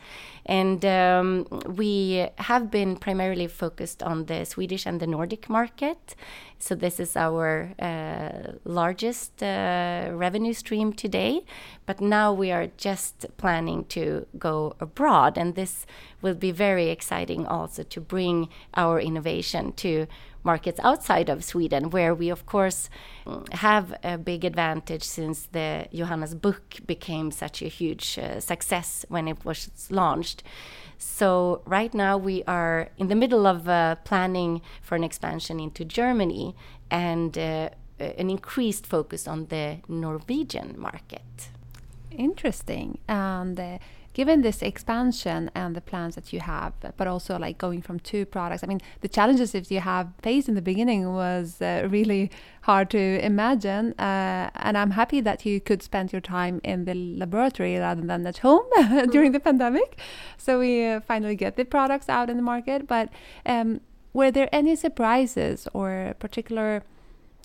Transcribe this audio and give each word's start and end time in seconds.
And 0.50 0.84
um, 0.84 1.46
we 1.76 2.26
have 2.38 2.72
been 2.72 2.96
primarily 2.96 3.46
focused 3.46 4.02
on 4.02 4.24
the 4.24 4.44
Swedish 4.44 4.84
and 4.84 4.98
the 4.98 5.06
Nordic 5.06 5.48
market. 5.48 6.16
So 6.58 6.74
this 6.74 6.98
is 6.98 7.16
our 7.16 7.72
uh, 7.78 8.58
largest 8.64 9.44
uh, 9.44 10.10
revenue 10.12 10.52
stream 10.52 10.92
today. 10.92 11.44
But 11.86 12.00
now 12.00 12.32
we 12.32 12.50
are 12.50 12.66
just 12.76 13.26
planning 13.36 13.84
to 13.90 14.26
go 14.38 14.74
abroad, 14.80 15.38
and 15.38 15.54
this 15.54 15.86
will 16.20 16.34
be 16.34 16.50
very 16.50 16.90
exciting 16.90 17.46
also 17.46 17.84
to 17.84 18.00
bring 18.00 18.48
our 18.74 19.00
innovation 19.00 19.72
to 19.74 20.08
markets 20.42 20.80
outside 20.82 21.28
of 21.28 21.44
Sweden, 21.44 21.90
where 21.90 22.14
we, 22.14 22.30
of 22.30 22.46
course, 22.46 22.88
have 23.52 23.94
a 24.02 24.18
big 24.18 24.44
advantage 24.44 25.02
since 25.02 25.46
the 25.52 25.86
Johanna's 25.92 26.34
book 26.34 26.76
became 26.86 27.30
such 27.30 27.62
a 27.62 27.68
huge 27.68 28.18
uh, 28.18 28.40
success 28.40 29.04
when 29.08 29.28
it 29.28 29.44
was 29.44 29.70
launched. 29.90 30.42
So, 30.98 31.62
right 31.64 31.94
now, 31.94 32.18
we 32.18 32.44
are 32.44 32.88
in 32.98 33.08
the 33.08 33.14
middle 33.14 33.46
of 33.46 33.68
uh, 33.68 33.96
planning 34.04 34.60
for 34.82 34.96
an 34.96 35.04
expansion 35.04 35.58
into 35.58 35.84
Germany 35.84 36.54
and 36.90 37.38
uh, 37.38 37.70
an 37.98 38.30
increased 38.30 38.86
focus 38.86 39.26
on 39.28 39.46
the 39.46 39.78
Norwegian 39.88 40.74
market. 40.78 41.50
Interesting. 42.10 42.98
And 43.08 43.58
uh, 43.58 43.78
given 44.12 44.42
this 44.42 44.60
expansion 44.62 45.50
and 45.54 45.76
the 45.76 45.80
plans 45.80 46.14
that 46.16 46.32
you 46.32 46.40
have, 46.40 46.72
but 46.96 47.06
also 47.06 47.38
like 47.38 47.58
going 47.58 47.80
from 47.80 48.00
two 48.00 48.26
products, 48.26 48.64
I 48.64 48.66
mean, 48.66 48.80
the 49.00 49.08
challenges 49.08 49.52
that 49.52 49.70
you 49.70 49.80
have 49.80 50.08
faced 50.22 50.48
in 50.48 50.54
the 50.54 50.62
beginning 50.62 51.12
was 51.12 51.62
uh, 51.62 51.86
really 51.88 52.30
hard 52.62 52.90
to 52.90 53.24
imagine. 53.24 53.92
Uh, 53.98 54.50
and 54.56 54.76
I'm 54.76 54.92
happy 54.92 55.20
that 55.20 55.46
you 55.46 55.60
could 55.60 55.82
spend 55.82 56.12
your 56.12 56.20
time 56.20 56.60
in 56.64 56.84
the 56.84 56.94
laboratory 56.94 57.76
rather 57.78 58.02
than 58.02 58.26
at 58.26 58.38
home 58.38 58.66
during 59.10 59.32
the 59.32 59.40
pandemic. 59.40 59.98
So 60.36 60.58
we 60.58 60.86
uh, 60.86 61.00
finally 61.00 61.36
get 61.36 61.56
the 61.56 61.64
products 61.64 62.08
out 62.08 62.28
in 62.28 62.36
the 62.36 62.42
market. 62.42 62.88
But 62.88 63.10
um, 63.46 63.80
were 64.12 64.30
there 64.30 64.48
any 64.52 64.74
surprises 64.74 65.68
or 65.72 66.14
particular 66.18 66.82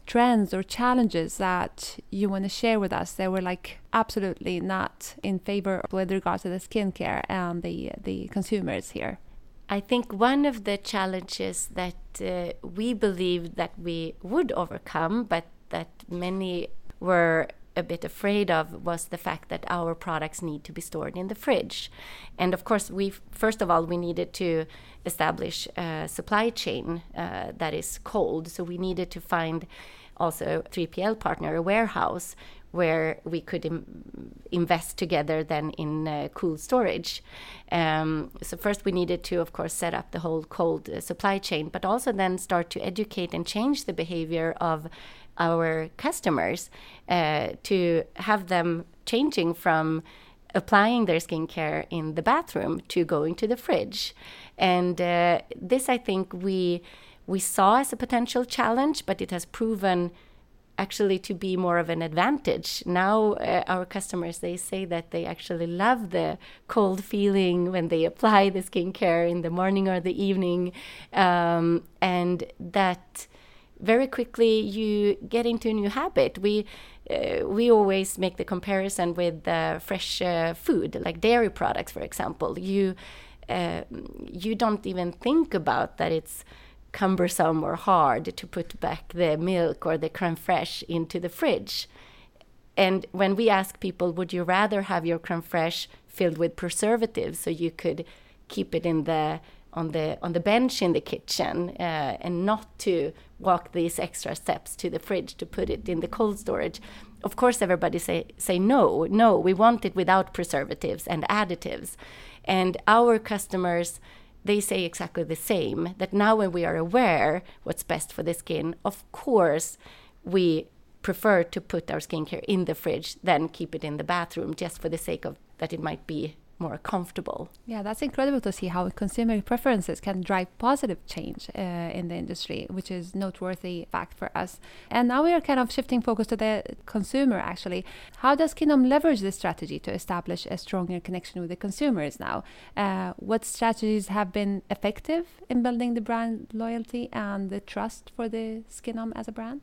trends 0.06 0.54
or 0.54 0.64
challenges 0.64 1.38
that 1.38 1.98
you 2.12 2.30
want 2.30 2.46
to 2.46 2.50
share 2.50 2.80
with 2.80 2.94
us 2.94 3.14
that 3.14 3.32
were 3.32 3.42
like 3.42 3.80
absolutely 3.94 4.60
not 4.60 5.16
in 5.24 5.40
favor 5.40 5.84
with 5.92 6.12
regards 6.12 6.44
to 6.44 6.50
the 6.50 6.60
skincare 6.60 7.22
and 7.28 7.64
the 7.64 7.92
the 8.04 8.28
consumers 8.28 8.92
here? 8.92 9.20
I 9.68 9.80
think 9.80 10.14
one 10.14 10.46
of 10.46 10.64
the 10.64 10.78
challenges 10.78 11.70
that 11.74 11.96
uh, 12.22 12.54
we 12.62 12.94
believed 12.94 13.56
that 13.56 13.72
we 13.80 14.14
would 14.22 14.52
overcome, 14.52 15.24
but 15.24 15.46
that 15.70 15.90
many 16.08 16.68
were 17.00 17.48
a 17.76 17.84
bit 17.84 18.06
afraid 18.06 18.50
of 18.50 18.86
was 18.86 19.06
the 19.06 19.18
fact 19.18 19.50
that 19.50 19.66
our 19.70 19.94
products 19.96 20.42
need 20.42 20.64
to 20.64 20.72
be 20.72 20.82
stored 20.82 21.18
in 21.18 21.28
the 21.28 21.36
fridge. 21.36 21.92
And 22.38 22.54
of 22.54 22.64
course, 22.64 22.90
we 22.90 23.14
first 23.32 23.62
of 23.62 23.70
all 23.70 23.86
we 23.86 23.98
needed 23.98 24.34
to 24.34 24.66
establish 25.06 25.68
a 25.78 26.08
supply 26.08 26.50
chain 26.50 27.04
uh, 27.16 27.52
that 27.58 27.74
is 27.74 28.00
cold. 28.04 28.48
So 28.48 28.64
we 28.64 28.78
needed 28.78 29.12
to 29.12 29.22
find 29.22 29.68
also 30.18 30.64
3PL 30.72 31.20
partner, 31.20 31.56
a 31.56 31.62
warehouse 31.62 32.36
where 32.76 33.20
we 33.24 33.40
could 33.40 33.66
Im- 33.66 33.86
invest 34.52 34.98
together 34.98 35.44
then 35.44 35.72
in 35.72 36.08
uh, 36.08 36.28
cool 36.34 36.58
storage. 36.58 37.24
Um, 37.72 38.32
so 38.42 38.58
first 38.58 38.84
we 38.84 38.92
needed 38.92 39.24
to, 39.26 39.40
of 39.40 39.54
course, 39.54 39.74
set 39.74 39.94
up 39.94 40.12
the 40.12 40.20
whole 40.20 40.44
cold 40.44 40.90
uh, 40.90 41.00
supply 41.00 41.38
chain, 41.38 41.70
but 41.70 41.86
also 41.86 42.12
then 42.12 42.38
start 42.38 42.70
to 42.72 42.82
educate 42.82 43.34
and 43.34 43.48
change 43.48 43.86
the 43.86 43.94
behavior 43.94 44.54
of 44.60 44.90
our 45.38 45.90
customers 45.98 46.70
uh, 47.10 47.50
to 47.64 48.04
have 48.16 48.48
them 48.48 48.86
changing 49.06 49.54
from 49.54 50.04
applying 50.54 51.06
their 51.06 51.20
skincare 51.20 51.86
in 51.90 52.16
the 52.16 52.22
bathroom 52.22 52.82
to 52.88 53.04
going 53.04 53.36
to 53.36 53.48
the 53.48 53.58
fridge. 53.58 54.16
And 54.58 55.00
uh, 55.02 55.42
this, 55.56 55.90
I 55.90 55.98
think, 55.98 56.34
we 56.34 56.82
we 57.28 57.40
saw 57.40 57.80
as 57.80 57.92
a 57.92 57.98
potential 57.98 58.46
challenge, 58.46 59.06
but 59.06 59.20
it 59.20 59.32
has 59.32 59.46
proven 59.46 60.12
actually 60.78 61.18
to 61.18 61.34
be 61.34 61.58
more 61.58 61.78
of 61.78 61.90
an 61.90 62.02
advantage. 62.02 62.84
Now 62.86 63.34
uh, 63.34 63.64
our 63.68 63.86
customers 63.86 64.40
they 64.40 64.58
say 64.58 64.86
that 64.86 65.12
they 65.12 65.26
actually 65.26 65.68
love 65.68 66.12
the 66.12 66.38
cold 66.68 67.04
feeling 67.04 67.72
when 67.72 67.88
they 67.88 68.06
apply 68.06 68.50
the 68.50 68.62
skincare 68.62 69.30
in 69.30 69.42
the 69.42 69.50
morning 69.50 69.88
or 69.88 70.00
the 70.00 70.24
evening, 70.24 70.74
um, 71.14 71.84
and 72.02 72.44
that 72.60 73.28
very 73.80 74.08
quickly 74.08 74.60
you 74.60 75.16
get 75.28 75.46
into 75.46 75.70
a 75.70 75.74
new 75.74 75.90
habit. 75.90 76.38
We 76.40 76.66
uh, 77.10 77.48
we 77.48 77.72
always 77.72 78.18
make 78.18 78.38
the 78.38 78.44
comparison 78.44 79.14
with 79.14 79.48
uh, 79.48 79.80
fresh 79.80 80.22
uh, 80.22 80.54
food, 80.54 81.00
like 81.06 81.22
dairy 81.22 81.50
products, 81.50 81.92
for 81.92 82.02
example. 82.02 82.58
You 82.58 82.96
uh, 83.50 83.82
you 84.32 84.56
don't 84.56 84.86
even 84.86 85.12
think 85.12 85.54
about 85.54 85.98
that 85.98 86.12
it's 86.12 86.44
cumbersome 86.92 87.64
or 87.64 87.76
hard 87.76 88.36
to 88.38 88.48
put 88.48 88.80
back 88.80 89.12
the 89.14 89.38
milk 89.38 89.86
or 89.86 89.98
the 89.98 90.10
creme 90.10 90.36
fraiche 90.36 90.82
into 90.84 91.20
the 91.20 91.30
fridge. 91.30 91.88
And 92.78 93.06
when 93.12 93.36
we 93.36 93.50
ask 93.50 93.80
people, 93.80 94.12
would 94.14 94.34
you 94.34 94.44
rather 94.44 94.84
have 94.84 95.06
your 95.06 95.20
creme 95.20 95.42
fraiche 95.42 95.88
filled 96.08 96.38
with 96.38 96.56
preservatives 96.56 97.40
so 97.40 97.50
you 97.50 97.72
could 97.72 98.06
keep 98.48 98.74
it 98.74 98.86
in 98.86 99.04
the 99.04 99.40
on 99.76 99.92
the 99.92 100.18
on 100.22 100.34
the 100.34 100.40
bench 100.40 100.82
in 100.82 100.94
the 100.94 101.02
kitchen 101.02 101.70
uh, 101.80 102.18
and 102.22 102.46
not 102.46 102.80
to 102.80 103.12
walk 103.40 103.74
these 103.74 104.00
extra 104.00 104.36
steps 104.36 104.76
to 104.78 104.90
the 104.90 105.00
fridge 105.00 105.36
to 105.36 105.46
put 105.46 105.70
it 105.70 105.88
in 105.88 106.00
the 106.00 106.08
cold 106.08 106.40
storage. 106.40 106.82
Of 107.24 107.36
course 107.36 107.62
everybody 107.62 108.00
say 108.00 108.26
say 108.38 108.58
no. 108.58 109.06
No 109.10 109.38
we 109.38 109.54
want 109.54 109.86
it 109.86 109.96
without 109.96 110.34
preservatives 110.34 111.06
and 111.08 111.24
additives. 111.30 111.96
And 112.46 112.78
our 112.88 113.20
customers 113.20 114.00
they 114.46 114.62
say 114.62 114.84
exactly 114.84 115.24
the 115.24 115.36
same 115.36 115.96
that 115.98 116.14
now 116.14 116.36
when 116.36 116.52
we 116.52 116.64
are 116.64 116.78
aware 116.78 117.42
what's 117.64 117.82
best 117.84 118.14
for 118.14 118.22
the 118.22 118.34
skin, 118.34 118.76
of 118.86 119.04
course, 119.12 119.78
we 120.24 120.68
prefer 121.02 121.44
to 121.44 121.60
put 121.60 121.92
our 121.92 122.00
skincare 122.00 122.44
in 122.48 122.66
the 122.66 122.76
fridge 122.76 123.16
than 123.24 123.50
keep 123.50 123.76
it 123.76 123.84
in 123.84 123.98
the 123.98 124.04
bathroom 124.04 124.54
just 124.54 124.82
for 124.82 124.90
the 124.90 124.98
sake 124.98 125.26
of 125.26 125.38
that 125.58 125.74
it 125.74 125.82
might 125.82 126.06
be 126.08 126.36
more 126.58 126.78
comfortable. 126.78 127.50
Yeah, 127.66 127.84
that's 127.84 128.02
incredible 128.02 128.40
to 128.42 128.52
see 128.52 128.68
how 128.68 128.90
consumer 128.90 129.42
preferences 129.42 130.00
can 130.00 130.22
drive 130.22 130.48
positive 130.58 131.06
change 131.06 131.50
uh, 131.56 131.62
in 131.62 132.08
the 132.08 132.16
industry, 132.16 132.66
which 132.70 132.90
is 132.90 133.14
noteworthy 133.14 133.88
fact 133.92 134.18
for 134.18 134.36
us. 134.36 134.60
And 134.90 135.08
now 135.08 135.24
we 135.24 135.34
are 135.34 135.42
kind 135.42 135.60
of 135.60 135.72
shifting 135.72 136.02
focus 136.02 136.28
to 136.28 136.38
the 136.38 136.64
consumer. 136.86 137.38
Actually, 137.38 137.86
how 138.18 138.36
does 138.36 138.54
Skinome 138.54 138.88
leverage 138.88 139.22
this 139.22 139.36
strategy 139.36 139.80
to 139.80 139.94
establish 139.94 140.48
a 140.50 140.58
stronger 140.58 141.00
connection 141.00 141.42
with 141.42 141.50
the 141.50 141.56
consumers 141.56 142.20
now? 142.20 142.44
Uh, 142.78 143.14
what 143.18 143.44
strategies 143.44 144.08
have 144.08 144.32
been 144.32 144.62
effective 144.70 145.28
in 145.50 145.62
building 145.62 145.94
the 145.94 146.02
brand 146.02 146.48
loyalty 146.54 147.10
and 147.12 147.50
the 147.50 147.60
trust 147.60 148.12
for 148.16 148.30
the 148.30 148.64
Skinome 148.70 149.12
as 149.16 149.28
a 149.28 149.32
brand? 149.32 149.62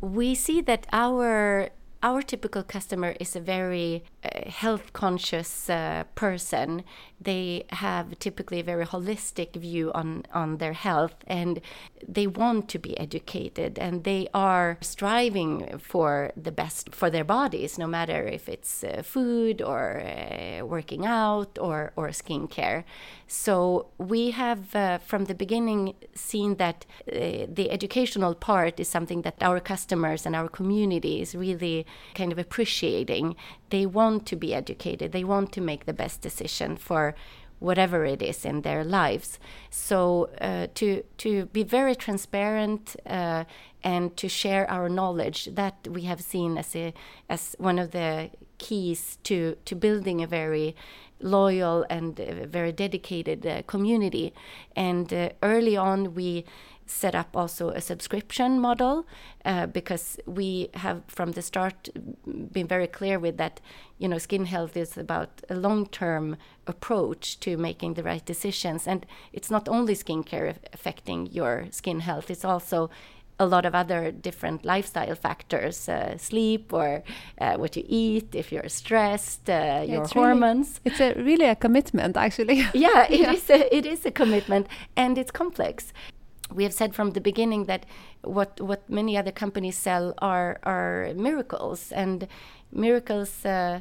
We 0.00 0.34
see 0.34 0.60
that 0.62 0.86
our 0.92 1.70
our 2.04 2.20
typical 2.20 2.62
customer 2.62 3.16
is 3.18 3.34
a 3.34 3.40
very 3.40 4.04
uh, 4.22 4.50
health 4.50 4.92
conscious 4.92 5.70
uh, 5.70 6.04
person. 6.14 6.84
They 7.18 7.64
have 7.70 8.18
typically 8.18 8.60
a 8.60 8.62
very 8.62 8.84
holistic 8.84 9.56
view 9.56 9.90
on, 9.94 10.24
on 10.34 10.58
their 10.58 10.74
health 10.74 11.16
and 11.26 11.62
they 12.06 12.26
want 12.26 12.68
to 12.68 12.78
be 12.78 12.96
educated 12.98 13.78
and 13.78 14.04
they 14.04 14.28
are 14.34 14.76
striving 14.82 15.78
for 15.78 16.30
the 16.36 16.52
best 16.52 16.94
for 16.94 17.08
their 17.08 17.24
bodies, 17.24 17.78
no 17.78 17.86
matter 17.86 18.22
if 18.24 18.50
it's 18.50 18.84
uh, 18.84 19.02
food 19.02 19.62
or 19.62 20.02
uh, 20.02 20.62
working 20.62 21.06
out 21.06 21.58
or, 21.58 21.94
or 21.96 22.08
skincare. 22.08 22.84
So 23.26 23.86
we 23.98 24.32
have 24.32 24.74
uh, 24.74 24.98
from 24.98 25.24
the 25.24 25.34
beginning 25.34 25.94
seen 26.14 26.56
that 26.56 26.84
uh, 27.08 27.46
the 27.48 27.70
educational 27.70 28.34
part 28.34 28.78
is 28.78 28.88
something 28.88 29.22
that 29.22 29.36
our 29.40 29.60
customers 29.60 30.26
and 30.26 30.36
our 30.36 30.48
community 30.48 31.20
is 31.20 31.34
really 31.34 31.86
kind 32.14 32.32
of 32.32 32.38
appreciating. 32.38 33.36
They 33.70 33.86
want 33.86 34.26
to 34.26 34.36
be 34.36 34.54
educated, 34.54 35.12
they 35.12 35.24
want 35.24 35.52
to 35.52 35.60
make 35.60 35.86
the 35.86 35.92
best 35.92 36.20
decision 36.20 36.76
for 36.76 37.14
whatever 37.60 38.04
it 38.04 38.20
is 38.20 38.44
in 38.44 38.60
their 38.60 38.84
lives. 38.84 39.38
So 39.70 40.28
uh, 40.40 40.66
to 40.74 41.02
to 41.18 41.46
be 41.46 41.62
very 41.62 41.94
transparent 41.94 42.96
uh, 43.06 43.44
and 43.82 44.16
to 44.16 44.28
share 44.28 44.70
our 44.70 44.88
knowledge 44.88 45.48
that 45.54 45.88
we 45.88 46.02
have 46.02 46.20
seen 46.20 46.58
as 46.58 46.76
a 46.76 46.92
as 47.28 47.56
one 47.58 47.78
of 47.78 47.90
the 47.90 48.30
keys 48.64 49.18
to 49.22 49.36
to 49.68 49.74
building 49.76 50.22
a 50.22 50.26
very 50.26 50.74
loyal 51.20 51.84
and 51.90 52.20
uh, 52.20 52.46
very 52.46 52.72
dedicated 52.72 53.46
uh, 53.46 53.62
community. 53.66 54.32
And 54.76 55.12
uh, 55.12 55.28
early 55.42 55.76
on, 55.76 56.14
we 56.14 56.44
set 56.86 57.14
up 57.14 57.36
also 57.36 57.70
a 57.70 57.80
subscription 57.80 58.60
model 58.60 59.06
uh, 59.44 59.66
because 59.66 60.18
we 60.26 60.68
have 60.74 61.02
from 61.06 61.32
the 61.32 61.42
start 61.42 61.88
been 62.52 62.66
very 62.66 62.86
clear 62.86 63.18
with 63.18 63.36
that 63.38 63.60
you 63.96 64.06
know 64.06 64.18
skin 64.18 64.44
health 64.44 64.76
is 64.76 64.98
about 64.98 65.30
a 65.48 65.54
long-term 65.54 66.36
approach 66.66 67.40
to 67.40 67.56
making 67.56 67.94
the 67.94 68.02
right 68.02 68.26
decisions 68.26 68.86
and 68.86 69.06
it's 69.32 69.50
not 69.50 69.66
only 69.66 69.94
skincare 69.94 70.56
affecting 70.74 71.26
your 71.32 71.66
skin 71.70 72.00
health 72.00 72.30
it's 72.30 72.44
also 72.44 72.90
a 73.38 73.46
lot 73.46 73.64
of 73.66 73.74
other 73.74 74.12
different 74.12 74.64
lifestyle 74.64 75.14
factors 75.14 75.88
uh, 75.88 76.16
sleep 76.16 76.72
or 76.72 77.02
uh, 77.40 77.56
what 77.56 77.76
you 77.76 77.84
eat 77.88 78.34
if 78.34 78.52
you're 78.52 78.68
stressed 78.68 79.50
uh, 79.50 79.84
your 79.86 80.06
hormones 80.06 80.80
really, 80.84 80.90
it's 80.90 81.00
a 81.00 81.22
really 81.22 81.46
a 81.46 81.56
commitment 81.56 82.16
actually. 82.16 82.64
Yeah 82.74 83.06
it 83.10 83.20
yeah. 83.20 83.32
is 83.32 83.50
a, 83.50 83.76
it 83.76 83.86
is 83.86 84.06
a 84.06 84.10
commitment 84.10 84.68
and 84.96 85.18
it's 85.18 85.30
complex. 85.30 85.92
We 86.52 86.62
have 86.64 86.74
said 86.74 86.94
from 86.94 87.10
the 87.12 87.20
beginning 87.20 87.64
that 87.64 87.86
what 88.22 88.60
what 88.60 88.88
many 88.88 89.16
other 89.16 89.32
companies 89.32 89.76
sell 89.76 90.14
are 90.18 90.58
are 90.62 91.12
miracles 91.16 91.90
and 91.92 92.28
miracles 92.70 93.44
uh, 93.44 93.80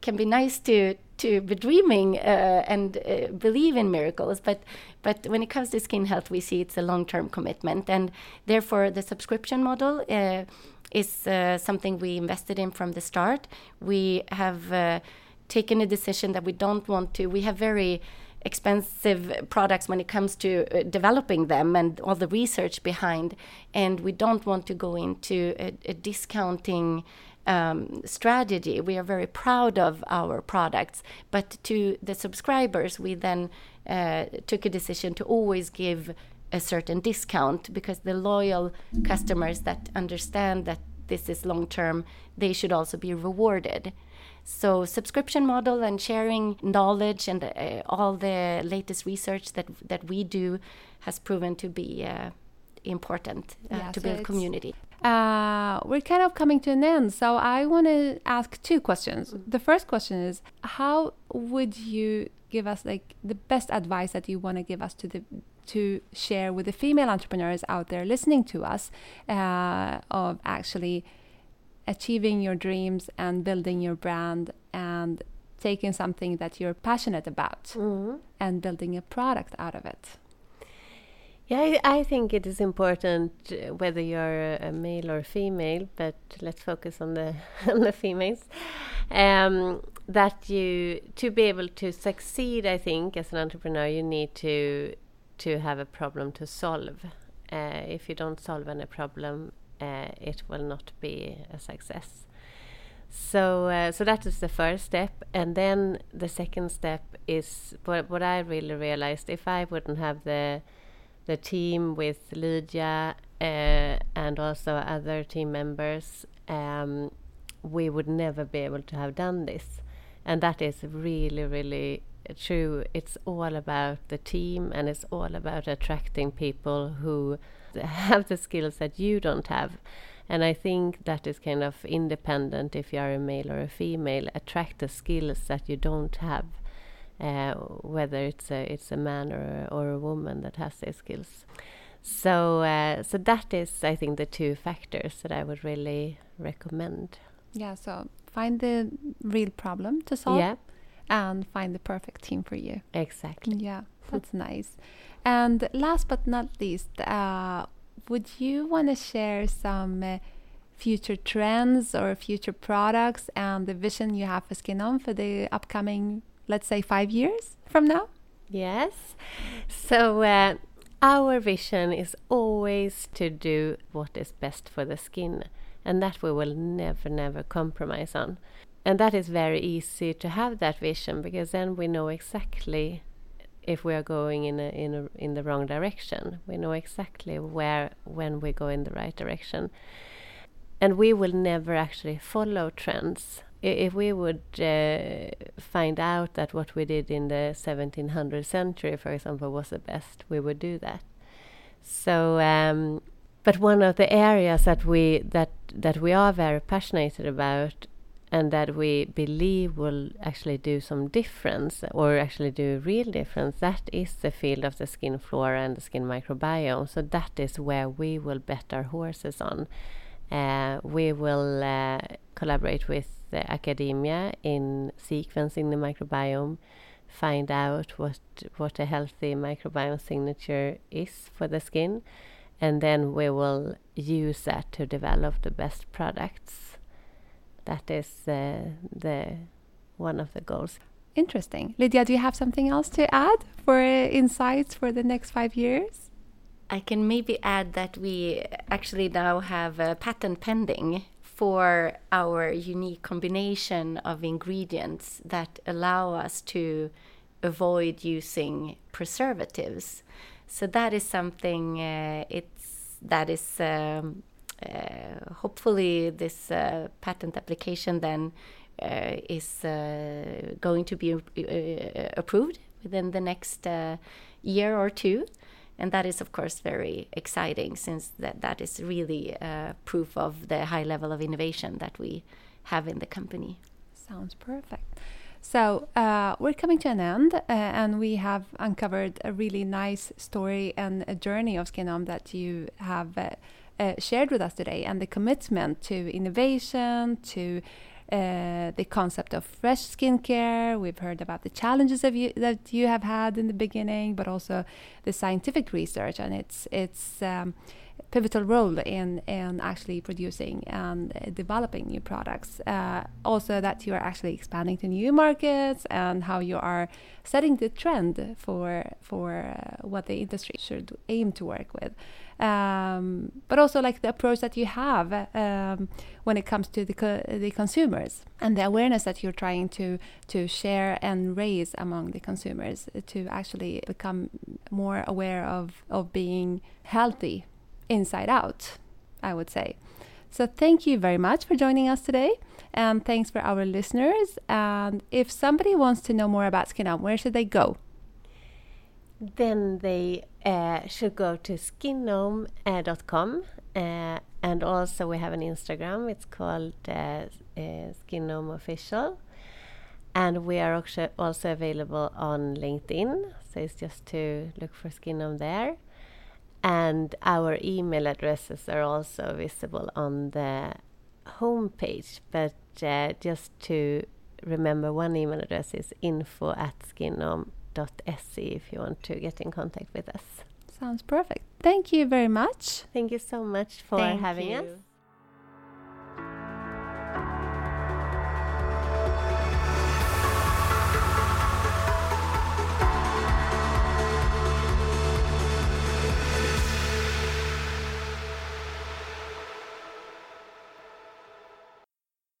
can 0.00 0.16
be 0.16 0.24
nice 0.24 0.58
to 0.60 0.94
to 1.18 1.40
be 1.40 1.54
dreaming 1.54 2.18
uh, 2.18 2.64
and 2.66 2.98
uh, 2.98 3.28
believe 3.28 3.76
in 3.76 3.90
miracles, 3.90 4.40
but 4.40 4.62
but 5.02 5.26
when 5.28 5.42
it 5.42 5.50
comes 5.50 5.70
to 5.70 5.80
skin 5.80 6.06
health, 6.06 6.30
we 6.30 6.40
see 6.40 6.60
it's 6.60 6.76
a 6.76 6.82
long 6.82 7.06
term 7.06 7.28
commitment, 7.28 7.88
and 7.88 8.10
therefore 8.46 8.90
the 8.90 9.02
subscription 9.02 9.62
model 9.62 10.04
uh, 10.08 10.44
is 10.90 11.26
uh, 11.26 11.58
something 11.58 11.98
we 11.98 12.16
invested 12.16 12.58
in 12.58 12.70
from 12.70 12.92
the 12.92 13.00
start. 13.00 13.46
We 13.80 14.22
have 14.32 14.72
uh, 14.72 15.00
taken 15.48 15.80
a 15.80 15.86
decision 15.86 16.32
that 16.32 16.44
we 16.44 16.52
don't 16.52 16.88
want 16.88 17.14
to. 17.14 17.26
We 17.26 17.42
have 17.42 17.56
very 17.56 18.00
expensive 18.44 19.48
products 19.50 19.88
when 19.88 20.00
it 20.00 20.06
comes 20.06 20.36
to 20.36 20.48
uh, 20.70 20.82
developing 20.84 21.46
them 21.46 21.74
and 21.74 22.00
all 22.00 22.14
the 22.14 22.28
research 22.28 22.82
behind, 22.82 23.34
and 23.74 24.00
we 24.00 24.12
don't 24.12 24.46
want 24.46 24.66
to 24.66 24.74
go 24.74 24.94
into 24.96 25.54
a, 25.58 25.72
a 25.86 25.94
discounting 25.94 27.04
um, 27.46 28.02
strategy. 28.04 28.80
We 28.80 28.96
are 28.98 29.02
very 29.02 29.26
proud 29.26 29.78
of 29.78 30.04
our 30.08 30.40
products, 30.40 31.02
but 31.30 31.56
to 31.64 31.96
the 32.02 32.14
subscribers, 32.14 32.98
we 32.98 33.14
then 33.14 33.50
uh, 33.86 34.26
took 34.46 34.64
a 34.66 34.70
decision 34.70 35.14
to 35.14 35.24
always 35.24 35.70
give 35.70 36.14
a 36.52 36.60
certain 36.60 37.00
discount 37.00 37.72
because 37.72 38.00
the 38.00 38.14
loyal 38.14 38.72
customers 39.04 39.60
that 39.60 39.88
understand 39.94 40.64
that 40.64 40.78
this 41.08 41.28
is 41.28 41.44
long 41.44 41.66
term, 41.66 42.04
they 42.36 42.52
should 42.52 42.72
also 42.72 42.96
be 42.96 43.14
rewarded. 43.14 43.92
So 44.44 44.84
subscription 44.84 45.46
model 45.46 45.82
and 45.82 46.00
sharing 46.00 46.56
knowledge 46.62 47.28
and 47.28 47.42
uh, 47.42 47.82
all 47.86 48.16
the 48.16 48.60
latest 48.64 49.04
research 49.04 49.52
that 49.54 49.66
that 49.88 50.04
we 50.04 50.22
do 50.22 50.58
has 51.00 51.18
proven 51.18 51.56
to 51.56 51.68
be 51.68 52.04
uh, 52.04 52.30
important 52.84 53.56
uh, 53.70 53.76
Yeah, 53.76 53.92
to 53.92 54.00
so 54.00 54.04
build 54.04 54.24
community. 54.24 54.74
Uh, 55.02 55.80
we're 55.84 56.00
kind 56.00 56.22
of 56.22 56.34
coming 56.34 56.58
to 56.60 56.70
an 56.70 56.82
end, 56.84 57.12
so 57.12 57.36
I 57.36 57.66
want 57.66 57.86
to 57.86 58.18
ask 58.26 58.60
two 58.62 58.80
questions. 58.80 59.34
The 59.46 59.58
first 59.58 59.86
question 59.86 60.16
is, 60.20 60.42
how 60.64 61.14
would 61.32 61.76
you 61.76 62.28
give 62.50 62.66
us 62.66 62.84
like 62.84 63.14
the 63.22 63.34
best 63.34 63.70
advice 63.70 64.12
that 64.12 64.28
you 64.28 64.38
want 64.38 64.56
to 64.56 64.62
give 64.62 64.80
us 64.82 64.94
to 64.94 65.08
the 65.08 65.22
to 65.66 66.00
share 66.12 66.52
with 66.52 66.64
the 66.66 66.72
female 66.72 67.08
entrepreneurs 67.10 67.64
out 67.68 67.88
there 67.88 68.04
listening 68.04 68.44
to 68.44 68.64
us 68.64 68.90
uh, 69.28 69.98
of 70.12 70.38
actually 70.44 71.04
achieving 71.88 72.40
your 72.40 72.54
dreams 72.54 73.10
and 73.18 73.42
building 73.42 73.80
your 73.80 73.96
brand 73.96 74.52
and 74.72 75.24
taking 75.58 75.92
something 75.92 76.36
that 76.36 76.60
you're 76.60 76.74
passionate 76.74 77.26
about 77.26 77.64
Mhm. 77.76 78.20
and 78.38 78.62
building 78.62 78.96
a 78.96 79.02
product 79.02 79.54
out 79.58 79.74
of 79.74 79.84
it. 79.84 80.18
Yeah, 81.48 81.60
I, 81.60 81.80
I 81.84 82.02
think 82.02 82.34
it 82.34 82.44
is 82.44 82.60
important 82.60 83.32
uh, 83.52 83.72
whether 83.74 84.00
you're 84.00 84.54
a, 84.54 84.72
male 84.72 85.12
or 85.12 85.22
female, 85.22 85.88
but 85.94 86.16
let's 86.40 86.62
focus 86.62 87.00
on 87.00 87.14
the 87.14 87.34
on 87.70 87.80
the 87.80 87.92
females. 87.92 88.44
Um, 89.12 89.82
that 90.08 90.48
you 90.48 91.00
to 91.14 91.30
be 91.30 91.42
able 91.42 91.68
to 91.68 91.92
succeed, 91.92 92.66
I 92.66 92.78
think, 92.78 93.16
as 93.16 93.32
an 93.32 93.38
entrepreneur, 93.38 93.86
you 93.86 94.02
need 94.02 94.34
to 94.36 94.96
to 95.38 95.60
have 95.60 95.78
a 95.78 95.84
problem 95.84 96.32
to 96.32 96.46
solve. 96.46 97.04
Uh, 97.52 97.82
if 97.86 98.08
you 98.08 98.16
don't 98.16 98.40
solve 98.40 98.66
any 98.66 98.86
problem, 98.86 99.52
uh, 99.80 100.08
it 100.20 100.42
will 100.48 100.64
not 100.64 100.90
be 101.00 101.36
a 101.52 101.60
success. 101.60 102.26
So, 103.08 103.68
uh, 103.68 103.92
so 103.92 104.02
that 104.02 104.26
is 104.26 104.40
the 104.40 104.48
first 104.48 104.84
step, 104.84 105.22
and 105.32 105.54
then 105.54 105.98
the 106.12 106.28
second 106.28 106.70
step 106.70 107.02
is 107.28 107.76
what, 107.84 108.10
what 108.10 108.22
I 108.22 108.40
really 108.40 108.74
realized. 108.74 109.30
If 109.30 109.46
I 109.46 109.64
wouldn't 109.70 109.98
have 109.98 110.24
the 110.24 110.62
the 111.26 111.36
team 111.36 111.94
with 111.94 112.18
Lydia 112.32 113.16
uh, 113.40 113.98
and 114.14 114.38
also 114.38 114.74
other 114.74 115.24
team 115.24 115.52
members, 115.52 116.24
um, 116.48 117.10
we 117.62 117.90
would 117.90 118.08
never 118.08 118.44
be 118.44 118.60
able 118.60 118.82
to 118.82 118.96
have 118.96 119.14
done 119.14 119.46
this. 119.46 119.80
And 120.24 120.40
that 120.40 120.62
is 120.62 120.82
really, 120.82 121.44
really 121.44 122.02
true. 122.36 122.84
It's 122.94 123.18
all 123.24 123.54
about 123.54 123.98
the 124.08 124.18
team 124.18 124.72
and 124.74 124.88
it's 124.88 125.04
all 125.10 125.34
about 125.34 125.68
attracting 125.68 126.32
people 126.32 126.88
who 127.00 127.38
have 127.80 128.28
the 128.28 128.36
skills 128.36 128.76
that 128.76 128.98
you 128.98 129.20
don't 129.20 129.46
have. 129.48 129.72
And 130.28 130.42
I 130.42 130.54
think 130.54 131.04
that 131.04 131.26
is 131.26 131.38
kind 131.38 131.62
of 131.62 131.84
independent 131.84 132.74
if 132.74 132.92
you 132.92 132.98
are 132.98 133.12
a 133.12 133.18
male 133.18 133.52
or 133.52 133.60
a 133.60 133.68
female. 133.68 134.28
Attract 134.34 134.78
the 134.78 134.88
skills 134.88 135.38
that 135.46 135.68
you 135.68 135.76
don't 135.76 136.16
have 136.16 136.46
uh, 137.20 137.54
whether 137.82 138.18
it's 138.18 138.50
a 138.50 138.72
it's 138.72 138.92
a 138.92 138.96
man 138.96 139.32
or 139.32 139.66
a, 139.70 139.74
or 139.74 139.90
a 139.90 139.98
woman 139.98 140.42
that 140.42 140.56
has 140.56 140.74
these 140.76 140.96
skills. 140.96 141.44
So 142.02 142.60
uh, 142.62 143.02
so 143.02 143.18
that 143.18 143.52
is 143.54 143.82
I 143.84 143.96
think 143.96 144.16
the 144.18 144.26
two 144.26 144.54
factors 144.54 145.20
that 145.22 145.32
I 145.32 145.42
would 145.44 145.64
really 145.64 146.18
recommend. 146.38 147.18
Yeah, 147.52 147.74
so 147.74 148.08
find 148.32 148.60
the 148.60 148.90
real 149.22 149.50
problem 149.50 150.02
to 150.02 150.16
solve 150.16 150.38
Yeah, 150.38 150.56
and 151.08 151.46
find 151.48 151.74
the 151.74 151.78
perfect 151.78 152.22
team 152.22 152.42
for 152.42 152.56
you. 152.56 152.82
exactly. 152.92 153.56
Yeah, 153.56 153.82
that's 154.10 154.34
nice. 154.34 154.76
And 155.24 155.68
last 155.72 156.06
but 156.08 156.26
not 156.26 156.48
least, 156.60 157.00
uh, 157.00 157.66
would 158.08 158.28
you 158.38 158.66
want 158.66 158.88
to 158.88 158.94
share 158.94 159.48
some 159.48 160.02
uh, 160.02 160.18
future 160.76 161.16
trends 161.16 161.94
or 161.94 162.14
future 162.14 162.52
products 162.52 163.30
and 163.34 163.66
the 163.66 163.74
vision 163.74 164.14
you 164.14 164.26
have 164.26 164.44
for 164.44 164.54
Skinome 164.54 165.00
for 165.02 165.14
the 165.14 165.48
upcoming, 165.50 166.22
let's 166.48 166.66
say, 166.66 166.80
five 166.80 167.10
years 167.10 167.56
from 167.66 167.86
now? 167.86 168.08
Yes. 168.48 169.14
So 169.68 170.22
uh, 170.22 170.54
our 171.02 171.40
vision 171.40 171.92
is 171.92 172.16
always 172.28 173.08
to 173.14 173.30
do 173.30 173.76
what 173.92 174.16
is 174.16 174.32
best 174.32 174.68
for 174.68 174.84
the 174.84 174.96
skin, 174.96 175.44
and 175.84 176.02
that 176.02 176.22
we 176.22 176.32
will 176.32 176.54
never, 176.54 177.08
never 177.08 177.42
compromise 177.42 178.14
on. 178.14 178.38
And 178.84 179.00
that 179.00 179.14
is 179.14 179.28
very 179.28 179.60
easy 179.60 180.14
to 180.14 180.28
have 180.28 180.60
that 180.60 180.78
vision 180.78 181.20
because 181.20 181.50
then 181.50 181.74
we 181.74 181.88
know 181.88 182.08
exactly 182.08 183.02
if 183.64 183.82
we 183.84 183.94
are 183.94 184.02
going 184.02 184.44
in 184.44 184.60
a, 184.60 184.68
in 184.68 184.94
a, 184.94 185.08
in 185.16 185.34
the 185.34 185.42
wrong 185.42 185.66
direction. 185.66 186.38
We 186.46 186.56
know 186.56 186.70
exactly 186.70 187.38
where 187.40 187.90
when 188.04 188.38
we 188.38 188.52
go 188.52 188.68
in 188.68 188.84
the 188.84 188.92
right 188.92 189.14
direction, 189.14 189.70
and 190.80 190.96
we 190.96 191.12
will 191.12 191.32
never 191.32 191.74
actually 191.74 192.18
follow 192.18 192.70
trends 192.70 193.42
if 193.62 193.94
we 193.94 194.12
would 194.12 194.42
uh, 194.58 195.30
find 195.58 195.98
out 195.98 196.34
that 196.34 196.54
what 196.54 196.74
we 196.74 196.84
did 196.84 197.10
in 197.10 197.28
the 197.28 197.54
1700th 197.54 198.44
century, 198.44 198.96
for 198.96 199.12
example, 199.12 199.50
was 199.50 199.70
the 199.70 199.78
best, 199.78 200.24
we 200.28 200.40
would 200.40 200.58
do 200.58 200.78
that. 200.78 201.02
So, 201.82 202.38
um, 202.40 203.00
but 203.44 203.58
one 203.58 203.82
of 203.82 203.96
the 203.96 204.12
areas 204.12 204.64
that 204.64 204.84
we 204.84 205.22
that 205.24 205.50
that 205.72 205.98
we 205.98 206.12
are 206.12 206.32
very 206.32 206.60
passionate 206.60 207.18
about 207.20 207.86
and 208.32 208.50
that 208.50 208.74
we 208.74 209.04
believe 209.04 209.78
will 209.78 210.10
actually 210.20 210.58
do 210.58 210.80
some 210.80 211.06
difference 211.08 211.84
or 211.92 212.18
actually 212.18 212.50
do 212.50 212.76
a 212.76 212.78
real 212.80 213.10
difference 213.10 213.56
that 213.60 213.88
is 213.92 214.14
the 214.14 214.32
field 214.32 214.64
of 214.64 214.78
the 214.78 214.86
skin 214.86 215.16
flora 215.16 215.60
and 215.60 215.76
the 215.76 215.80
skin 215.80 216.04
microbiome 216.04 216.88
so 216.88 217.00
that 217.00 217.30
is 217.38 217.58
where 217.58 217.88
we 217.88 218.18
will 218.18 218.40
bet 218.40 218.64
our 218.72 218.82
horses 218.82 219.40
on 219.40 219.68
uh, 220.32 220.80
we 220.82 221.12
will 221.12 221.62
uh, 221.62 222.00
collaborate 222.34 222.88
with 222.88 223.15
the 223.30 223.50
academia 223.50 224.32
in 224.42 224.92
sequencing 224.98 225.70
the 225.70 225.76
microbiome, 225.76 226.58
find 227.08 227.50
out 227.50 227.92
what 227.98 228.18
what 228.56 228.78
a 228.78 228.84
healthy 228.84 229.34
microbiome 229.34 230.00
signature 230.00 230.78
is 230.90 231.30
for 231.34 231.48
the 231.48 231.60
skin, 231.60 232.02
and 232.60 232.80
then 232.80 233.12
we 233.12 233.30
will 233.30 233.76
use 233.94 234.42
that 234.42 234.70
to 234.72 234.86
develop 234.86 235.42
the 235.42 235.50
best 235.50 235.90
products. 235.92 236.78
That 237.64 237.90
is 237.90 238.28
uh, 238.28 238.70
the 238.94 239.36
one 239.96 240.20
of 240.20 240.32
the 240.32 240.40
goals. 240.40 240.78
Interesting. 241.14 241.74
Lydia, 241.78 242.04
do 242.04 242.12
you 242.12 242.18
have 242.18 242.36
something 242.36 242.68
else 242.68 242.90
to 242.90 243.12
add 243.14 243.44
for 243.64 243.80
uh, 243.80 244.06
insights 244.08 244.74
for 244.74 244.92
the 244.92 245.02
next 245.02 245.30
five 245.30 245.56
years? 245.56 246.10
I 246.68 246.80
can 246.80 247.08
maybe 247.08 247.38
add 247.42 247.72
that 247.72 247.96
we 247.96 248.44
actually 248.70 249.08
now 249.08 249.40
have 249.40 249.78
a 249.78 249.94
patent 249.94 250.40
pending 250.40 251.04
for 251.36 251.92
our 252.12 252.50
unique 252.50 253.02
combination 253.02 253.98
of 253.98 254.24
ingredients 254.24 255.20
that 255.22 255.58
allow 255.66 256.14
us 256.14 256.40
to 256.40 256.90
avoid 257.42 258.02
using 258.02 258.76
preservatives. 258.90 260.02
So 260.46 260.66
that 260.68 260.94
is 260.94 261.02
something 261.02 261.78
uh, 261.78 262.24
it's 262.30 262.96
that 263.02 263.28
is 263.28 263.60
um, 263.60 264.22
uh, 264.64 265.34
hopefully 265.34 266.08
this 266.08 266.50
uh, 266.50 266.88
patent 267.02 267.36
application 267.36 268.00
then 268.00 268.32
uh, 268.80 269.16
is 269.28 269.62
uh, 269.62 270.54
going 270.62 270.86
to 270.86 270.96
be 270.96 271.12
uh, 271.12 271.18
approved 272.16 272.58
within 272.82 273.10
the 273.10 273.20
next 273.20 273.66
year 274.42 274.78
or 274.78 274.88
two 274.88 275.26
and 275.78 275.92
that 275.92 276.06
is 276.06 276.20
of 276.20 276.32
course 276.32 276.60
very 276.60 277.08
exciting 277.12 277.76
since 277.76 278.10
that, 278.18 278.40
that 278.40 278.60
is 278.60 278.80
really 278.82 279.36
uh, 279.40 279.72
proof 279.84 280.16
of 280.16 280.48
the 280.48 280.66
high 280.66 280.82
level 280.82 281.12
of 281.12 281.20
innovation 281.20 281.78
that 281.78 281.98
we 281.98 282.22
have 282.64 282.88
in 282.88 282.98
the 282.98 283.06
company 283.06 283.58
Sounds 284.08 284.34
perfect. 284.34 285.00
So 285.40 285.88
uh, 285.96 286.36
we're 286.38 286.52
coming 286.52 286.78
to 286.78 286.88
an 286.88 287.00
end, 287.00 287.34
uh, 287.34 287.40
and 287.48 287.98
we 287.98 288.16
have 288.16 288.44
uncovered 288.58 289.20
a 289.24 289.32
really 289.32 289.64
nice 289.64 290.12
story 290.16 290.74
and 290.76 291.04
a 291.08 291.14
journey 291.14 291.56
of 291.56 291.72
Skinome 291.72 292.06
that 292.06 292.34
you 292.34 292.68
have 292.76 293.18
uh, 293.18 293.30
uh, 293.78 293.94
shared 293.98 294.30
with 294.30 294.40
us 294.40 294.54
today, 294.54 294.84
and 294.84 295.00
the 295.00 295.06
commitment 295.06 295.82
to 295.82 296.10
innovation, 296.14 297.16
to 297.18 297.62
uh, 298.12 298.70
the 298.76 298.84
concept 298.88 299.34
of 299.34 299.44
fresh 299.44 299.82
skincare. 299.82 300.78
We've 300.78 300.98
heard 300.98 301.20
about 301.20 301.42
the 301.42 301.50
challenges 301.50 302.04
of 302.04 302.14
you, 302.14 302.32
that 302.36 302.72
you 302.72 302.86
have 302.86 303.02
had 303.02 303.36
in 303.36 303.46
the 303.48 303.54
beginning, 303.54 304.14
but 304.14 304.28
also 304.28 304.64
the 305.02 305.12
scientific 305.12 305.72
research 305.72 306.20
and 306.20 306.32
its 306.32 306.68
its 306.70 307.20
um, 307.22 307.54
pivotal 308.10 308.42
role 308.42 308.78
in 308.78 309.20
in 309.26 309.60
actually 309.60 310.00
producing 310.00 310.62
and 310.68 311.12
developing 311.34 311.86
new 311.86 312.00
products. 312.00 312.60
Uh, 312.66 313.04
also, 313.24 313.60
that 313.60 313.86
you 313.86 313.94
are 313.94 314.02
actually 314.02 314.34
expanding 314.34 314.76
to 314.76 314.86
new 314.86 315.12
markets 315.12 315.84
and 315.90 316.24
how 316.24 316.38
you 316.38 316.58
are 316.58 316.88
setting 317.24 317.56
the 317.56 317.68
trend 317.68 318.36
for 318.38 318.84
for 319.00 319.32
uh, 319.32 319.86
what 319.86 320.06
the 320.06 320.16
industry 320.16 320.56
should 320.58 320.96
aim 321.08 321.32
to 321.32 321.44
work 321.44 321.74
with. 321.80 321.92
Um, 322.38 323.32
but 323.48 323.58
also 323.58 323.80
like 323.80 324.02
the 324.02 324.10
approach 324.10 324.40
that 324.40 324.56
you 324.58 324.66
have 324.66 325.28
um, 325.34 325.88
when 326.24 326.36
it 326.36 326.44
comes 326.44 326.68
to 326.68 326.84
the 326.84 326.92
co- 326.92 327.24
the 327.26 327.50
consumers 327.50 328.24
and 328.42 328.58
the 328.58 328.62
awareness 328.62 329.04
that 329.04 329.22
you're 329.22 329.32
trying 329.32 329.70
to 329.70 329.98
to 330.28 330.46
share 330.46 330.98
and 331.00 331.34
raise 331.34 331.74
among 331.78 332.10
the 332.10 332.20
consumers 332.20 332.88
to 333.06 333.26
actually 333.28 333.82
become 333.86 334.28
more 334.70 335.02
aware 335.06 335.46
of 335.46 335.82
of 335.88 336.12
being 336.12 336.60
healthy 336.82 337.46
inside 337.88 338.28
out. 338.28 338.76
I 339.22 339.32
would 339.32 339.50
say. 339.50 339.76
So 340.30 340.46
thank 340.46 340.86
you 340.86 340.98
very 340.98 341.18
much 341.18 341.46
for 341.46 341.54
joining 341.54 341.88
us 341.88 342.02
today. 342.02 342.32
And 342.74 343.04
thanks 343.04 343.30
for 343.30 343.40
our 343.40 343.64
listeners. 343.64 344.38
And 344.48 345.02
if 345.10 345.30
somebody 345.30 345.74
wants 345.74 346.02
to 346.02 346.12
know 346.12 346.28
more 346.28 346.46
about 346.46 346.68
Skinome, 346.68 347.00
where 347.00 347.16
should 347.16 347.32
they 347.32 347.44
go? 347.44 347.78
Then 349.18 349.78
they 349.78 350.24
should 350.88 351.16
go 351.16 351.36
to 351.36 351.52
skinome.com. 351.54 353.42
Uh, 353.74 354.18
and 354.42 354.64
also 354.64 355.06
we 355.06 355.18
have 355.18 355.32
an 355.32 355.40
Instagram. 355.40 356.10
It's 356.10 356.24
called 356.24 356.74
uh, 356.88 357.26
Skinome 357.56 358.54
Official. 358.54 359.18
And 360.14 360.46
we 360.46 360.58
are 360.58 360.74
also, 360.74 361.10
also 361.18 361.52
available 361.52 362.10
on 362.16 362.56
LinkedIn. 362.56 363.34
So 363.52 363.60
it's 363.60 363.74
just 363.74 364.06
to 364.06 364.52
look 364.60 364.74
for 364.74 364.88
Skinome 364.88 365.38
there 365.38 365.76
and 366.66 367.14
our 367.22 367.58
email 367.62 368.08
addresses 368.08 368.68
are 368.68 368.82
also 368.82 369.34
visible 369.36 369.88
on 369.94 370.30
the 370.30 370.72
homepage 371.38 372.18
but 372.32 372.54
uh, 372.82 373.12
just 373.20 373.58
to 373.60 374.02
remember 374.44 374.92
one 374.92 375.14
email 375.16 375.38
address 375.38 375.74
is 375.74 375.92
info 376.02 376.50
at 376.52 376.76
skinome.se 377.76 378.42
if 378.42 378.72
you 378.72 378.78
want 378.80 379.02
to 379.04 379.14
get 379.16 379.40
in 379.40 379.50
contact 379.50 379.92
with 379.94 380.08
us. 380.08 380.44
Sounds 380.78 381.02
perfect. 381.02 381.44
Thank 381.60 381.92
you 381.92 382.06
very 382.06 382.28
much. 382.28 382.84
Thank 382.92 383.10
you 383.10 383.18
so 383.18 383.44
much 383.44 383.82
for 383.82 383.98
Thank 383.98 384.20
having 384.20 384.50
you. 384.50 384.58
us 384.58 384.85